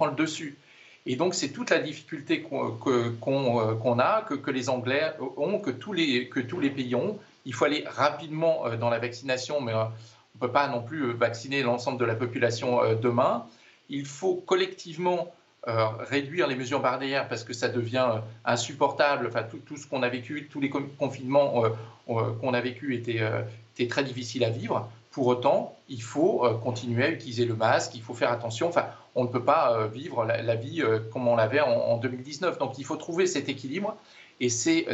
le 0.05 0.15
dessus. 0.15 0.57
Et 1.05 1.15
donc, 1.15 1.35
c'est 1.35 1.49
toute 1.49 1.69
la 1.69 1.79
difficulté 1.79 2.41
qu'on 2.41 3.99
a, 3.99 4.21
que, 4.27 4.33
que, 4.33 4.51
les 4.51 4.69
Anglais 4.69 5.13
ont, 5.37 5.59
que 5.59 5.69
tous 5.69 5.93
les, 5.93 6.29
que 6.29 6.39
tous 6.39 6.59
les 6.59 6.71
pays 6.71 6.95
ont, 6.95 7.19
il 7.45 7.53
faut 7.53 7.65
aller 7.65 7.83
rapidement 7.87 8.65
euh, 8.65 8.75
dans 8.75 8.89
la 8.89 8.99
vaccination, 8.99 9.61
mais 9.61 9.73
euh, 9.73 9.83
on 9.83 9.89
ne 10.35 10.39
peut 10.39 10.51
pas 10.51 10.67
non 10.67 10.81
plus 10.81 11.03
euh, 11.03 11.13
vacciner 11.13 11.61
l'ensemble 11.61 11.99
de 11.99 12.05
la 12.05 12.15
population 12.15 12.79
demain. 13.01 13.45
Il 13.89 14.05
faut 14.05 14.35
collectivement 14.35 15.31
réduire 15.67 16.45
les 16.45 16.55
mesures 16.55 16.79
barrières 16.79 17.27
parce 17.27 17.43
que 17.43 17.51
ça 17.51 17.69
devient 17.69 18.21
insupportable. 18.45 19.25
Enfin, 19.27 19.43
tout, 19.43 19.77
ce 19.77 19.87
qu'on 19.87 20.03
a 20.03 20.09
vécu, 20.09 20.47
tous 20.51 20.59
les 20.59 20.69
confinements 20.69 21.63
qu'on 22.05 22.53
a 22.53 22.61
vécu 22.61 22.93
étaient, 22.95 23.21
étaient, 23.73 23.87
très 23.87 24.03
difficiles 24.03 24.43
à 24.43 24.51
vivre. 24.51 24.87
Pour 25.15 25.27
autant, 25.27 25.73
il 25.87 26.03
faut 26.03 26.45
continuer 26.61 27.05
à 27.05 27.09
utiliser 27.09 27.45
le 27.45 27.55
masque, 27.55 27.95
il 27.95 28.01
faut 28.01 28.13
faire 28.13 28.33
attention. 28.33 28.67
Enfin, 28.67 28.87
on 29.15 29.23
ne 29.23 29.29
peut 29.29 29.45
pas 29.45 29.87
vivre 29.87 30.25
la, 30.25 30.55
vie 30.55 30.83
comme 31.13 31.25
on 31.29 31.37
l'avait 31.37 31.61
en, 31.61 31.71
en, 31.71 31.97
2019. 31.97 32.57
Donc, 32.57 32.77
il 32.77 32.83
faut 32.83 32.97
trouver 32.97 33.25
cet 33.25 33.47
équilibre. 33.47 33.95
Et 34.41 34.49
c'est 34.49 34.85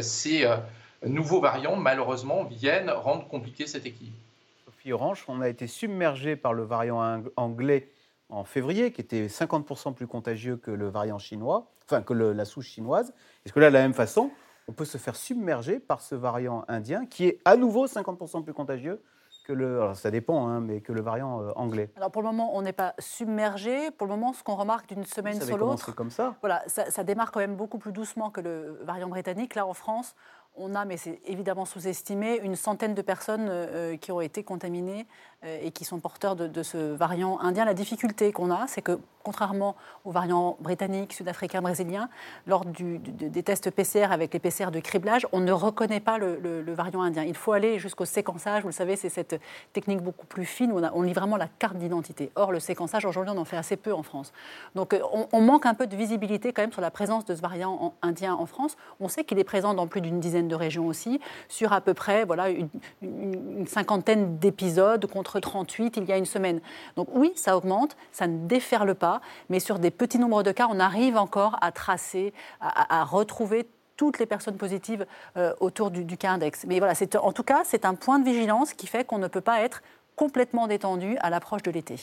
nouveaux 1.04 1.40
variants, 1.40 1.74
malheureusement, 1.74 2.44
viennent 2.44 2.90
rendre 2.90 3.26
compliqué 3.26 3.66
cet 3.66 3.86
équilibre. 3.86 4.16
Sophie 4.64 4.92
Orange, 4.92 5.24
on 5.28 5.40
a 5.40 5.48
été 5.48 5.66
submergé 5.66 6.36
par 6.36 6.54
le 6.54 6.62
variant 6.62 7.22
anglais 7.36 7.88
en 8.28 8.44
février, 8.44 8.92
qui 8.92 9.00
était 9.00 9.26
50% 9.26 9.94
plus 9.94 10.06
contagieux 10.06 10.56
que 10.56 10.70
le 10.70 10.88
variant 10.88 11.18
chinois, 11.18 11.66
enfin 11.84 12.02
que 12.02 12.14
la 12.14 12.44
souche 12.44 12.68
chinoise. 12.68 13.12
Est-ce 13.44 13.52
que 13.52 13.60
là, 13.60 13.68
de 13.68 13.74
la 13.74 13.82
même 13.82 13.94
façon, 13.94 14.30
on 14.68 14.72
peut 14.72 14.84
se 14.84 14.98
faire 14.98 15.16
submerger 15.16 15.80
par 15.80 16.00
ce 16.00 16.14
variant 16.14 16.64
indien, 16.68 17.04
qui 17.06 17.26
est 17.26 17.40
à 17.44 17.56
nouveau 17.56 17.86
50% 17.86 18.44
plus 18.44 18.54
contagieux 18.54 19.02
que 19.52 19.58
le, 19.58 19.80
alors 19.80 19.96
ça 19.96 20.10
dépend, 20.10 20.48
hein, 20.48 20.60
mais 20.60 20.80
que 20.80 20.92
le 20.92 21.02
variant 21.02 21.42
euh, 21.42 21.50
anglais. 21.56 21.90
Alors 21.96 22.10
pour 22.10 22.22
le 22.22 22.28
moment, 22.28 22.56
on 22.56 22.62
n'est 22.62 22.72
pas 22.72 22.94
submergé. 22.98 23.90
Pour 23.90 24.06
le 24.06 24.14
moment, 24.14 24.32
ce 24.32 24.42
qu'on 24.42 24.56
remarque 24.56 24.88
d'une 24.88 25.04
semaine 25.04 25.40
sur 25.40 25.58
l'autre, 25.58 25.92
comme 25.92 26.10
ça. 26.10 26.34
Voilà, 26.40 26.62
ça, 26.66 26.90
ça, 26.90 27.04
démarre 27.04 27.30
quand 27.30 27.40
même 27.40 27.56
beaucoup 27.56 27.78
plus 27.78 27.92
doucement 27.92 28.30
que 28.30 28.40
le 28.40 28.78
variant 28.82 29.08
britannique. 29.08 29.54
Là, 29.54 29.66
en 29.66 29.74
France, 29.74 30.14
on 30.54 30.74
a, 30.74 30.84
mais 30.84 30.96
c'est 30.96 31.20
évidemment 31.26 31.64
sous-estimé, 31.64 32.40
une 32.42 32.56
centaine 32.56 32.94
de 32.94 33.02
personnes 33.02 33.46
euh, 33.48 33.96
qui 33.96 34.12
ont 34.12 34.20
été 34.20 34.44
contaminées 34.44 35.00
euh, 35.00 35.31
et 35.44 35.72
qui 35.72 35.84
sont 35.84 35.98
porteurs 35.98 36.36
de, 36.36 36.62
ce 36.62 36.94
variant 36.94 37.40
indien. 37.40 37.64
La 37.64 37.74
difficulté 37.74 38.32
qu'on 38.32 38.50
a, 38.50 38.66
c'est 38.68 38.82
que 38.82 38.98
contrairement 39.22 39.76
aux 40.04 40.10
variants 40.10 40.56
britanniques, 40.60 41.12
sud-africains, 41.12 41.62
brésiliens, 41.62 42.08
lors 42.46 42.64
des 42.64 43.42
tests 43.42 43.70
PCR 43.70 44.06
avec 44.10 44.32
les 44.32 44.40
PCR 44.40 44.70
de 44.70 44.80
criblage, 44.80 45.26
on 45.32 45.40
ne 45.40 45.52
reconnaît 45.52 46.00
pas 46.00 46.18
le, 46.18 46.62
variant 46.72 47.02
indien. 47.02 47.24
Il 47.24 47.34
faut 47.34 47.52
aller 47.52 47.78
jusqu'au 47.78 48.04
séquençage. 48.04 48.62
Vous 48.62 48.68
le 48.68 48.72
savez, 48.72 48.96
c'est 48.96 49.08
cette 49.08 49.40
technique 49.72 50.00
beaucoup 50.00 50.26
plus 50.26 50.44
fine 50.44 50.72
où 50.72 50.80
on, 50.92 51.02
lit 51.02 51.12
vraiment 51.12 51.36
la 51.36 51.48
carte 51.48 51.76
d'identité. 51.76 52.30
Or, 52.34 52.52
le 52.52 52.60
séquençage, 52.60 53.04
aujourd'hui, 53.04 53.34
on 53.36 53.40
en 53.40 53.44
fait 53.44 53.56
assez 53.56 53.76
peu 53.76 53.92
en 53.92 54.02
France. 54.02 54.32
Donc, 54.74 54.92
euh, 54.92 55.00
on, 55.32 55.40
manque 55.40 55.66
un 55.66 55.74
peu 55.74 55.86
de 55.86 55.96
visibilité 55.96 56.52
quand 56.52 56.62
même 56.62 56.72
sur 56.72 56.80
la 56.80 56.90
présence 56.90 57.24
de 57.24 57.34
ce 57.34 57.40
variant 57.40 57.94
indien 58.02 58.34
en 58.34 58.46
France. 58.46 58.76
On 59.00 59.08
sait 59.08 59.24
qu'il 59.24 59.38
est 59.38 59.44
présent 59.44 59.74
dans 59.74 59.86
plus 59.86 60.00
d'une 60.00 60.20
dizaine 60.20 60.48
de 60.48 60.54
régions 60.54 60.86
aussi, 60.86 61.20
sur 61.48 61.72
à 61.72 61.80
peu 61.80 61.94
près 61.94 62.24
voilà, 62.24 62.48
une, 62.48 62.68
une 63.02 63.66
cinquantaine 63.66 64.38
d'épisodes 64.38 65.04
contre 65.06 65.31
38 65.40 65.96
il 65.96 66.04
y 66.04 66.12
a 66.12 66.16
une 66.16 66.26
semaine. 66.26 66.60
Donc 66.96 67.08
oui, 67.12 67.32
ça 67.36 67.56
augmente, 67.56 67.96
ça 68.12 68.26
ne 68.26 68.46
déferle 68.46 68.94
pas, 68.94 69.20
mais 69.48 69.60
sur 69.60 69.78
des 69.78 69.90
petits 69.90 70.18
nombres 70.18 70.42
de 70.42 70.52
cas, 70.52 70.68
on 70.70 70.80
arrive 70.80 71.16
encore 71.16 71.56
à 71.60 71.72
tracer, 71.72 72.32
à, 72.60 73.04
retrouver 73.04 73.66
toutes 73.96 74.18
les 74.18 74.26
personnes 74.26 74.56
positives 74.56 75.06
euh, 75.36 75.52
autour 75.60 75.90
du, 75.90 76.16
cas 76.16 76.30
index. 76.30 76.64
Mais 76.66 76.78
voilà, 76.78 76.94
en 77.22 77.32
tout 77.32 77.42
cas, 77.42 77.62
c'est 77.64 77.84
un 77.84 77.94
point 77.94 78.18
de 78.18 78.24
vigilance 78.24 78.74
qui 78.74 78.86
fait 78.86 79.04
qu'on 79.04 79.18
ne 79.18 79.28
peut 79.28 79.40
pas 79.40 79.60
être 79.62 79.82
complètement 80.16 80.66
détendu 80.66 81.16
à 81.20 81.30
l'approche 81.30 81.62
de 81.62 81.70
l'été. 81.70 81.96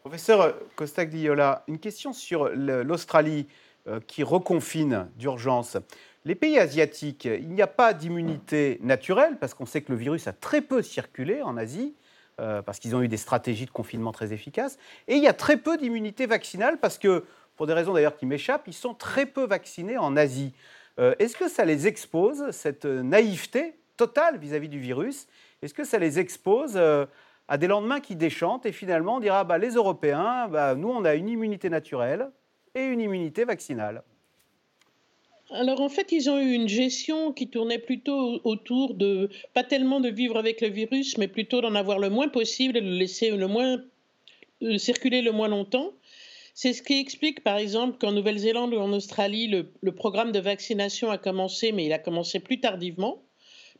Professeur 0.00 0.54
Costagliola, 0.76 1.64
une 1.68 1.78
question 1.78 2.12
sur 2.12 2.48
l'Australie 2.48 3.46
euh, 3.86 4.00
qui 4.06 4.22
reconfine 4.22 5.08
d'urgence. 5.16 5.76
Les 6.24 6.34
pays 6.34 6.58
asiatiques, 6.58 7.24
il 7.24 7.48
n'y 7.48 7.62
a 7.62 7.66
pas 7.66 7.94
d'immunité 7.94 8.78
naturelle 8.82 9.38
parce 9.38 9.54
qu'on 9.54 9.66
sait 9.66 9.82
que 9.82 9.92
le 9.92 9.98
virus 9.98 10.26
a 10.26 10.32
très 10.32 10.60
peu 10.60 10.82
circulé 10.82 11.42
en 11.42 11.56
Asie. 11.56 11.94
Euh, 12.40 12.62
parce 12.62 12.78
qu'ils 12.78 12.94
ont 12.94 13.02
eu 13.02 13.08
des 13.08 13.16
stratégies 13.16 13.66
de 13.66 13.70
confinement 13.72 14.12
très 14.12 14.32
efficaces. 14.32 14.78
Et 15.08 15.16
il 15.16 15.22
y 15.22 15.26
a 15.26 15.32
très 15.32 15.56
peu 15.56 15.76
d'immunité 15.76 16.26
vaccinale 16.26 16.78
parce 16.78 16.96
que, 16.96 17.24
pour 17.56 17.66
des 17.66 17.72
raisons 17.72 17.92
d'ailleurs 17.92 18.16
qui 18.16 18.26
m'échappent, 18.26 18.68
ils 18.68 18.74
sont 18.74 18.94
très 18.94 19.26
peu 19.26 19.44
vaccinés 19.44 19.98
en 19.98 20.16
Asie. 20.16 20.54
Euh, 21.00 21.16
est-ce 21.18 21.36
que 21.36 21.48
ça 21.48 21.64
les 21.64 21.88
expose, 21.88 22.52
cette 22.52 22.84
naïveté 22.84 23.74
totale 23.96 24.38
vis-à-vis 24.38 24.68
du 24.68 24.78
virus? 24.78 25.26
Est-ce 25.62 25.74
que 25.74 25.82
ça 25.82 25.98
les 25.98 26.20
expose 26.20 26.74
euh, 26.76 27.06
à 27.48 27.58
des 27.58 27.66
lendemains 27.66 27.98
qui 27.98 28.14
déchantent 28.14 28.66
et 28.66 28.72
finalement 28.72 29.16
on 29.16 29.20
dira 29.20 29.42
bah, 29.42 29.58
les 29.58 29.70
Européens, 29.70 30.46
bah, 30.46 30.76
nous 30.76 30.90
on 30.90 31.04
a 31.04 31.16
une 31.16 31.28
immunité 31.28 31.68
naturelle 31.68 32.30
et 32.76 32.84
une 32.84 33.00
immunité 33.00 33.44
vaccinale? 33.44 34.04
Alors 35.50 35.80
en 35.80 35.88
fait, 35.88 36.12
ils 36.12 36.28
ont 36.28 36.38
eu 36.38 36.52
une 36.52 36.68
gestion 36.68 37.32
qui 37.32 37.48
tournait 37.48 37.78
plutôt 37.78 38.40
autour 38.44 38.94
de, 38.94 39.30
pas 39.54 39.64
tellement 39.64 40.00
de 40.00 40.10
vivre 40.10 40.36
avec 40.36 40.60
le 40.60 40.68
virus, 40.68 41.16
mais 41.16 41.28
plutôt 41.28 41.60
d'en 41.60 41.74
avoir 41.74 41.98
le 41.98 42.10
moins 42.10 42.28
possible 42.28 42.76
et 42.76 42.80
de 42.80 42.86
le 42.86 42.96
laisser 42.96 43.30
le 43.30 43.46
moins 43.46 43.82
euh, 44.62 44.76
circuler 44.76 45.22
le 45.22 45.32
moins 45.32 45.48
longtemps. 45.48 45.92
C'est 46.52 46.72
ce 46.72 46.82
qui 46.82 46.98
explique, 46.98 47.44
par 47.44 47.56
exemple, 47.56 47.98
qu'en 47.98 48.12
Nouvelle-Zélande 48.12 48.74
ou 48.74 48.78
en 48.78 48.92
Australie, 48.92 49.46
le, 49.46 49.92
programme 49.92 50.32
de 50.32 50.40
vaccination 50.40 51.10
a 51.10 51.16
commencé, 51.16 51.70
mais 51.70 51.86
il 51.86 51.92
a 51.92 52.00
commencé 52.00 52.40
plus 52.40 52.58
tardivement, 52.58 53.22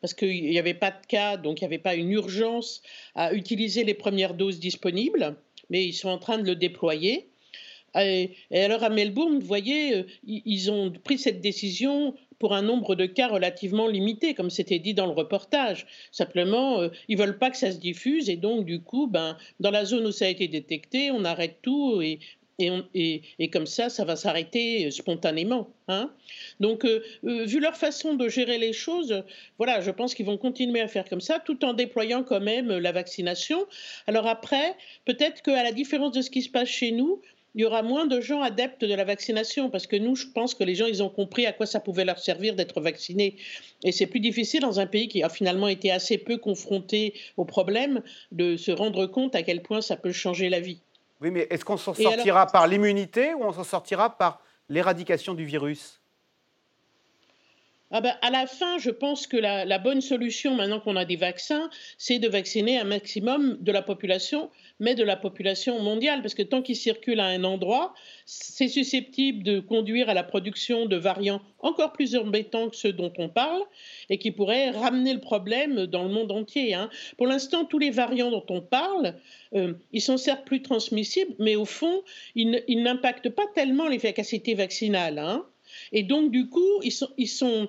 parce 0.01 0.15
qu'il 0.15 0.45
n'y 0.45 0.61
avait 0.61 0.75
pas 0.75 0.93
de 0.93 1.07
cas, 1.09 1.37
donc 1.37 1.61
il 1.61 1.65
n'y 1.65 1.67
avait 1.67 1.79
pas 1.79 1.97
une 1.97 2.13
urgence 2.13 2.83
à 3.17 3.35
utiliser 3.35 3.83
les 3.83 3.95
premières 3.95 4.35
doses 4.35 4.61
disponibles, 4.61 5.37
mais 5.71 5.85
ils 5.85 5.93
sont 5.93 6.09
en 6.09 6.19
train 6.19 6.39
de 6.39 6.45
le 6.45 6.55
déployer. 6.55 7.29
Et, 7.97 8.35
alors 8.53 8.83
à 8.83 8.91
Melbourne, 8.91 9.39
vous 9.39 9.47
voyez, 9.47 9.95
euh, 9.95 10.03
ils 10.27 10.71
ont 10.71 10.91
pris 10.91 11.19
cette 11.19 11.41
décision 11.41 12.15
pour 12.39 12.55
un 12.55 12.63
nombre 12.63 12.95
de 12.95 13.07
cas 13.07 13.29
relativement 13.29 13.89
limité, 13.89 14.35
comme 14.35 14.51
c'était 14.51 14.79
dit 14.79 14.95
dans 14.95 15.07
le 15.07 15.13
reportage. 15.13 15.87
Simplement, 16.13 16.81
euh, 16.81 16.89
ils 17.09 17.19
veulent 17.19 17.39
pas 17.39 17.51
que 17.51 17.57
ça 17.57 17.73
se 17.73 17.79
diffuse 17.79 18.29
et 18.29 18.37
donc 18.37 18.65
du 18.65 18.81
coup, 18.81 19.07
ben, 19.07 19.37
dans 19.61 19.71
la 19.71 19.85
zone 19.85 20.07
où 20.07 20.13
ça 20.13 20.27
a 20.27 20.29
été 20.29 20.47
détecté, 20.49 21.11
on 21.11 21.25
arrête 21.25 21.59
tout 21.63 22.01
et, 22.01 22.21
et, 22.61 23.23
et, 23.39 23.51
comme 23.51 23.67
ça, 23.67 23.89
ça 23.89 24.05
va 24.05 24.17
s'arrêter 24.17 24.87
euh, 24.87 24.91
spontanément. 24.91 25.71
Hein 25.87 26.11
Donc, 26.61 26.85
vu 27.23 27.61
leur 27.61 27.77
façon 27.77 28.15
de 28.15 28.29
gérer 28.29 28.59
les 28.59 28.73
choses, 28.73 29.23
voilà, 29.57 29.81
je 29.81 29.91
pense 29.91 30.15
qu'ils 30.15 30.27
vont 30.27 30.37
continuer 30.37 30.81
à 30.81 30.89
faire 30.89 31.09
comme 31.09 31.21
ça, 31.21 31.39
tout 31.39 31.65
en 31.65 31.73
déployant 31.73 32.25
quand 32.25 32.41
même 32.41 32.77
la 32.77 32.93
vaccination. 32.93 33.65
Alors 34.07 34.27
après, 34.27 34.77
peut-être 35.07 35.41
qu'à 35.41 35.63
la 35.63 35.73
différence 35.73 36.13
de 36.13 36.21
ce 36.21 36.31
qui 36.31 36.43
se 36.43 36.51
passe 36.51 36.69
chez 36.69 36.91
nous, 36.91 37.23
il 37.55 37.63
y 37.63 37.65
aura 37.65 37.83
moins 37.83 38.07
de 38.07 38.21
gens 38.21 38.43
adeptes 38.43 38.85
de 38.85 38.95
la 38.95 39.05
vaccination 39.05 39.71
parce 39.71 39.87
que 39.87 39.97
nous, 39.97 40.15
je 40.15 40.27
pense 40.27 40.55
que 40.55 40.65
les 40.65 40.75
gens, 40.75 40.87
ils 40.87 41.03
ont 41.03 41.09
compris 41.09 41.47
à 41.47 41.53
quoi 41.53 41.67
ça 41.67 41.81
pouvait 41.81 42.05
leur 42.05 42.19
servir 42.19 42.55
d'être 42.55 42.81
vaccinés. 42.81 43.37
Et 43.85 43.93
c'est 43.93 44.07
plus 44.07 44.21
difficile 44.21 44.61
dans 44.61 44.81
un 44.81 44.87
pays 44.87 45.09
qui 45.09 45.23
a 45.23 45.29
finalement 45.29 45.69
été 45.69 45.91
assez 45.91 46.19
peu 46.19 46.37
confronté 46.37 47.15
au 47.37 47.45
problème 47.45 48.03
de 48.33 48.57
se 48.57 48.71
rendre 48.71 49.07
compte 49.07 49.35
à 49.35 49.43
quel 49.43 49.63
point 49.63 49.81
ça 49.81 49.97
peut 49.97 50.13
changer 50.13 50.49
la 50.49 50.61
vie. 50.61 50.81
Oui, 51.21 51.31
mais 51.31 51.47
est-ce 51.51 51.65
qu'on 51.65 51.77
s'en 51.77 51.95
sortira 51.95 52.47
par 52.47 52.67
l'immunité 52.69 53.35
ou 53.35 53.43
on 53.43 53.53
s'en 53.53 53.65
sortira 53.65 54.17
par 54.17 54.41
l'éradication 54.69 55.35
du 55.35 55.45
virus? 55.45 56.01
Ah 57.91 58.03
ben, 58.03 58.15
à 58.21 58.31
la 58.31 58.47
fin, 58.47 58.77
je 58.79 58.91
pense 58.91 59.27
que 59.27 59.39
la, 59.39 59.79
bonne 59.79 60.03
solution, 60.03 60.55
maintenant 60.55 60.79
qu'on 60.79 60.97
a 60.97 61.07
des 61.07 61.17
vaccins, 61.17 61.71
c'est 61.97 62.19
de 62.19 62.29
vacciner 62.29 62.79
un 62.79 62.85
maximum 62.85 63.57
de 63.61 63.73
la 63.73 63.81
population, 63.81 64.51
mais 64.79 64.95
de 64.95 65.03
la 65.03 65.17
population 65.17 65.81
mondiale, 65.81 66.21
parce 66.21 66.35
que 66.35 66.43
tant 66.43 66.61
qu'il 66.61 66.77
circule 66.77 67.19
à 67.19 67.27
un 67.27 67.45
endroit, 67.45 67.95
c'est 68.27 68.69
susceptible 68.69 69.43
de 69.43 69.61
conduire 69.61 70.11
à 70.11 70.15
la 70.15 70.23
production 70.23 70.85
de 70.85 70.97
variants 70.97 71.41
encore 71.61 71.93
plus 71.93 72.15
embêtants 72.15 72.69
que 72.69 72.77
ceux 72.77 72.93
dont 72.93 73.13
on 73.17 73.31
parle, 73.31 73.63
et 74.11 74.19
qui 74.19 74.33
pourraient 74.33 74.69
ramener 74.69 75.15
le 75.15 75.21
problème 75.21 75.87
dans 75.87 76.03
le 76.03 76.11
monde 76.11 76.31
entier. 76.31 76.75
Hein. 76.75 76.91
Pour 77.17 77.27
l'instant, 77.27 77.65
tous 77.65 77.79
les 77.79 77.91
variants 77.91 78.31
dont 78.31 78.47
on 78.51 78.61
parle, 78.61 79.15
euh, 79.55 79.73
ils 79.93 80.03
sont 80.03 80.19
certes 80.19 80.45
plus 80.45 80.61
transmissibles, 80.61 81.35
mais 81.39 81.57
au 81.57 81.65
fond, 81.65 82.03
ils, 82.35 82.83
n'impactent 82.83 83.31
pas 83.31 83.47
tellement 83.55 83.89
l'efficacité 83.89 84.55
vaccinale. 84.55 85.19
Hein. 85.19 85.47
Et 85.93 86.03
donc, 86.03 86.31
du 86.31 86.49
coup, 86.49 86.83
ils 86.83 86.93
sont, 86.93 87.69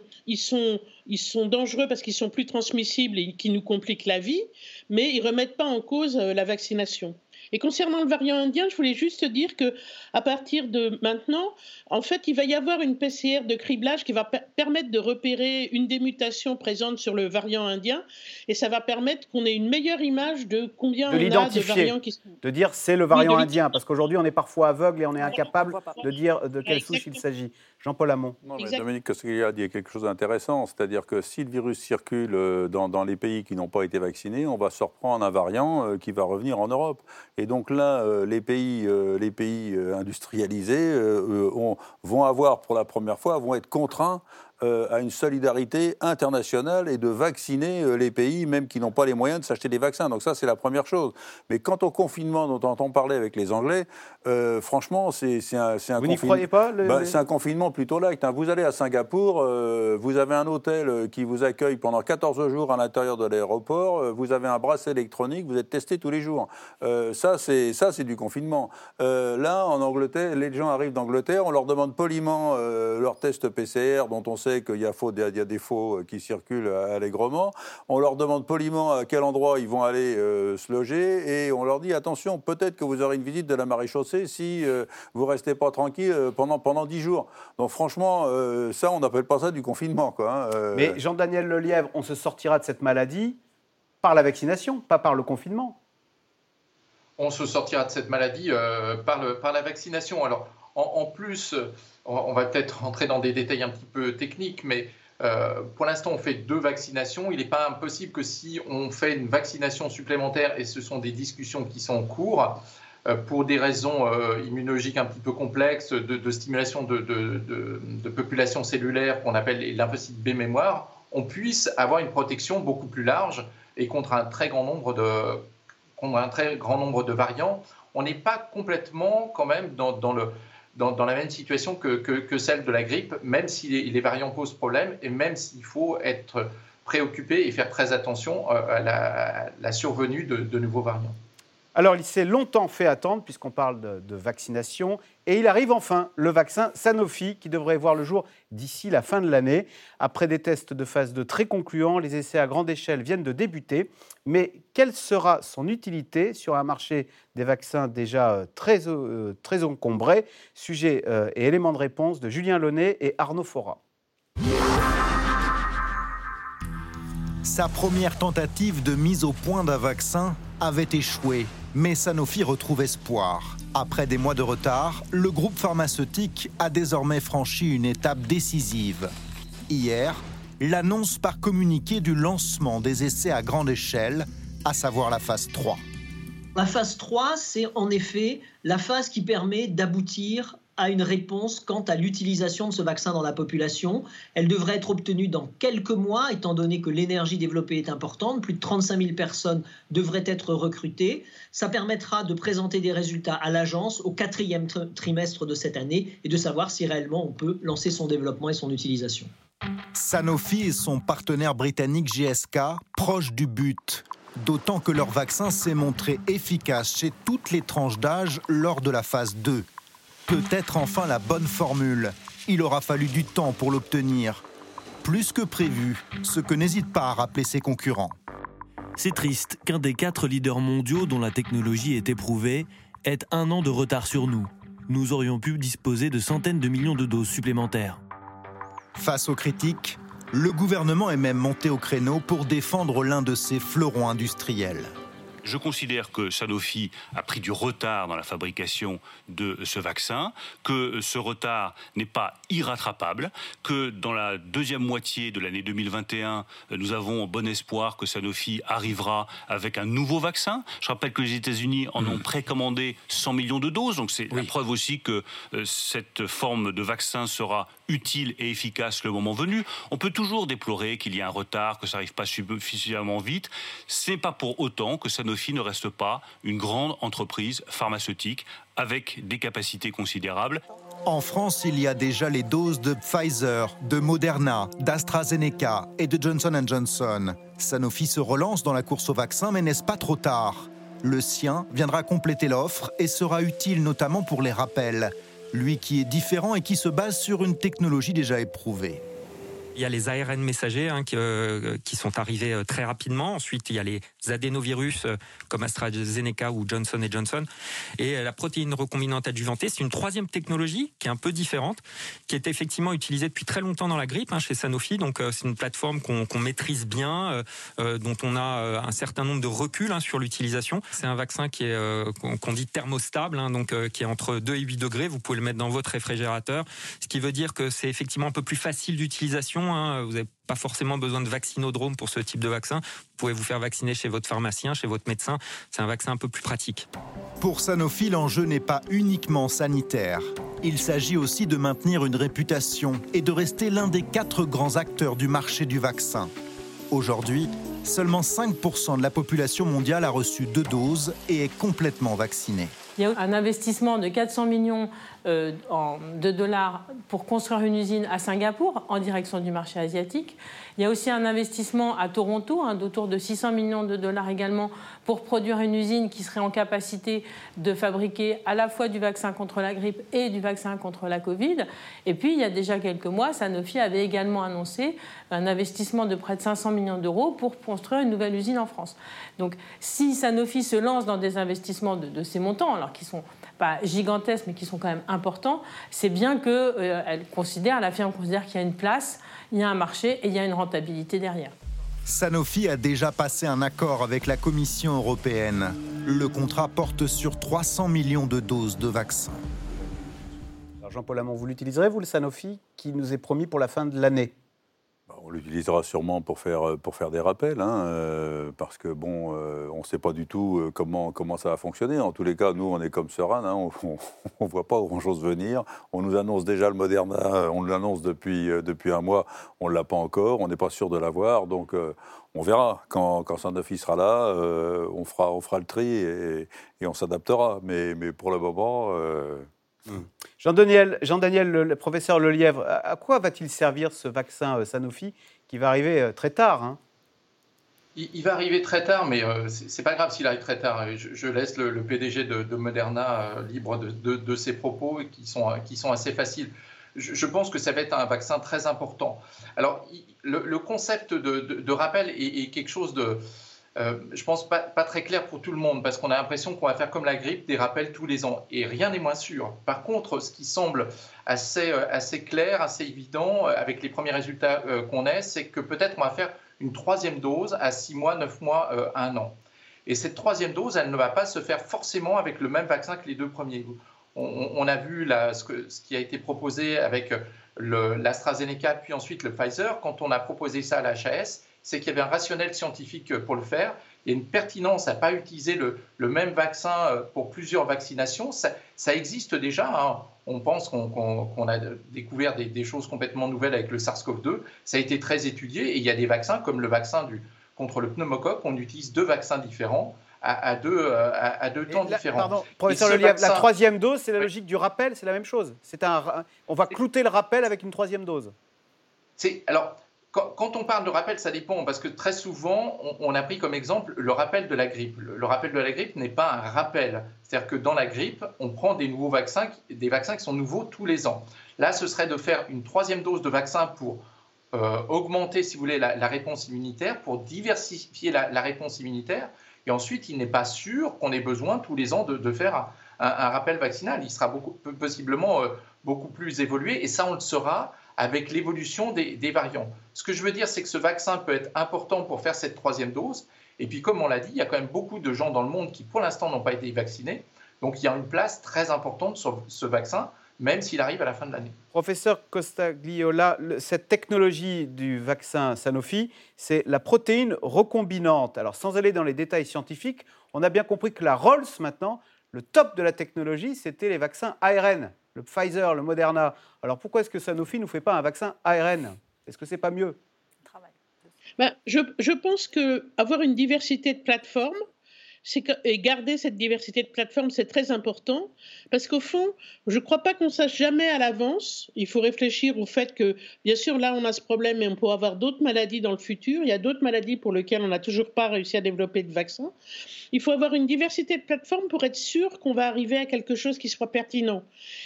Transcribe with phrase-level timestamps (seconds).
[1.46, 4.42] dangereux parce qu'ils sont plus transmissibles et qui nous compliquent la vie,
[4.90, 7.16] mais ils ne remettent pas en cause euh, la vaccination.
[7.52, 9.74] Et concernant le variant indien, je voulais juste dire que
[10.14, 11.54] à partir de maintenant,
[11.90, 15.70] en fait, il va y avoir une PCR de criblage qui va permettre de repérer
[15.72, 18.04] une des mutations présentes sur le variant indien,
[18.48, 21.60] et ça va permettre qu'on ait une meilleure image de combien de on a de
[21.60, 22.22] variants qui sont.
[22.42, 25.22] De dire c'est le variant indien, parce qu'aujourd'hui on est parfois aveugle et on est
[25.22, 27.52] incapable de dire de quelle souche il s'agit.
[27.80, 28.36] Jean-Paul Hamon.
[28.44, 32.68] Non, mais Dominique a dit quelque chose d'intéressant, c'est-à-dire que si le virus circule euh,
[32.68, 35.86] dans, dans les pays qui n'ont pas été vaccinés, on va se reprendre un variant
[35.86, 37.02] euh, qui va revenir en Europe.
[37.40, 38.86] Et donc là, euh, les pays,
[39.18, 40.94] les pays industrialisés
[42.04, 44.22] vont avoir pour la première fois, vont être contraints
[44.62, 49.06] euh, à une solidarité internationale et de vacciner euh, les pays, même qui n'ont pas
[49.06, 50.10] les moyens de s'acheter des vaccins.
[50.10, 51.14] Donc ça, c'est la première chose.
[51.50, 53.86] Mais quant au confinement dont on entend parler avec les Anglais,
[54.28, 58.22] euh, franchement, c'est un, un, Vous n'y croyez pas bah, C'est un confinement plutôt light.
[58.26, 58.34] Hein.
[58.36, 59.46] Vous allez à Singapour,
[59.98, 64.34] vous avez un hôtel qui vous accueille pendant 14 jours à l'intérieur de l'aéroport, vous
[64.34, 66.50] avez un bracelet électronique, vous êtes testé tous les jours.
[67.14, 68.70] ça, c'est du confinement.
[69.00, 74.24] là, en Angleterre, les gens arrivent d'Angleterre, on leur demande poliment leur test PCR dont
[74.28, 77.52] on sait qu'il y, a des faux euh, qui circulent allègrement.
[77.88, 81.64] On leur demande poliment à quel endroit ils vont aller euh, se loger et on
[81.64, 85.26] leur dit attention, peut-être que vous aurez une visite de la maréchaussée si euh, vous
[85.26, 87.28] restez pas tranquille pendant pendant dix jours.
[87.58, 88.26] Donc franchement,
[88.74, 90.50] ça, on n'appelle pas ça du confinement, quoi.
[90.54, 93.38] Hein, Mais Jean-Daniel Lelièvre, on se sortira de cette maladie
[94.02, 95.80] par la vaccination, pas par le confinement.
[97.18, 98.52] On se sortira de cette maladie
[99.06, 100.24] par, le, par la vaccination.
[100.24, 101.56] Alors, en plus,
[102.10, 104.90] on va peut-être rentrer dans des détails un petit peu techniques, mais
[105.22, 107.32] euh, pour l'instant, on fait deux vaccinations.
[107.32, 111.12] Il n'est pas impossible que si on fait une vaccination supplémentaire, et ce sont des
[111.12, 112.62] discussions qui sont en cours,
[113.28, 114.12] pour des raisons
[114.46, 120.22] immunologiques un petit peu complexes, de, stimulation de, de, population cellulaire qu'on appelle les lymphocytes
[120.22, 123.46] B mémoire, on puisse avoir une protection beaucoup plus large
[123.78, 125.40] et contre un très grand nombre de,
[125.96, 127.64] contre un très grand nombre de variants.
[127.96, 130.32] On n'est pas complètement quand même dans, le,
[130.76, 134.98] dans, la même situation que, celle de la grippe, même si les, variants posent problème
[135.02, 136.50] et même s'il faut être
[136.86, 141.16] préoccupé et faire très attention euh, à la, survenue de nouveaux variants.
[141.76, 146.32] Alors, il s'est longtemps fait attendre, puisqu'on parle de, vaccination, et il arrive enfin, le
[146.32, 149.68] vaccin Sanofi, qui devrait voir le jour d'ici la fin de l'année.
[150.00, 153.32] Après des tests de phase 2 très concluants, les essais à grande échelle viennent de
[153.32, 153.92] débuter.
[154.26, 159.64] Mais quelle sera son utilité sur un marché des vaccins déjà euh, très, euh, très
[159.64, 160.26] encombré?
[160.56, 163.82] Sujet euh, et élément de réponse de Julien Launay et Arnaud Fora.
[167.44, 171.46] Sa première tentative de mise au point d'un vaccin avait échoué
[171.76, 173.58] mais Sanofi retrouve espoir.
[173.74, 179.10] Après des mois de retard, le groupe pharmaceutique a désormais franchi une étape décisive.
[179.70, 180.16] Hier,
[180.60, 184.26] l'annonce par communiqué du lancement des essais à grande échelle,
[184.66, 185.78] à savoir la phase 3.
[186.56, 191.82] La phase 3, c'est en effet la phase qui permet d'aboutir à une réponse quant
[191.82, 194.04] à l'utilisation de ce vaccin dans la population.
[194.34, 198.42] Elle devrait être obtenue dans quelques mois, étant donné que l'énergie développée est importante.
[198.42, 199.62] Plus de 35 000 personnes
[199.92, 201.26] devraient être recrutées.
[201.52, 206.30] Ça permettra de présenter des résultats à l'agence au quatrième trimestre de cette année et
[206.30, 209.28] de savoir si réellement on peut lancer son développement et son utilisation.
[209.94, 212.58] Sanofi et son partenaire britannique GSK
[212.96, 214.06] proches du but.
[214.46, 219.04] D'autant que leur vaccin s'est montré efficace chez toutes les tranches d'âge lors de la
[219.04, 219.66] phase 2
[220.30, 222.14] peut-être enfin la bonne formule.
[222.48, 224.44] Il aura fallu du temps pour l'obtenir.
[225.02, 228.12] Plus que prévu, ce que n'hésite pas à rappeler ses concurrents.
[228.96, 232.68] C'est triste qu'un des quatre leaders mondiaux dont la technologie est éprouvée
[233.06, 234.46] ait un an de retard sur nous.
[234.88, 238.00] Nous aurions pu disposer de centaines de millions de doses supplémentaires.
[238.96, 239.98] Face aux critiques,
[240.32, 244.86] le gouvernement est même monté au créneau pour défendre l'un de ses fleurons industriels.
[245.50, 250.32] Je considère que Sanofi a pris du retard dans la fabrication de ce vaccin,
[250.64, 253.32] que ce retard n'est pas irrattrapable,
[253.64, 259.26] que dans la deuxième moitié de l'année 2021, nous avons bon espoir que Sanofi arrivera
[259.48, 260.64] avec un nouveau vaccin.
[260.82, 264.44] Je rappelle que les États-Unis en ont précommandé 100 millions de doses, donc c'est la
[264.44, 265.24] preuve aussi que
[265.56, 269.66] euh, cette forme de vaccin sera utile et efficace le moment venu.
[269.92, 273.50] On peut toujours déplorer qu'il y a un retard, que ça n'arrive pas suffisamment vite.
[273.88, 278.46] Ce n'est pas pour autant que Sanofi ne reste pas une grande entreprise pharmaceutique
[278.78, 280.62] avec des capacités considérables.
[281.06, 286.22] En France, il y a déjà les doses de Pfizer, de Moderna, d'AstraZeneca et de
[286.22, 287.36] Johnson Johnson.
[287.58, 290.70] Sanofi se relance dans la course au vaccin, mais n'est-ce pas trop tard?
[291.02, 295.12] Le sien viendra compléter l'offre et sera utile notamment pour les rappels
[295.54, 299.02] lui qui est différent et qui se base sur une technologie déjà éprouvée.
[299.76, 303.36] Il y a les ARN messagers hein, euh, qui, sont arrivés euh, très rapidement.
[303.36, 305.18] Ensuite, il y a les adénovirus euh,
[305.48, 307.44] comme AstraZeneca ou Johnson Johnson.
[307.98, 311.80] Et la protéine recombinante adjuvantée, c'est une troisième technologie qui est un peu différente,
[312.28, 314.98] qui est effectivement utilisée depuis très longtemps dans la grippe hein, chez Sanofi.
[314.98, 317.44] Donc, c'est une plateforme qu'on maîtrise bien,
[317.78, 320.82] dont on a un certain nombre de reculs hein, sur l'utilisation.
[320.92, 321.78] C'est un vaccin qui est
[322.20, 325.08] qu'on dit thermostable, donc qui est entre 2 et 8 degrés.
[325.08, 326.66] Vous pouvez le mettre dans votre réfrigérateur,
[327.00, 330.04] ce qui veut dire que c'est effectivement un peu plus facile d'utilisation Hein.
[330.04, 332.78] Vous n'avez pas forcément besoin de vaccinodrome pour ce type de vaccin.
[332.82, 335.38] Vous pouvez vous faire vacciner chez votre pharmacien, chez votre médecin.
[335.70, 336.88] C'est un vaccin un peu plus pratique.
[337.40, 340.22] Pour Sanofi, l'enjeu n'est pas uniquement sanitaire.
[340.64, 345.16] Il s'agit aussi de maintenir une réputation et de rester l'un des quatre grands acteurs
[345.16, 346.30] du marché du vaccin.
[346.90, 347.48] Aujourd'hui,
[347.84, 352.70] seulement 5% de la population mondiale a reçu deux doses et est complètement vaccinée.
[352.98, 354.90] Il y a un investissement de 400 millions
[355.30, 355.52] euh,
[356.22, 360.36] de dollars pour construire une usine à Singapour en direction du marché asiatique.
[360.78, 364.30] Il y a aussi un investissement à Toronto hein, d'autour de 600 millions de dollars
[364.30, 364.72] également
[365.06, 367.24] pour produire une usine qui serait en capacité
[367.58, 371.20] de fabriquer à la fois du vaccin contre la grippe et du vaccin contre la
[371.20, 371.66] Covid.
[372.06, 374.98] Et puis, il y a déjà quelques mois, Sanofi avait également annoncé
[375.32, 378.96] un investissement de près de 500 millions d'euros pour construire une nouvelle usine en France.
[379.38, 383.24] Donc, si Sanofi se lance dans des investissements de, de ces montants, alors qu'ils sont
[383.60, 388.12] pas gigantesques, mais qui sont quand même importants, c'est bien qu'elle euh, considère, la firme
[388.12, 389.20] considère qu'il y a une place,
[389.52, 391.52] il y a un marché et il y a une rentabilité derrière.
[392.06, 395.76] Sanofi a déjà passé un accord avec la Commission européenne.
[396.08, 399.32] Le contrat porte sur 300 millions de doses de vaccins.
[400.90, 404.00] Jean-Paul Amont, vous l'utiliserez, vous, le Sanofi, qui nous est promis pour la fin de
[404.00, 404.34] l'année?
[405.30, 409.70] On l'utilisera sûrement pour faire, pour faire des rappels, hein, euh, parce que bon, euh,
[409.72, 412.00] on ne sait pas du tout euh, comment, comment ça va fonctionner.
[412.00, 413.54] En tous les cas, nous, on est comme Seran, hein,
[413.84, 413.98] on
[414.44, 415.64] ne voit pas grand-chose venir.
[415.94, 419.28] On nous annonce déjà le Moderna, on l'annonce depuis, depuis un mois,
[419.60, 421.76] on ne l'a pas encore, on n'est pas sûr de l'avoir, donc
[422.34, 422.82] on verra.
[422.90, 424.34] Quand, quand sera là,
[424.92, 426.48] on, fera, on fera le tri et,
[426.82, 427.60] et on s'adaptera.
[427.62, 428.96] Mais, mais pour le moment...
[429.86, 430.02] Hmm.
[430.38, 435.14] Jean-Daniel, Jean-Daniel, le, professeur Lelièvre, à, quoi va-t-il servir ce vaccin euh, Sanofi
[435.48, 436.78] qui va arriver euh, très tard hein?
[437.96, 440.86] Il, va arriver très tard, mais euh, ce c'est pas grave s'il arrive très tard.
[440.96, 446.14] Je, laisse le, PDG de, Moderna libre de, ses propos qui sont, qui sont assez
[446.14, 446.50] faciles.
[446.96, 449.20] Je, pense que ça va être un vaccin très important.
[449.58, 449.86] Alors,
[450.24, 453.18] le, concept de, rappel est quelque chose de,
[453.78, 456.68] euh, je pense, pas, très clair pour tout le monde, parce qu'on a l'impression qu'on
[456.68, 459.54] va faire comme la grippe, des rappels tous les ans, et rien n'est moins sûr.
[459.66, 460.88] Par contre, ce qui semble
[461.26, 465.96] assez, euh, clair, assez évident, euh, avec les premiers résultats qu'on ait, c'est que peut-être
[465.98, 469.36] on va faire une troisième dose à 6 mois, 9 mois, 1 an.
[469.88, 472.98] Et cette troisième dose, elle ne va pas se faire forcément avec le même vaccin
[472.98, 473.66] que les deux premiers.
[474.16, 477.14] On, a vu ce, ce, qui a été proposé avec
[477.58, 479.80] l'AstraZeneca, puis ensuite le Pfizer.
[479.80, 483.36] Quand on a proposé ça à l'HAS, c'est qu'il y avait un rationnel scientifique pour
[483.36, 483.76] le faire.
[484.04, 487.66] Il y a une pertinence à ne pas utiliser le, même vaccin euh, pour plusieurs
[487.66, 488.32] vaccinations.
[488.32, 488.56] Ça,
[488.88, 489.70] existe déjà.
[489.80, 489.98] Hein.
[490.26, 491.60] On pense qu'on a
[491.92, 494.40] découvert des, choses complètement nouvelles avec le SARS-CoV-2.
[494.66, 497.22] Ça a été très étudié et il y a des vaccins comme le vaccin du,
[497.56, 498.42] contre le pneumocoque.
[498.46, 502.18] On utilise deux vaccins différents à, deux, euh, à, deux temps différents.
[502.18, 505.54] Pardon, professeur Lelièvre, la troisième dose, c'est la logique du rappel, c'est la même chose.
[505.84, 508.34] Un, on va clouter le rappel avec une troisième dose.
[509.48, 509.76] Alors,
[510.12, 513.54] quand, on parle de rappel, ça dépend, parce que très souvent, on, a pris comme
[513.54, 514.98] exemple le rappel de la grippe.
[514.98, 517.04] Le, rappel de la grippe n'est pas un rappel.
[517.22, 520.64] C'est-à-dire que dans la grippe, on prend des nouveaux vaccins, des vaccins qui sont nouveaux
[520.64, 521.24] tous les ans.
[521.60, 524.00] Là, ce serait de faire une troisième dose de vaccin pour
[524.56, 529.30] euh, augmenter, si vous voulez, la, réponse immunitaire, pour diversifier la, réponse immunitaire.
[529.68, 533.30] Et ensuite, il n'est pas sûr qu'on ait besoin tous les ans de, faire un,
[533.30, 534.00] rappel vaccinal.
[534.04, 534.34] Il sera
[534.80, 535.50] possiblement euh,
[535.84, 539.68] beaucoup plus évolué, et ça, on le saura avec l'évolution des, variants.
[539.94, 542.56] Ce que je veux dire, c'est que ce vaccin peut être important pour faire cette
[542.56, 543.28] troisième dose.
[543.60, 545.44] Et puis, comme on l'a dit, il y a quand même beaucoup de gens dans
[545.44, 547.26] le monde qui, pour l'instant, n'ont pas été vaccinés.
[547.62, 551.06] Donc, il y a une place très importante sur ce vaccin, même s'il arrive à
[551.06, 551.52] la fin de l'année.
[551.72, 558.38] Professeur Costagliola, cette technologie du vaccin Sanofi, c'est la protéine recombinante.
[558.38, 562.00] Alors, sans aller dans les détails scientifiques, on a bien compris que la Rolls, maintenant,
[562.32, 566.36] le top de la technologie, c'était les vaccins ARN le Pfizer, le Moderna.
[566.62, 568.98] Alors pourquoi est-ce que Sanofi ne nous fait pas un vaccin ARN
[569.28, 570.00] Est-ce que c'est pas mieux?
[571.38, 574.58] Ben, je, je, pense qu'avoir une diversité de plateformes,
[575.64, 578.30] et garder cette diversité de plateformes, c'est très important,
[578.72, 579.28] parce qu'au fond,
[579.68, 581.72] je ne crois pas qu'on sache jamais à l'avance.
[581.76, 583.16] Il faut réfléchir au fait que,
[583.46, 585.98] bien sûr, là, on a ce problème, mais on pourra avoir d'autres maladies dans le
[585.98, 586.42] futur.
[586.44, 589.12] Il y a d'autres maladies pour lesquelles on n'a toujours pas réussi à développer de
[589.12, 589.52] vaccin.
[590.12, 593.36] Il faut avoir une diversité de plateformes pour être sûr qu'on va arriver à quelque
[593.36, 594.44] chose qui soit pertinent.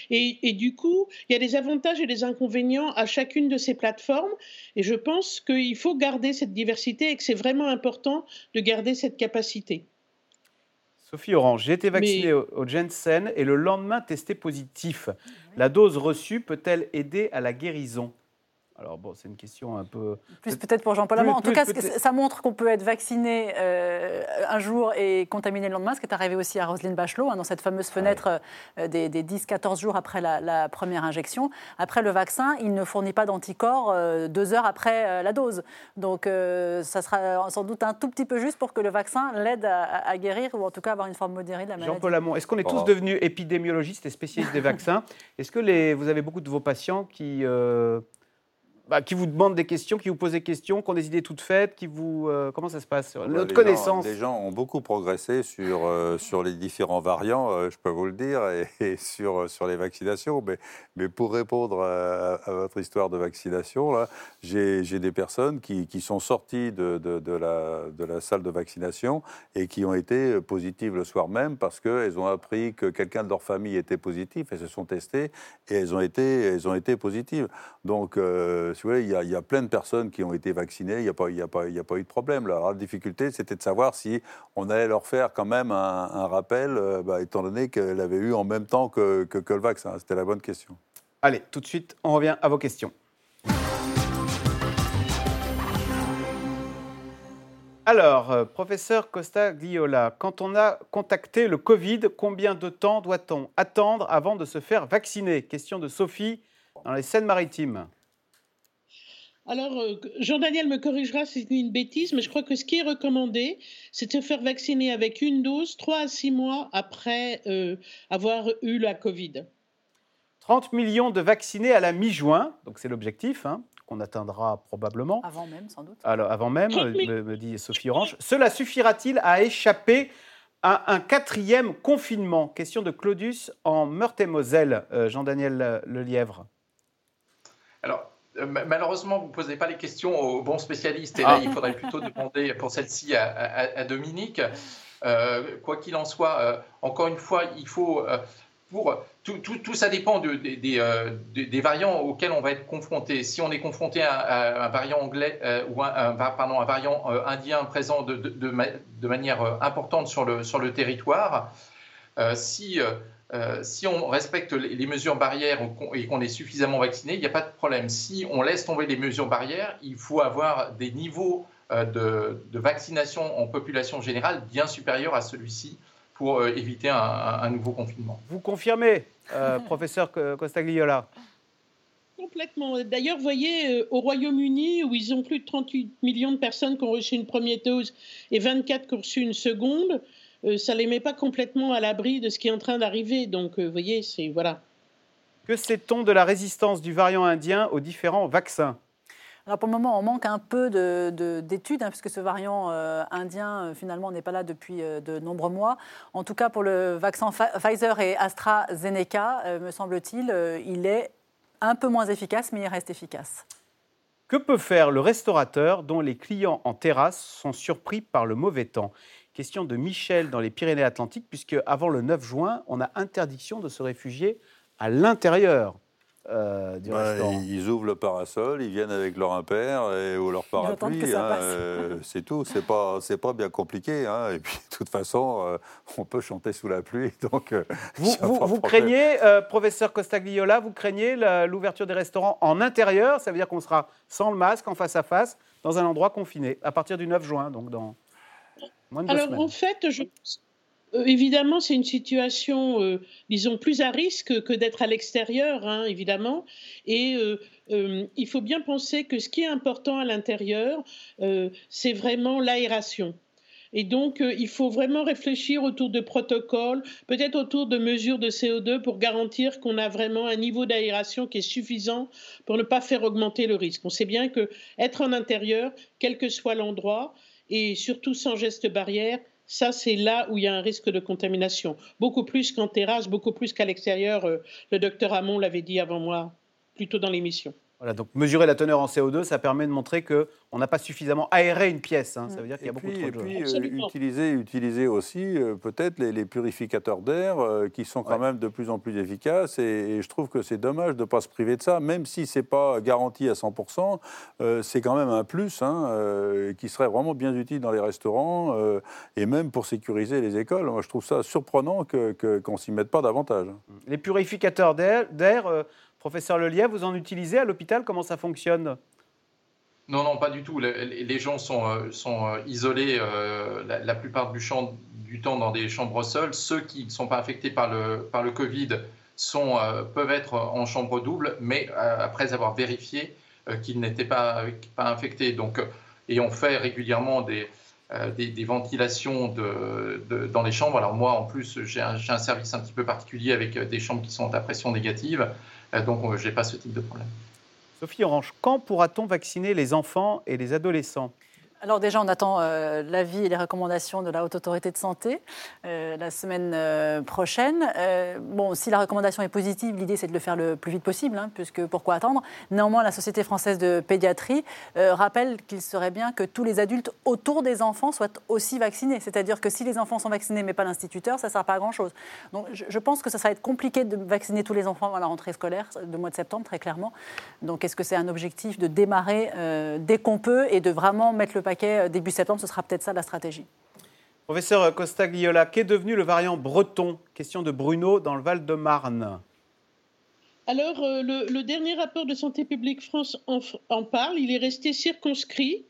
[0.09, 3.73] Et du coup, il y a des avantages et des inconvénients à chacune de ces
[3.73, 4.31] plateformes.
[4.75, 8.95] Et je pense qu'il faut garder cette diversité et que c'est vraiment important de garder
[8.95, 9.85] cette capacité.
[11.13, 15.09] Sophie Orange, j'ai été vaccinée au Jensen et le lendemain testé positif.
[15.55, 18.15] La dose reçue peut-elle aider à la guérison?
[18.83, 20.17] Alors bon, c'est une question un peu...
[20.41, 21.37] Plus peut-être pour Jean-Paul Amand.
[21.37, 25.73] En tout cas, ça montre qu'on peut être vacciné euh, un jour et contaminé le
[25.73, 28.41] lendemain, ce qui est arrivé aussi à Roselyne Bachelot, hein, dans cette fameuse fenêtre
[28.77, 31.49] euh, des, 10-14 jours après la, première injection.
[31.77, 35.63] Après le vaccin, il ne fournit pas d'anticorps euh, deux heures après la dose.
[35.95, 39.65] Donc ça sera sans doute un tout petit peu juste pour que le vaccin l'aide
[39.65, 41.93] à, guérir ou en tout cas avoir une forme modérée de la maladie.
[41.93, 45.03] Jean-Paul Amand, est-ce qu'on est tous devenus épidémiologistes et spécialistes des vaccins?
[45.37, 47.43] Est-ce que les, vous avez beaucoup de vos patients qui
[48.89, 51.21] bah, qui vous demandent des questions, qui vous posent des questions, qui ont des idées
[51.21, 52.27] toutes faites, qui vous...
[52.27, 56.43] Euh, comment ça se passe Notre connaissance Les gens ont beaucoup progressé sur, euh, sur
[56.43, 58.41] les différents variants, euh, je peux vous le dire,
[58.81, 60.43] et, sur, sur les vaccinations.
[60.45, 60.57] Mais,
[60.97, 64.05] mais pour répondre à, votre histoire de vaccination,
[64.41, 68.49] j'ai des personnes qui, qui, sont sorties de, de, de, la, de la salle de
[68.49, 69.23] vaccination
[69.55, 73.29] et qui ont été positives le soir même parce qu'elles ont appris que quelqu'un de
[73.29, 75.31] leur famille était positif, elles se sont testées
[75.69, 77.47] et elles ont été, elles ont été positives.
[77.85, 78.17] Donc
[78.83, 81.73] il y, a, plein de personnes qui ont été vaccinées, il n'y a pas eu
[81.73, 82.47] de problème.
[82.47, 84.21] la difficulté, c'était de savoir si
[84.55, 88.33] on allait leur faire quand même un, rappel, euh, bah, étant donné qu'elle avait eu
[88.33, 89.97] en même temps que, que le vaccin.
[89.99, 90.77] C'était la bonne question.
[91.21, 92.91] Allez, tout de suite, on revient à vos questions.
[97.85, 103.49] Alors, euh, professeur Costa Gliola, quand on a contacté le Covid, combien de temps doit-on
[103.57, 105.43] attendre avant de se faire vacciner?
[105.43, 106.41] Question de Sophie
[106.85, 107.87] dans les Seines-Maritimes.
[109.45, 112.79] Alors, euh, Jean-Daniel me corrigera si c'est une bêtise, mais je crois que ce qui
[112.79, 113.59] est recommandé,
[113.91, 117.75] c'est de se faire vacciner avec une dose 3 à 6 mois après euh,
[118.09, 119.45] avoir eu la Covid.
[120.39, 125.21] 30 millions de vaccinés à la mi-juin, donc c'est l'objectif, hein, qu'on atteindra probablement.
[125.23, 125.99] Avant même, sans doute.
[126.05, 128.15] Alors, avant même, me, dit Sophie Orange.
[128.19, 130.09] Cela suffira-t-il à échapper
[130.61, 132.47] à un quatrième confinement?
[132.47, 136.45] Question de Claudius en Meurthe-et-Moselle, euh, Jean-Daniel Lelièvre.
[137.81, 141.19] Alors, malheureusement, vous ne posez pas les questions aux bons spécialistes.
[141.19, 141.41] Et là, ah.
[141.43, 144.41] il faudrait plutôt demander pour celle-ci à, Dominique.
[145.05, 148.05] Euh, quoi qu'il en soit, euh, encore une fois, il faut.
[148.71, 153.23] pour, tout, tout, ça dépend de, des variants auxquels on va être confronté.
[153.23, 158.01] Si on est confronté à, un variant anglais ou un, pardon, un variant indien présent
[158.01, 161.51] de, de, manière importante sur le, sur le territoire,
[162.33, 162.79] si
[163.33, 165.59] euh, si on respecte les mesures barrières
[165.95, 167.89] et qu'on est suffisamment vacciné, il n'y a pas de problème.
[167.89, 173.39] Si on laisse tomber les mesures barrières, il faut avoir des niveaux euh, de, vaccination
[173.39, 175.79] en population générale bien supérieurs à celui-ci
[176.13, 178.21] pour euh, éviter un, nouveau confinement.
[178.29, 179.05] Vous confirmez,
[179.65, 181.07] professeur Costagliola?
[182.15, 182.83] Complètement.
[182.83, 186.83] D'ailleurs, vous voyez, au Royaume-Uni, où ils ont plus de 38 millions de personnes qui
[186.83, 187.95] ont reçu une première dose
[188.29, 189.99] et 24 qui ont reçu une seconde, euh,
[190.57, 193.27] ça ne les met pas complètement à l'abri de ce qui est en train d'arriver.
[193.27, 194.61] Donc, euh, vous voyez, c'est voilà.
[195.47, 198.77] Que sait-on de la résistance du variant indien aux différents vaccins?
[199.45, 200.69] Alors pour le moment, on manque un peu
[201.41, 205.77] d'études, hein, puisque ce variant euh, indien, finalement, n'est pas là depuis de nombreux mois.
[206.13, 210.33] En tout cas, pour le vaccin Pfizer et AstraZeneca, me semble-t-il,
[210.65, 211.11] il est
[211.59, 213.45] un peu moins efficace, mais il reste efficace.
[214.29, 218.65] Que peut faire le restaurateur dont les clients en terrasse sont surpris par le mauvais
[218.65, 218.93] temps?
[219.33, 223.67] Question de Michel dans les Pyrénées-Atlantiques, puisque avant le 9 juin, on a interdiction de
[223.67, 224.39] se réfugier
[224.77, 225.73] à l'intérieur
[226.29, 227.41] euh, du restaurant.
[227.43, 231.15] Ils ouvrent le parasol, ils viennent avec leur impair et, ou leur parapluie.
[231.15, 234.05] Hein, euh, c'est tout, c'est pas, c'est pas bien compliqué.
[234.05, 235.57] Hein, et puis, de toute façon, euh,
[235.97, 237.11] on peut chanter sous la pluie.
[237.31, 237.55] Donc,
[237.95, 239.17] vous, vous, craignez,
[239.49, 241.15] professeur Costagliola, vous craignez
[241.47, 243.19] l'ouverture des restaurants en intérieur?
[243.19, 246.11] Ça veut dire qu'on sera sans le masque, en face à face, dans un endroit
[246.11, 247.95] confiné, à partir du 9 juin, donc dans
[249.07, 250.03] alors en fait, je,
[250.93, 255.85] euh, évidemment, c'est une situation, euh, disons, plus à risque que d'être à l'extérieur, hein,
[255.85, 256.45] évidemment.
[256.85, 260.83] Et euh, il faut bien penser que ce qui est important à l'intérieur,
[261.69, 263.15] c'est vraiment l'aération.
[263.75, 268.81] Et donc, il faut vraiment réfléchir autour de protocoles, peut-être autour de mesures de CO2
[268.83, 272.07] pour garantir qu'on a vraiment un niveau d'aération qui est suffisant
[272.45, 273.81] pour ne pas faire augmenter le risque.
[273.83, 274.47] On sait bien que
[274.77, 277.15] être en intérieur, quel que soit l'endroit,
[277.49, 280.99] et surtout sans geste barrière, ça, c'est là où il y a un risque de
[280.99, 281.75] contamination.
[281.99, 284.25] Beaucoup plus qu'en terrasse, beaucoup plus qu'à l'extérieur.
[284.25, 284.37] Euh,
[284.71, 286.33] le docteur Hamon l'avait dit avant moi,
[286.75, 287.53] plutôt dans l'émission
[287.91, 291.69] donc mesurer la teneur en CO2, ça permet de montrer qu'on n'a pas suffisamment aéré
[291.69, 292.15] une pièce.
[292.15, 292.29] Hein.
[292.29, 295.37] Ça veut dire qu'il y a beaucoup trop de Et puis, euh, utiliser, utiliser aussi
[295.37, 299.59] euh, peut-être les, purificateurs d'air euh, qui sont quand même de plus en plus efficaces.
[299.59, 302.25] Et, je trouve que c'est dommage de ne pas se priver de ça, même si
[302.25, 303.99] ce n'est pas garanti à 100%.
[304.61, 308.55] c'est quand même un plus hein, qui serait vraiment bien utile dans les restaurants
[309.15, 310.69] et même pour sécuriser les écoles.
[310.69, 313.47] Moi, je trouve ça surprenant qu'on que, ne s'y mette pas davantage.
[313.87, 315.07] Les purificateurs d'air
[316.03, 317.85] Professeur Lelièvre, vous en utilisez à l'hôpital?
[317.85, 318.75] Comment ça fonctionne?
[319.87, 320.59] Non, non, pas du tout.
[320.59, 324.41] Les gens sont, euh, sont euh, isolés euh, la, plupart du,
[325.21, 326.33] temps dans des chambres seules.
[326.33, 328.81] Ceux qui ne sont pas infectés par le, par le Covid
[329.15, 329.57] sont,
[329.95, 333.15] peuvent être en chambre double, mais après avoir vérifié
[333.61, 334.43] qu'ils n'étaient pas,
[334.75, 335.31] infectés.
[335.31, 335.61] Donc,
[336.09, 337.47] et on fait régulièrement des,
[338.17, 340.77] des, ventilations de, dans les chambres.
[340.77, 344.11] Alors moi, en plus, j'ai un, service un petit peu particulier avec des chambres qui
[344.11, 345.29] sont à pression négative.
[345.73, 347.07] Euh, donc, euh, je n'ai pas ce type de problème.
[347.79, 351.11] Sophie Orange, quand pourra-t-on vacciner les enfants et les adolescents?
[351.63, 355.21] Alors déjà, on attend euh, l'avis et les recommandations de la Haute Autorité de Santé
[355.65, 357.65] euh, la semaine euh, prochaine.
[358.19, 361.17] bon, si la recommandation est positive, l'idée c'est de le faire le plus vite possible,
[361.17, 362.21] hein, puisque pourquoi attendre?
[362.51, 364.43] Néanmoins, la Société française de pédiatrie
[364.75, 368.99] rappelle qu'il serait bien que tous les adultes autour des enfants soient aussi vaccinés.
[368.99, 371.59] C'est-à-dire que si les enfants sont vaccinés mais pas l'instituteur, ça ne sert pas à
[371.59, 371.91] grand-chose.
[372.33, 375.05] Donc je, pense que ça, va être compliqué de vacciner tous les enfants à la
[375.05, 376.91] rentrée scolaire de mois de septembre, très clairement.
[377.41, 379.31] Donc est-ce que c'est un objectif de démarrer
[379.79, 382.83] dès qu'on peut et de vraiment mettre le paquet euh, début septembre, ce sera peut-être
[382.83, 383.45] ça la stratégie.
[384.25, 386.97] Professeur Costa-Gliola, qu'est devenu le variant breton?
[387.13, 389.19] Question de Bruno dans le Val-de-Marne.
[390.47, 394.17] Alors, euh, le, dernier rapport de Santé publique France en, parle.
[394.17, 395.65] Il est resté circonscrit.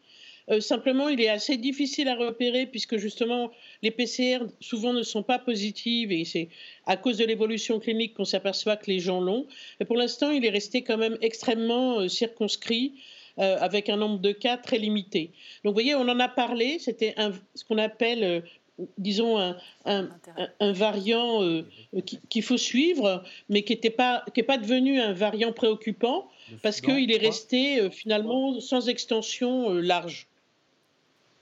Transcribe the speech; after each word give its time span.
Euh, 0.50 0.60
simplement, 0.60 1.10
il 1.10 1.22
est 1.22 1.30
assez 1.30 1.58
difficile 1.58 2.08
à 2.10 2.16
repérer 2.16 2.66
puisque 2.66 2.98
justement, 2.98 3.52
les 3.82 3.92
PCR 3.92 4.40
souvent 4.60 4.94
ne 4.94 5.04
sont 5.04 5.24
pas 5.24 5.40
positives 5.40 6.12
et 6.12 6.26
c'est 6.26 6.50
à 6.86 6.98
cause 6.98 7.18
de 7.18 7.26
l'évolution 7.26 7.80
clinique 7.80 8.14
qu'on 8.14 8.26
s'aperçoit 8.26 8.76
que 8.76 8.92
les 8.92 9.00
gens 9.00 9.22
l'ont. 9.22 9.48
Mais 9.80 9.86
pour 9.86 9.96
l'instant, 9.96 10.32
il 10.32 10.46
est 10.46 10.50
resté 10.50 10.84
quand 10.84 10.98
même 10.98 11.18
extrêmement 11.22 12.08
circonscrit 12.10 12.94
avec 13.38 13.90
un 13.90 13.98
nombre 13.98 14.20
de 14.20 14.32
cas 14.32 14.58
très 14.58 14.78
limité. 14.78 15.32
Donc 15.64 15.72
vous 15.72 15.74
voyez, 15.74 15.96
on 15.96 16.08
en 16.08 16.20
a 16.20 16.28
parlé, 16.28 16.78
c'était 16.80 17.16
ce 17.56 17.66
qu'on 17.66 17.78
appelle 17.78 18.44
disons, 18.98 19.56
un, 19.86 20.72
variant 20.74 21.42
qu'il 22.30 22.44
faut 22.44 22.58
suivre, 22.58 23.24
mais 23.50 23.64
qui 23.64 23.80
n'est 23.84 23.90
pas, 23.90 24.24
pas 24.48 24.58
devenu 24.58 25.00
un 25.00 25.14
variant 25.14 25.54
préoccupant, 25.54 26.30
parce 26.62 26.82
qu'il 26.82 27.12
est 27.12 27.18
resté 27.18 27.90
finalement 27.92 28.60
sans 28.60 28.90
extension 28.90 29.74
large. 29.74 30.28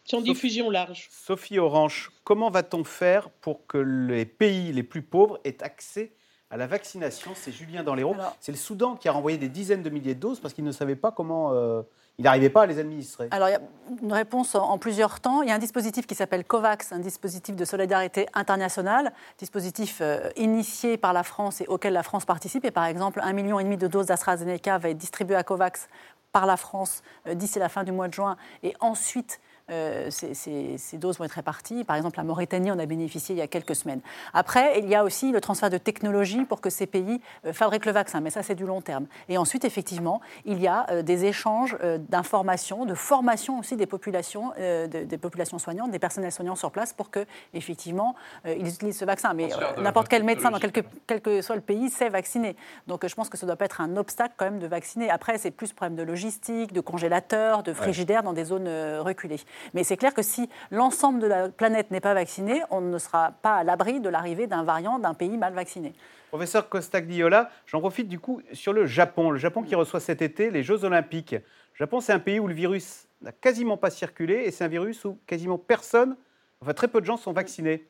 Sans 0.05 0.21
diffusion 0.21 0.69
large. 0.69 1.07
Sophie 1.11 1.59
Orange, 1.59 2.11
comment 2.23 2.49
va-t-on 2.49 2.83
faire 2.83 3.29
pour 3.29 3.65
que 3.67 3.77
les 3.77 4.25
pays 4.25 4.73
les 4.73 4.83
plus 4.83 5.03
pauvres 5.03 5.39
aient 5.43 5.61
accès 5.61 6.11
à 6.51 6.57
la 6.57 6.67
vaccination 6.67 7.31
C'est 7.33 7.51
Julien 7.51 7.83
Danléro. 7.83 8.15
C'est 8.39 8.51
le 8.51 8.57
Soudan 8.57 8.95
qui 8.95 9.07
a 9.07 9.11
renvoyé 9.11 9.37
des 9.37 9.49
dizaines 9.49 9.83
de 9.83 9.89
milliers 9.89 10.15
de 10.15 10.19
doses 10.19 10.39
parce 10.39 10.53
qu'il 10.53 10.65
ne 10.65 10.71
savait 10.71 10.95
pas 10.95 11.11
comment. 11.11 11.53
Euh, 11.53 11.81
il 12.17 12.25
n'arrivait 12.25 12.49
pas 12.49 12.63
à 12.63 12.65
les 12.65 12.77
administrer. 12.77 13.29
Alors, 13.31 13.47
il 13.47 13.53
y 13.53 13.55
a 13.55 13.61
une 14.03 14.13
réponse 14.13 14.53
en 14.53 14.77
plusieurs 14.77 15.21
temps. 15.21 15.41
Il 15.41 15.49
y 15.49 15.51
a 15.51 15.55
un 15.55 15.59
dispositif 15.59 16.05
qui 16.05 16.13
s'appelle 16.13 16.43
COVAX, 16.43 16.91
un 16.91 16.99
dispositif 16.99 17.55
de 17.55 17.65
solidarité 17.65 18.27
internationale, 18.33 19.13
dispositif 19.39 19.99
euh, 20.01 20.29
initié 20.35 20.97
par 20.97 21.13
la 21.13 21.23
France 21.23 21.61
et 21.61 21.67
auquel 21.67 21.93
la 21.93 22.03
France 22.03 22.25
participe. 22.25 22.65
Et 22.65 22.71
par 22.71 22.85
exemple, 22.85 23.21
un 23.23 23.33
million 23.33 23.59
et 23.59 23.63
demi 23.63 23.77
de 23.77 23.87
doses 23.87 24.07
d'AstraZeneca 24.07 24.77
va 24.77 24.89
être 24.89 24.97
distribué 24.97 25.35
à 25.35 25.43
COVAX 25.43 25.87
par 26.31 26.45
la 26.45 26.57
France 26.57 27.01
euh, 27.27 27.33
d'ici 27.33 27.59
la 27.59 27.69
fin 27.69 27.85
du 27.85 27.93
mois 27.93 28.09
de 28.09 28.13
juin. 28.13 28.35
Et 28.61 28.75
ensuite, 28.81 29.39
euh, 29.71 30.09
ces, 30.09 30.97
doses 30.97 31.17
vont 31.17 31.25
être 31.25 31.31
réparties. 31.31 31.83
Par 31.83 31.95
exemple, 31.95 32.17
la 32.17 32.23
Mauritanie 32.23 32.71
en 32.71 32.79
a 32.79 32.85
bénéficié 32.85 33.35
il 33.35 33.37
y 33.37 33.41
a 33.41 33.47
quelques 33.47 33.75
semaines. 33.75 34.01
Après, 34.33 34.79
il 34.79 34.89
y 34.89 34.95
a 34.95 35.03
aussi 35.03 35.31
le 35.31 35.39
transfert 35.39 35.69
de 35.69 35.77
technologie 35.77 36.43
pour 36.43 36.61
que 36.61 36.69
ces 36.69 36.85
pays 36.85 37.21
euh, 37.45 37.53
fabriquent 37.53 37.85
le 37.85 37.91
vaccin, 37.91 38.19
mais 38.19 38.29
ça, 38.29 38.43
c'est 38.43 38.55
du 38.55 38.65
long 38.65 38.81
terme. 38.81 39.05
Et 39.29 39.37
ensuite, 39.37 39.63
effectivement, 39.63 40.21
il 40.45 40.59
y 40.59 40.67
a 40.67 40.85
euh, 40.89 41.01
des 41.01 41.25
échanges 41.25 41.77
d'informations, 42.09 42.85
de 42.85 42.93
formation 42.93 43.59
aussi 43.59 43.75
des 43.75 43.85
populations, 43.85 44.51
des 44.57 45.17
populations 45.17 45.59
soignantes, 45.59 45.91
des 45.91 45.99
personnels 45.99 46.31
soignants 46.31 46.55
sur 46.55 46.71
place 46.71 46.93
pour 46.93 47.09
que, 47.09 47.25
effectivement, 47.53 48.15
ils 48.45 48.67
utilisent 48.67 48.97
ce 48.97 49.05
vaccin. 49.05 49.33
Mais 49.33 49.49
n'importe 49.77 50.07
quel 50.07 50.23
médecin, 50.23 50.51
dans 50.51 50.59
quel 50.59 51.21
que 51.21 51.41
soit 51.41 51.55
le 51.55 51.61
pays, 51.61 51.89
sait 51.89 52.09
vacciner. 52.09 52.55
Donc, 52.87 53.05
je 53.07 53.13
pense 53.15 53.29
que 53.29 53.37
ça 53.37 53.45
ne 53.45 53.51
doit 53.51 53.55
pas 53.55 53.65
être 53.65 53.81
un 53.81 53.97
obstacle 53.97 54.33
quand 54.37 54.45
même 54.45 54.59
de 54.59 54.67
vacciner. 54.67 55.09
Après, 55.09 55.37
c'est 55.37 55.51
plus 55.51 55.73
problème 55.73 55.95
de 55.95 56.03
logistique, 56.03 56.73
de 56.73 56.81
congélateurs, 56.81 57.63
de 57.63 57.73
frigidaires 57.73 58.23
dans 58.23 58.33
des 58.33 58.45
zones 58.45 58.69
reculées. 58.99 59.39
Mais 59.73 59.83
c'est 59.83 59.97
clair 59.97 60.13
que 60.13 60.21
si 60.21 60.49
l'ensemble 60.69 61.19
de 61.19 61.27
la 61.27 61.49
planète 61.49 61.91
n'est 61.91 62.01
pas 62.01 62.13
vacciné, 62.13 62.61
on 62.69 62.81
ne 62.81 62.97
sera 62.97 63.31
pas 63.41 63.57
à 63.57 63.63
l'abri 63.63 63.99
de 63.99 64.09
l'arrivée 64.09 64.47
d'un 64.47 64.63
variant 64.63 64.99
d'un 64.99 65.13
pays 65.13 65.37
mal 65.37 65.53
vacciné. 65.53 65.93
Professeur 66.29 66.69
Costagliola, 66.69 67.49
j'en 67.65 67.79
profite 67.81 68.07
du 68.07 68.19
coup 68.19 68.41
sur 68.53 68.73
le 68.73 68.85
Japon. 68.85 69.31
Le 69.31 69.37
Japon 69.37 69.63
qui 69.63 69.75
reçoit 69.75 69.99
cet 69.99 70.21
été 70.21 70.49
les 70.49 70.63
Jeux 70.63 70.85
Olympiques. 70.85 71.33
Le 71.33 71.77
Japon, 71.77 71.99
c'est 71.99 72.13
un 72.13 72.19
pays 72.19 72.39
où 72.39 72.47
le 72.47 72.53
virus 72.53 73.07
n'a 73.21 73.31
quasiment 73.31 73.77
pas 73.77 73.89
circulé 73.89 74.43
et 74.45 74.51
c'est 74.51 74.63
un 74.63 74.69
virus 74.69 75.03
où 75.05 75.17
quasiment 75.27 75.57
personne, 75.57 76.15
enfin 76.61 76.73
très 76.73 76.87
peu 76.87 77.01
de 77.01 77.05
gens 77.05 77.17
sont 77.17 77.33
vaccinés. 77.33 77.85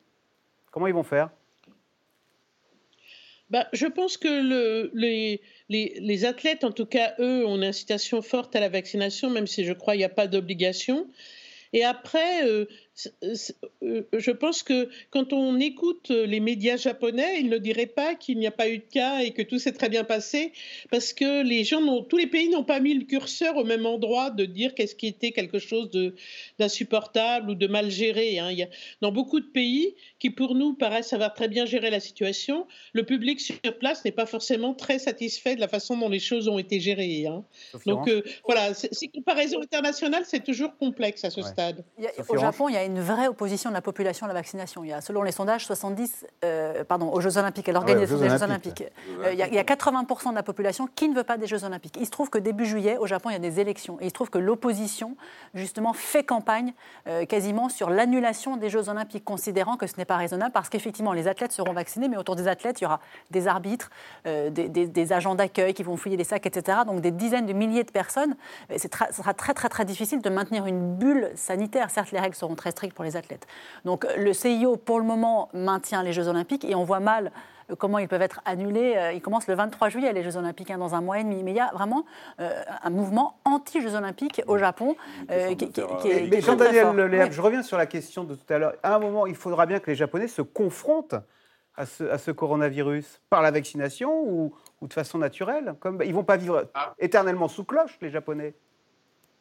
Comment 0.70 0.86
ils 0.86 0.94
vont 0.94 1.02
faire? 1.02 1.30
Bah, 3.50 3.68
je 3.74 3.86
pense 3.86 4.16
que 4.16 4.28
le, 4.28 4.90
les, 4.94 5.42
les, 5.68 5.98
les, 6.00 6.24
athlètes, 6.24 6.64
en 6.64 6.72
tout 6.72 6.86
cas, 6.86 7.12
eux, 7.18 7.46
ont 7.46 7.56
une 7.56 7.64
incitation 7.64 8.22
forte 8.22 8.56
à 8.56 8.60
la 8.60 8.70
vaccination, 8.70 9.28
même 9.28 9.46
si 9.46 9.64
je 9.64 9.74
crois 9.74 9.92
qu'il 9.92 9.98
n'y 9.98 10.06
a 10.06 10.08
pas 10.08 10.26
d'obligation. 10.26 11.06
Et 11.72 11.84
après, 11.84 12.46
euh, 12.48 12.66
je 12.94 14.30
pense 14.30 14.62
que 14.62 14.88
quand 15.10 15.32
on 15.32 15.58
écoute 15.58 16.10
les 16.10 16.40
médias 16.40 16.76
japonais, 16.76 17.40
ils 17.40 17.48
ne 17.48 17.58
diraient 17.58 17.86
pas 17.86 18.14
qu'il 18.14 18.38
n'y 18.38 18.46
a 18.46 18.50
pas 18.50 18.68
eu 18.68 18.78
de 18.78 18.84
cas 18.84 19.20
et 19.20 19.30
que 19.30 19.42
tout 19.42 19.58
s'est 19.58 19.72
très 19.72 19.88
bien 19.88 20.04
passé, 20.04 20.52
parce 20.90 21.12
que 21.12 21.42
les 21.42 21.64
gens, 21.64 22.02
tous 22.02 22.18
les 22.18 22.26
pays 22.26 22.48
n'ont 22.50 22.64
pas 22.64 22.80
mis 22.80 22.94
le 22.94 23.04
curseur 23.04 23.56
au 23.56 23.64
même 23.64 23.86
endroit 23.86 24.30
de 24.30 24.44
dire 24.44 24.74
qu'est-ce 24.74 24.94
qui 24.94 25.06
était 25.06 25.32
quelque 25.32 25.58
chose 25.58 25.90
d'insupportable 26.58 27.50
ou 27.50 27.54
de 27.54 27.66
mal 27.66 27.90
géré. 27.90 28.38
Hein. 28.38 28.50
Il 28.50 28.58
y 28.58 28.62
a, 28.62 28.68
dans 29.00 29.10
beaucoup 29.10 29.40
de 29.40 29.46
pays 29.46 29.94
qui, 30.18 30.30
pour 30.30 30.54
nous, 30.54 30.74
paraissent 30.74 31.12
avoir 31.12 31.32
très 31.34 31.48
bien 31.48 31.64
géré 31.64 31.90
la 31.90 32.00
situation, 32.00 32.66
le 32.92 33.04
public 33.04 33.40
sur 33.40 33.56
place 33.78 34.04
n'est 34.04 34.12
pas 34.12 34.26
forcément 34.26 34.74
très 34.74 34.98
satisfait 34.98 35.56
de 35.56 35.60
la 35.60 35.68
façon 35.68 35.96
dont 35.96 36.08
les 36.08 36.20
choses 36.20 36.48
ont 36.48 36.58
été 36.58 36.78
gérées. 36.80 37.26
Hein. 37.26 37.44
Donc 37.86 38.08
euh, 38.08 38.22
voilà, 38.44 38.74
ces 38.74 39.08
comparaisons 39.08 39.60
internationales, 39.60 40.24
c'est 40.26 40.44
toujours 40.44 40.76
complexe 40.76 41.24
à 41.24 41.30
ce 41.30 41.42
stade. 41.42 41.84
au 42.28 42.36
Japon, 42.36 42.68
il 42.68 42.74
y 42.74 42.78
a 42.78 42.84
une 42.84 42.91
vraie 43.00 43.28
opposition 43.28 43.70
de 43.70 43.74
la 43.74 43.80
population 43.80 44.26
à 44.26 44.28
la 44.28 44.34
vaccination. 44.34 44.84
Il 44.84 44.90
y 44.90 44.92
a, 44.92 45.00
selon 45.00 45.22
les 45.22 45.32
sondages, 45.32 45.66
70, 45.66 46.26
euh, 46.44 46.84
pardon, 46.84 47.12
aux 47.12 47.20
Jeux 47.20 47.38
Olympiques, 47.38 47.68
à 47.68 47.72
l'organisation 47.72 48.18
des 48.18 48.28
Jeux 48.28 48.42
Olympiques. 48.42 48.84
Euh, 49.22 49.32
il, 49.32 49.38
y 49.38 49.42
a, 49.42 49.62
80% 49.62 50.30
de 50.30 50.34
la 50.34 50.42
population 50.42 50.88
qui 50.94 51.08
ne 51.08 51.14
veut 51.14 51.24
pas 51.24 51.36
des 51.36 51.46
Jeux 51.46 51.64
Olympiques. 51.64 51.96
Il 51.98 52.06
se 52.06 52.10
trouve 52.10 52.30
que 52.30 52.38
début 52.38 52.66
juillet, 52.66 52.96
au 52.98 53.06
Japon, 53.06 53.30
il 53.30 53.34
y 53.34 53.36
a 53.36 53.38
des 53.38 53.60
élections. 53.60 53.98
Et 54.00 54.04
il 54.04 54.08
se 54.08 54.14
trouve 54.14 54.30
que 54.30 54.38
l'opposition, 54.38 55.16
justement, 55.54 55.92
fait 55.92 56.24
campagne 56.24 56.74
euh, 57.06 57.24
quasiment 57.24 57.68
sur 57.68 57.90
l'annulation 57.90 58.56
des 58.56 58.70
Jeux 58.70 58.88
Olympiques, 58.88 59.24
considérant 59.24 59.76
que 59.76 59.86
ce 59.86 59.96
n'est 59.96 60.04
pas 60.04 60.16
raisonnable 60.16 60.52
parce 60.52 60.68
qu'effectivement, 60.68 61.12
les 61.12 61.28
athlètes 61.28 61.52
seront 61.52 61.72
vaccinés, 61.72 62.08
mais 62.08 62.16
autour 62.16 62.36
des 62.36 62.48
athlètes, 62.48 62.80
il 62.80 62.84
y 62.84 62.86
aura 62.86 63.00
des 63.30 63.48
arbitres, 63.48 63.90
des, 64.24 64.68
des, 64.68 65.12
agents 65.12 65.34
d'accueil 65.34 65.74
qui 65.74 65.82
vont 65.82 65.96
fouiller 65.96 66.16
les 66.16 66.24
sacs, 66.24 66.46
etc. 66.46 66.78
Donc 66.86 67.00
des 67.00 67.10
dizaines 67.10 67.46
de 67.46 67.52
milliers 67.52 67.84
de 67.84 67.90
personnes. 67.90 68.36
Ce 68.76 68.88
sera 68.88 69.34
très, 69.34 69.54
très, 69.54 69.68
très 69.68 69.84
difficile 69.84 70.22
de 70.22 70.30
maintenir 70.30 70.66
une 70.66 70.96
bulle 70.96 71.30
sanitaire. 71.34 71.90
Certes, 71.90 72.12
les 72.12 72.20
règles 72.20 72.34
seront 72.34 72.54
très 72.54 72.71
strictes 72.72 72.94
pour 72.94 73.04
les 73.04 73.16
athlètes. 73.16 73.46
Donc 73.84 74.04
le 74.16 74.32
CIO, 74.32 74.76
pour 74.76 74.98
le 74.98 75.04
moment, 75.04 75.48
maintient 75.54 76.02
les 76.02 76.12
Jeux 76.12 76.26
Olympiques 76.26 76.64
et 76.64 76.74
on 76.74 76.84
voit 76.84 77.00
mal 77.00 77.30
euh, 77.70 77.76
comment 77.76 77.98
ils 77.98 78.08
peuvent 78.08 78.22
être 78.22 78.40
annulés. 78.44 78.94
Euh, 78.96 79.12
ils 79.12 79.20
commencent 79.20 79.46
le 79.46 79.54
23 79.54 79.88
juillet, 79.88 80.12
les 80.12 80.22
Jeux 80.22 80.36
Olympiques, 80.36 80.70
hein, 80.70 80.78
dans 80.78 80.94
un 80.94 81.00
mois 81.00 81.18
et 81.18 81.24
demi. 81.24 81.42
Mais 81.42 81.52
il 81.52 81.56
y 81.56 81.60
a 81.60 81.70
vraiment 81.72 82.04
euh, 82.40 82.62
un 82.82 82.90
mouvement 82.90 83.38
anti-Jeux 83.44 83.94
Olympiques 83.94 84.42
au 84.46 84.58
Japon 84.58 84.96
qui, 85.28 85.34
est, 85.34 86.30
Mais 86.30 86.40
Jean-Daniel 86.40 87.32
je 87.32 87.40
reviens 87.40 87.62
sur 87.62 87.78
la 87.78 87.86
question 87.86 88.24
de 88.24 88.34
tout 88.34 88.52
à 88.52 88.58
l'heure. 88.58 88.74
À 88.82 88.94
un 88.94 88.98
moment, 88.98 89.26
il 89.26 89.34
faudra 89.34 89.66
bien 89.66 89.78
que 89.78 89.90
les 89.90 89.96
Japonais 89.96 90.28
se 90.28 90.42
confrontent 90.42 91.14
à 91.74 91.86
ce, 91.86 92.30
coronavirus 92.30 93.22
par 93.30 93.40
la 93.40 93.50
vaccination 93.50 94.22
ou, 94.22 94.54
de 94.82 94.92
façon 94.92 95.18
naturelle 95.18 95.74
comme, 95.80 96.02
Ils 96.02 96.10
ne 96.10 96.14
vont 96.14 96.24
pas 96.24 96.36
vivre 96.36 96.68
ah. 96.74 96.94
éternellement 96.98 97.48
sous 97.48 97.64
cloche, 97.64 97.96
les 98.02 98.10
Japonais. 98.10 98.54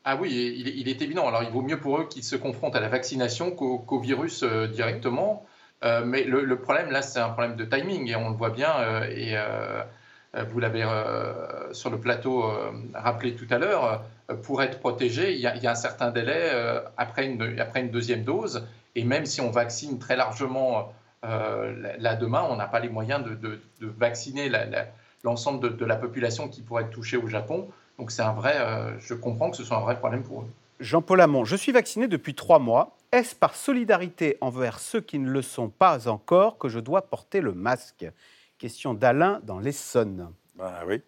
Ah 0.04 0.16
oui, 0.16 0.32
il 0.58 0.90
est, 0.90 1.02
évident. 1.02 1.28
Alors, 1.28 1.44
il 1.44 1.52
vaut 1.52 1.62
mieux 1.62 1.80
pour 1.80 2.00
eux 2.00 2.08
qu'ils 2.08 2.24
se 2.24 2.36
confrontent 2.36 2.76
à 2.76 2.80
la 2.80 2.90
vaccination 2.90 3.52
qu'au 3.52 4.00
virus 4.00 4.42
euh, 4.42 4.68
directement. 4.68 5.46
Euh, 5.84 6.04
mais 6.04 6.24
le, 6.24 6.60
problème, 6.60 6.90
là, 6.90 7.04
c'est 7.04 7.20
un 7.20 7.30
problème 7.30 7.56
de 7.56 7.66
timing, 7.66 8.10
et 8.10 8.16
on 8.16 8.30
le 8.30 8.36
voit 8.36 8.50
bien. 8.50 8.72
Euh, 8.80 9.04
et 9.06 9.36
vous 10.46 10.60
l'avez 10.60 10.86
sur 11.74 11.90
le 11.90 12.00
plateau 12.00 12.50
rappelé 12.94 13.36
tout 13.36 13.48
à 13.50 13.58
l'heure. 13.58 14.04
pour 14.44 14.64
être 14.64 14.80
protégé, 14.80 15.34
il 15.34 15.40
y, 15.40 15.46
a, 15.46 15.72
un 15.72 15.76
certain 15.76 16.10
délai 16.10 16.50
après, 16.98 17.26
une, 17.26 17.60
après 17.60 17.82
une 17.82 17.92
deuxième 17.92 18.24
dose. 18.24 18.66
Et 18.96 19.04
même 19.04 19.26
si 19.26 19.42
on 19.42 19.52
vaccine 19.52 20.00
très 20.00 20.16
largement 20.16 20.94
là 21.22 22.16
demain, 22.16 22.48
on 22.50 22.56
n'a 22.56 22.68
pas 22.68 22.80
les 22.80 22.88
moyens 22.90 23.26
de, 23.26 23.60
vacciner 23.82 24.50
l'ensemble 25.24 25.60
de, 25.60 25.70
de 25.70 25.86
la 25.86 25.98
population 25.98 26.48
qui 26.48 26.62
pourrait 26.62 26.84
être 26.84 26.92
touchée 26.92 27.18
au 27.18 27.28
Japon. 27.28 27.70
Donc 28.02 28.10
c'est 28.10 28.24
un 28.24 28.34
vrai, 28.34 28.58
euh, 28.58 28.98
je 28.98 29.14
comprends 29.14 29.52
que 29.52 29.58
ce 29.58 29.64
soit 29.64 29.78
un 29.78 29.82
vrai 29.82 29.96
problème 30.00 30.24
pour 30.24 30.42
eux. 30.42 30.48
Jean-Paul 30.80 31.22
Hamon, 31.22 31.46
je 31.46 31.56
suis 31.56 31.72
vacciné 31.72 32.08
depuis 32.08 32.34
trois 32.34 32.58
mois. 32.58 32.98
Est-ce 33.12 33.36
par 33.36 33.56
solidarité 33.56 34.40
envers 34.42 34.80
ceux 34.80 35.02
qui 35.02 35.20
ne 35.20 35.30
le 35.30 35.44
sont 35.44 35.70
pas 35.70 36.08
encore 36.08 36.58
que 36.58 36.68
je 36.68 36.80
dois 36.80 37.04
porter 37.04 37.42
le 37.42 37.54
masque? 37.54 38.08
Question 38.58 38.96
d'Alain 38.96 39.40
dans 39.44 39.60
l'Essonne. 39.60 40.32
Bah 40.56 40.80
oui. 40.88 41.04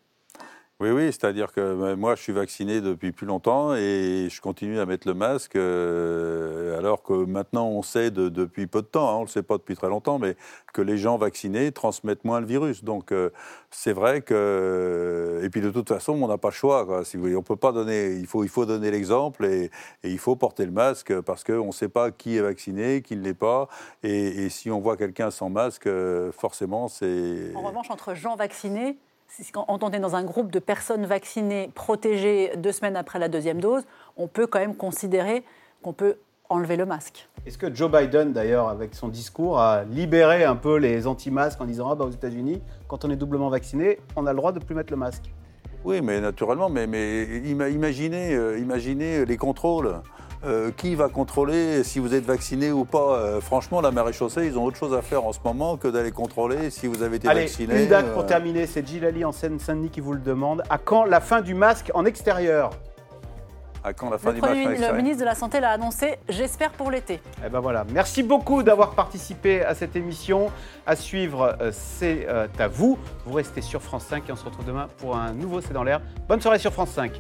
Oui, 0.83 0.89
oui, 0.89 1.05
c'est-à-dire 1.05 1.53
que 1.53 1.61
euh, 1.61 1.95
moi, 1.95 2.15
je 2.15 2.21
suis 2.21 2.33
vacciné 2.33 2.81
depuis 2.81 3.13
plus 3.13 3.25
longtemps 3.25 3.73
et 3.73 4.27
je 4.29 4.41
continue 4.41 4.81
à 4.81 4.85
mettre 4.85 5.07
le 5.07 5.13
masque, 5.13 5.55
euh, 5.55 6.77
alors 6.77 7.03
que 7.03 7.13
maintenant, 7.13 7.69
on 7.69 7.81
sait 7.81 8.11
depuis 8.11 8.67
peu 8.67 8.81
de 8.81 8.87
temps, 8.87 9.09
hein, 9.09 9.13
on 9.13 9.19
ne 9.19 9.25
le 9.25 9.29
sait 9.29 9.43
pas 9.43 9.57
depuis 9.57 9.77
très 9.77 9.87
longtemps, 9.87 10.19
mais 10.19 10.35
que 10.73 10.81
les 10.81 10.97
gens 10.97 11.17
vaccinés 11.17 11.71
transmettent 11.71 12.25
moins 12.25 12.41
le 12.41 12.45
virus. 12.45 12.83
Donc, 12.83 13.13
euh, 13.13 13.29
c'est 13.71 13.93
vrai 13.93 14.23
que... 14.23 15.39
Et 15.41 15.49
puis, 15.49 15.61
de 15.61 15.69
toute 15.69 15.87
façon, 15.87 16.21
on 16.21 16.27
n'a 16.27 16.37
pas 16.37 16.49
le 16.49 16.53
choix. 16.53 17.05
si 17.05 17.15
voulez. 17.15 17.37
On 17.37 17.43
peut 17.43 17.55
pas 17.55 17.71
donner... 17.71 18.15
Il 18.15 18.27
faut, 18.27 18.43
il 18.43 18.49
faut 18.49 18.65
donner 18.65 18.91
l'exemple 18.91 19.45
et, 19.45 19.71
il 20.03 20.19
faut 20.19 20.35
porter 20.35 20.65
le 20.65 20.73
masque 20.73 21.17
parce 21.21 21.45
qu'on 21.45 21.67
ne 21.67 21.71
sait 21.71 21.87
pas 21.87 22.11
qui 22.11 22.35
est 22.35 22.41
vacciné, 22.41 23.01
qui 23.01 23.15
ne 23.15 23.21
l'est 23.21 23.33
pas. 23.33 23.69
Et, 24.03 24.43
et 24.43 24.49
si 24.49 24.69
on 24.69 24.81
voit 24.81 24.97
quelqu'un 24.97 25.31
sans 25.31 25.49
masque, 25.49 25.87
forcément, 26.33 26.89
c'est... 26.89 27.53
En 27.55 27.61
revanche, 27.61 27.89
entre 27.89 28.15
gens 28.15 28.35
vaccinés 28.35 28.97
quand 29.51 29.65
on 29.67 29.91
est 29.91 29.99
dans 29.99 30.15
un 30.15 30.23
groupe 30.23 30.51
de 30.51 30.59
personnes 30.59 31.05
vaccinées, 31.05 31.71
protégées 31.73 32.51
deux 32.57 32.71
semaines 32.71 32.95
après 32.95 33.19
la 33.19 33.29
deuxième 33.29 33.59
dose, 33.59 33.83
on 34.17 34.27
peut 34.27 34.47
quand 34.47 34.59
même 34.59 34.75
considérer 34.75 35.43
qu'on 35.81 35.93
peut 35.93 36.17
enlever 36.49 36.75
le 36.75 36.85
masque. 36.85 37.27
Est-ce 37.45 37.57
que 37.57 37.73
Joe 37.73 37.91
Biden, 37.91 38.31
d'ailleurs, 38.31 38.69
avec 38.69 38.93
son 38.93 39.07
discours, 39.07 39.59
a 39.59 39.83
libéré 39.85 40.43
un 40.43 40.55
peu 40.55 40.77
les 40.77 41.07
anti-masques 41.07 41.59
en 41.61 41.65
disant 41.65 41.89
ah 41.89 41.95
bah 41.95 42.05
aux 42.05 42.11
États-Unis, 42.11 42.61
quand 42.87 43.05
on 43.05 43.09
est 43.09 43.15
doublement 43.15 43.49
vacciné, 43.49 43.99
on 44.15 44.27
a 44.27 44.31
le 44.33 44.37
droit 44.37 44.51
de 44.51 44.59
plus 44.59 44.75
mettre 44.75 44.93
le 44.93 44.97
masque? 44.97 45.31
Oui, 45.83 46.01
mais 46.01 46.21
naturellement, 46.21 46.69
mais, 46.69 46.87
mais 46.87 47.23
imaginez, 47.43 48.35
euh, 48.35 48.57
imaginez 48.57 49.25
les 49.25 49.37
contrôles. 49.37 50.01
Euh, 50.45 50.71
qui 50.75 50.93
va 50.95 51.07
contrôler 51.07 51.85
si 51.85 51.99
vous 51.99 52.13
êtes 52.13 52.25
vacciné 52.25 52.69
ou 52.71 52.83
pas? 52.83 53.15
Euh, 53.15 53.39
Franchement, 53.39 53.79
la 53.79 53.91
marée 53.91 54.11
chaussée, 54.11 54.45
ils 54.45 54.57
ont 54.57 54.65
autre 54.65 54.75
chose 54.75 54.93
à 54.93 55.01
faire 55.01 55.23
en 55.25 55.31
ce 55.31 55.39
moment 55.45 55.77
que 55.77 55.87
d'aller 55.87 56.11
contrôler 56.11 56.69
si 56.69 56.85
vous 56.87 57.01
avez 57.01 57.15
été 57.15 57.29
Allez, 57.29 57.43
vacciné. 57.43 57.83
Une 57.83 57.87
date 57.89 58.13
pour 58.13 58.25
terminer, 58.25 58.67
c'est 58.67 58.85
Gilali 58.85 59.23
en 59.23 59.31
Seine-Saint-Denis 59.31 59.89
qui 59.89 60.01
vous 60.01 60.11
le 60.11 60.19
demande. 60.19 60.61
À 60.69 60.77
quand 60.77 61.05
la 61.05 61.21
fin 61.21 61.39
du 61.39 61.53
masque 61.53 61.91
en 61.93 62.03
extérieur? 62.03 62.71
À 63.85 63.93
quand 63.93 64.09
la 64.09 64.17
fin 64.17 64.29
le, 64.29 64.35
du 64.35 64.41
Premier- 64.41 64.65
match 64.65 64.79
le 64.81 64.97
ministre 64.97 65.19
de 65.21 65.25
la 65.25 65.35
Santé 65.35 65.61
l'a 65.61 65.69
annoncé, 65.71 66.17
j'espère 66.27 66.71
pour 66.71 66.91
l'été. 66.91 67.21
Eh 67.45 67.49
ben 67.49 67.61
voilà. 67.61 67.85
Merci 67.93 68.21
beaucoup 68.21 68.63
d'avoir 68.63 68.95
participé 68.95 69.63
à 69.63 69.75
cette 69.75 69.95
émission. 69.95 70.51
À 70.85 70.97
suivre, 70.97 71.55
euh, 71.61 71.71
c'est 71.71 72.25
euh, 72.27 72.47
à 72.59 72.67
vous. 72.67 72.97
Vous 73.25 73.33
restez 73.33 73.61
sur 73.61 73.81
France 73.81 74.05
5 74.09 74.27
et 74.27 74.31
on 74.33 74.35
se 74.35 74.43
retrouve 74.43 74.65
demain 74.65 74.87
pour 74.97 75.15
un 75.15 75.31
nouveau 75.31 75.61
C'est 75.61 75.73
dans 75.73 75.83
l'air. 75.85 76.01
Bonne 76.27 76.41
soirée 76.41 76.59
sur 76.59 76.73
France 76.73 76.89
5. 76.91 77.11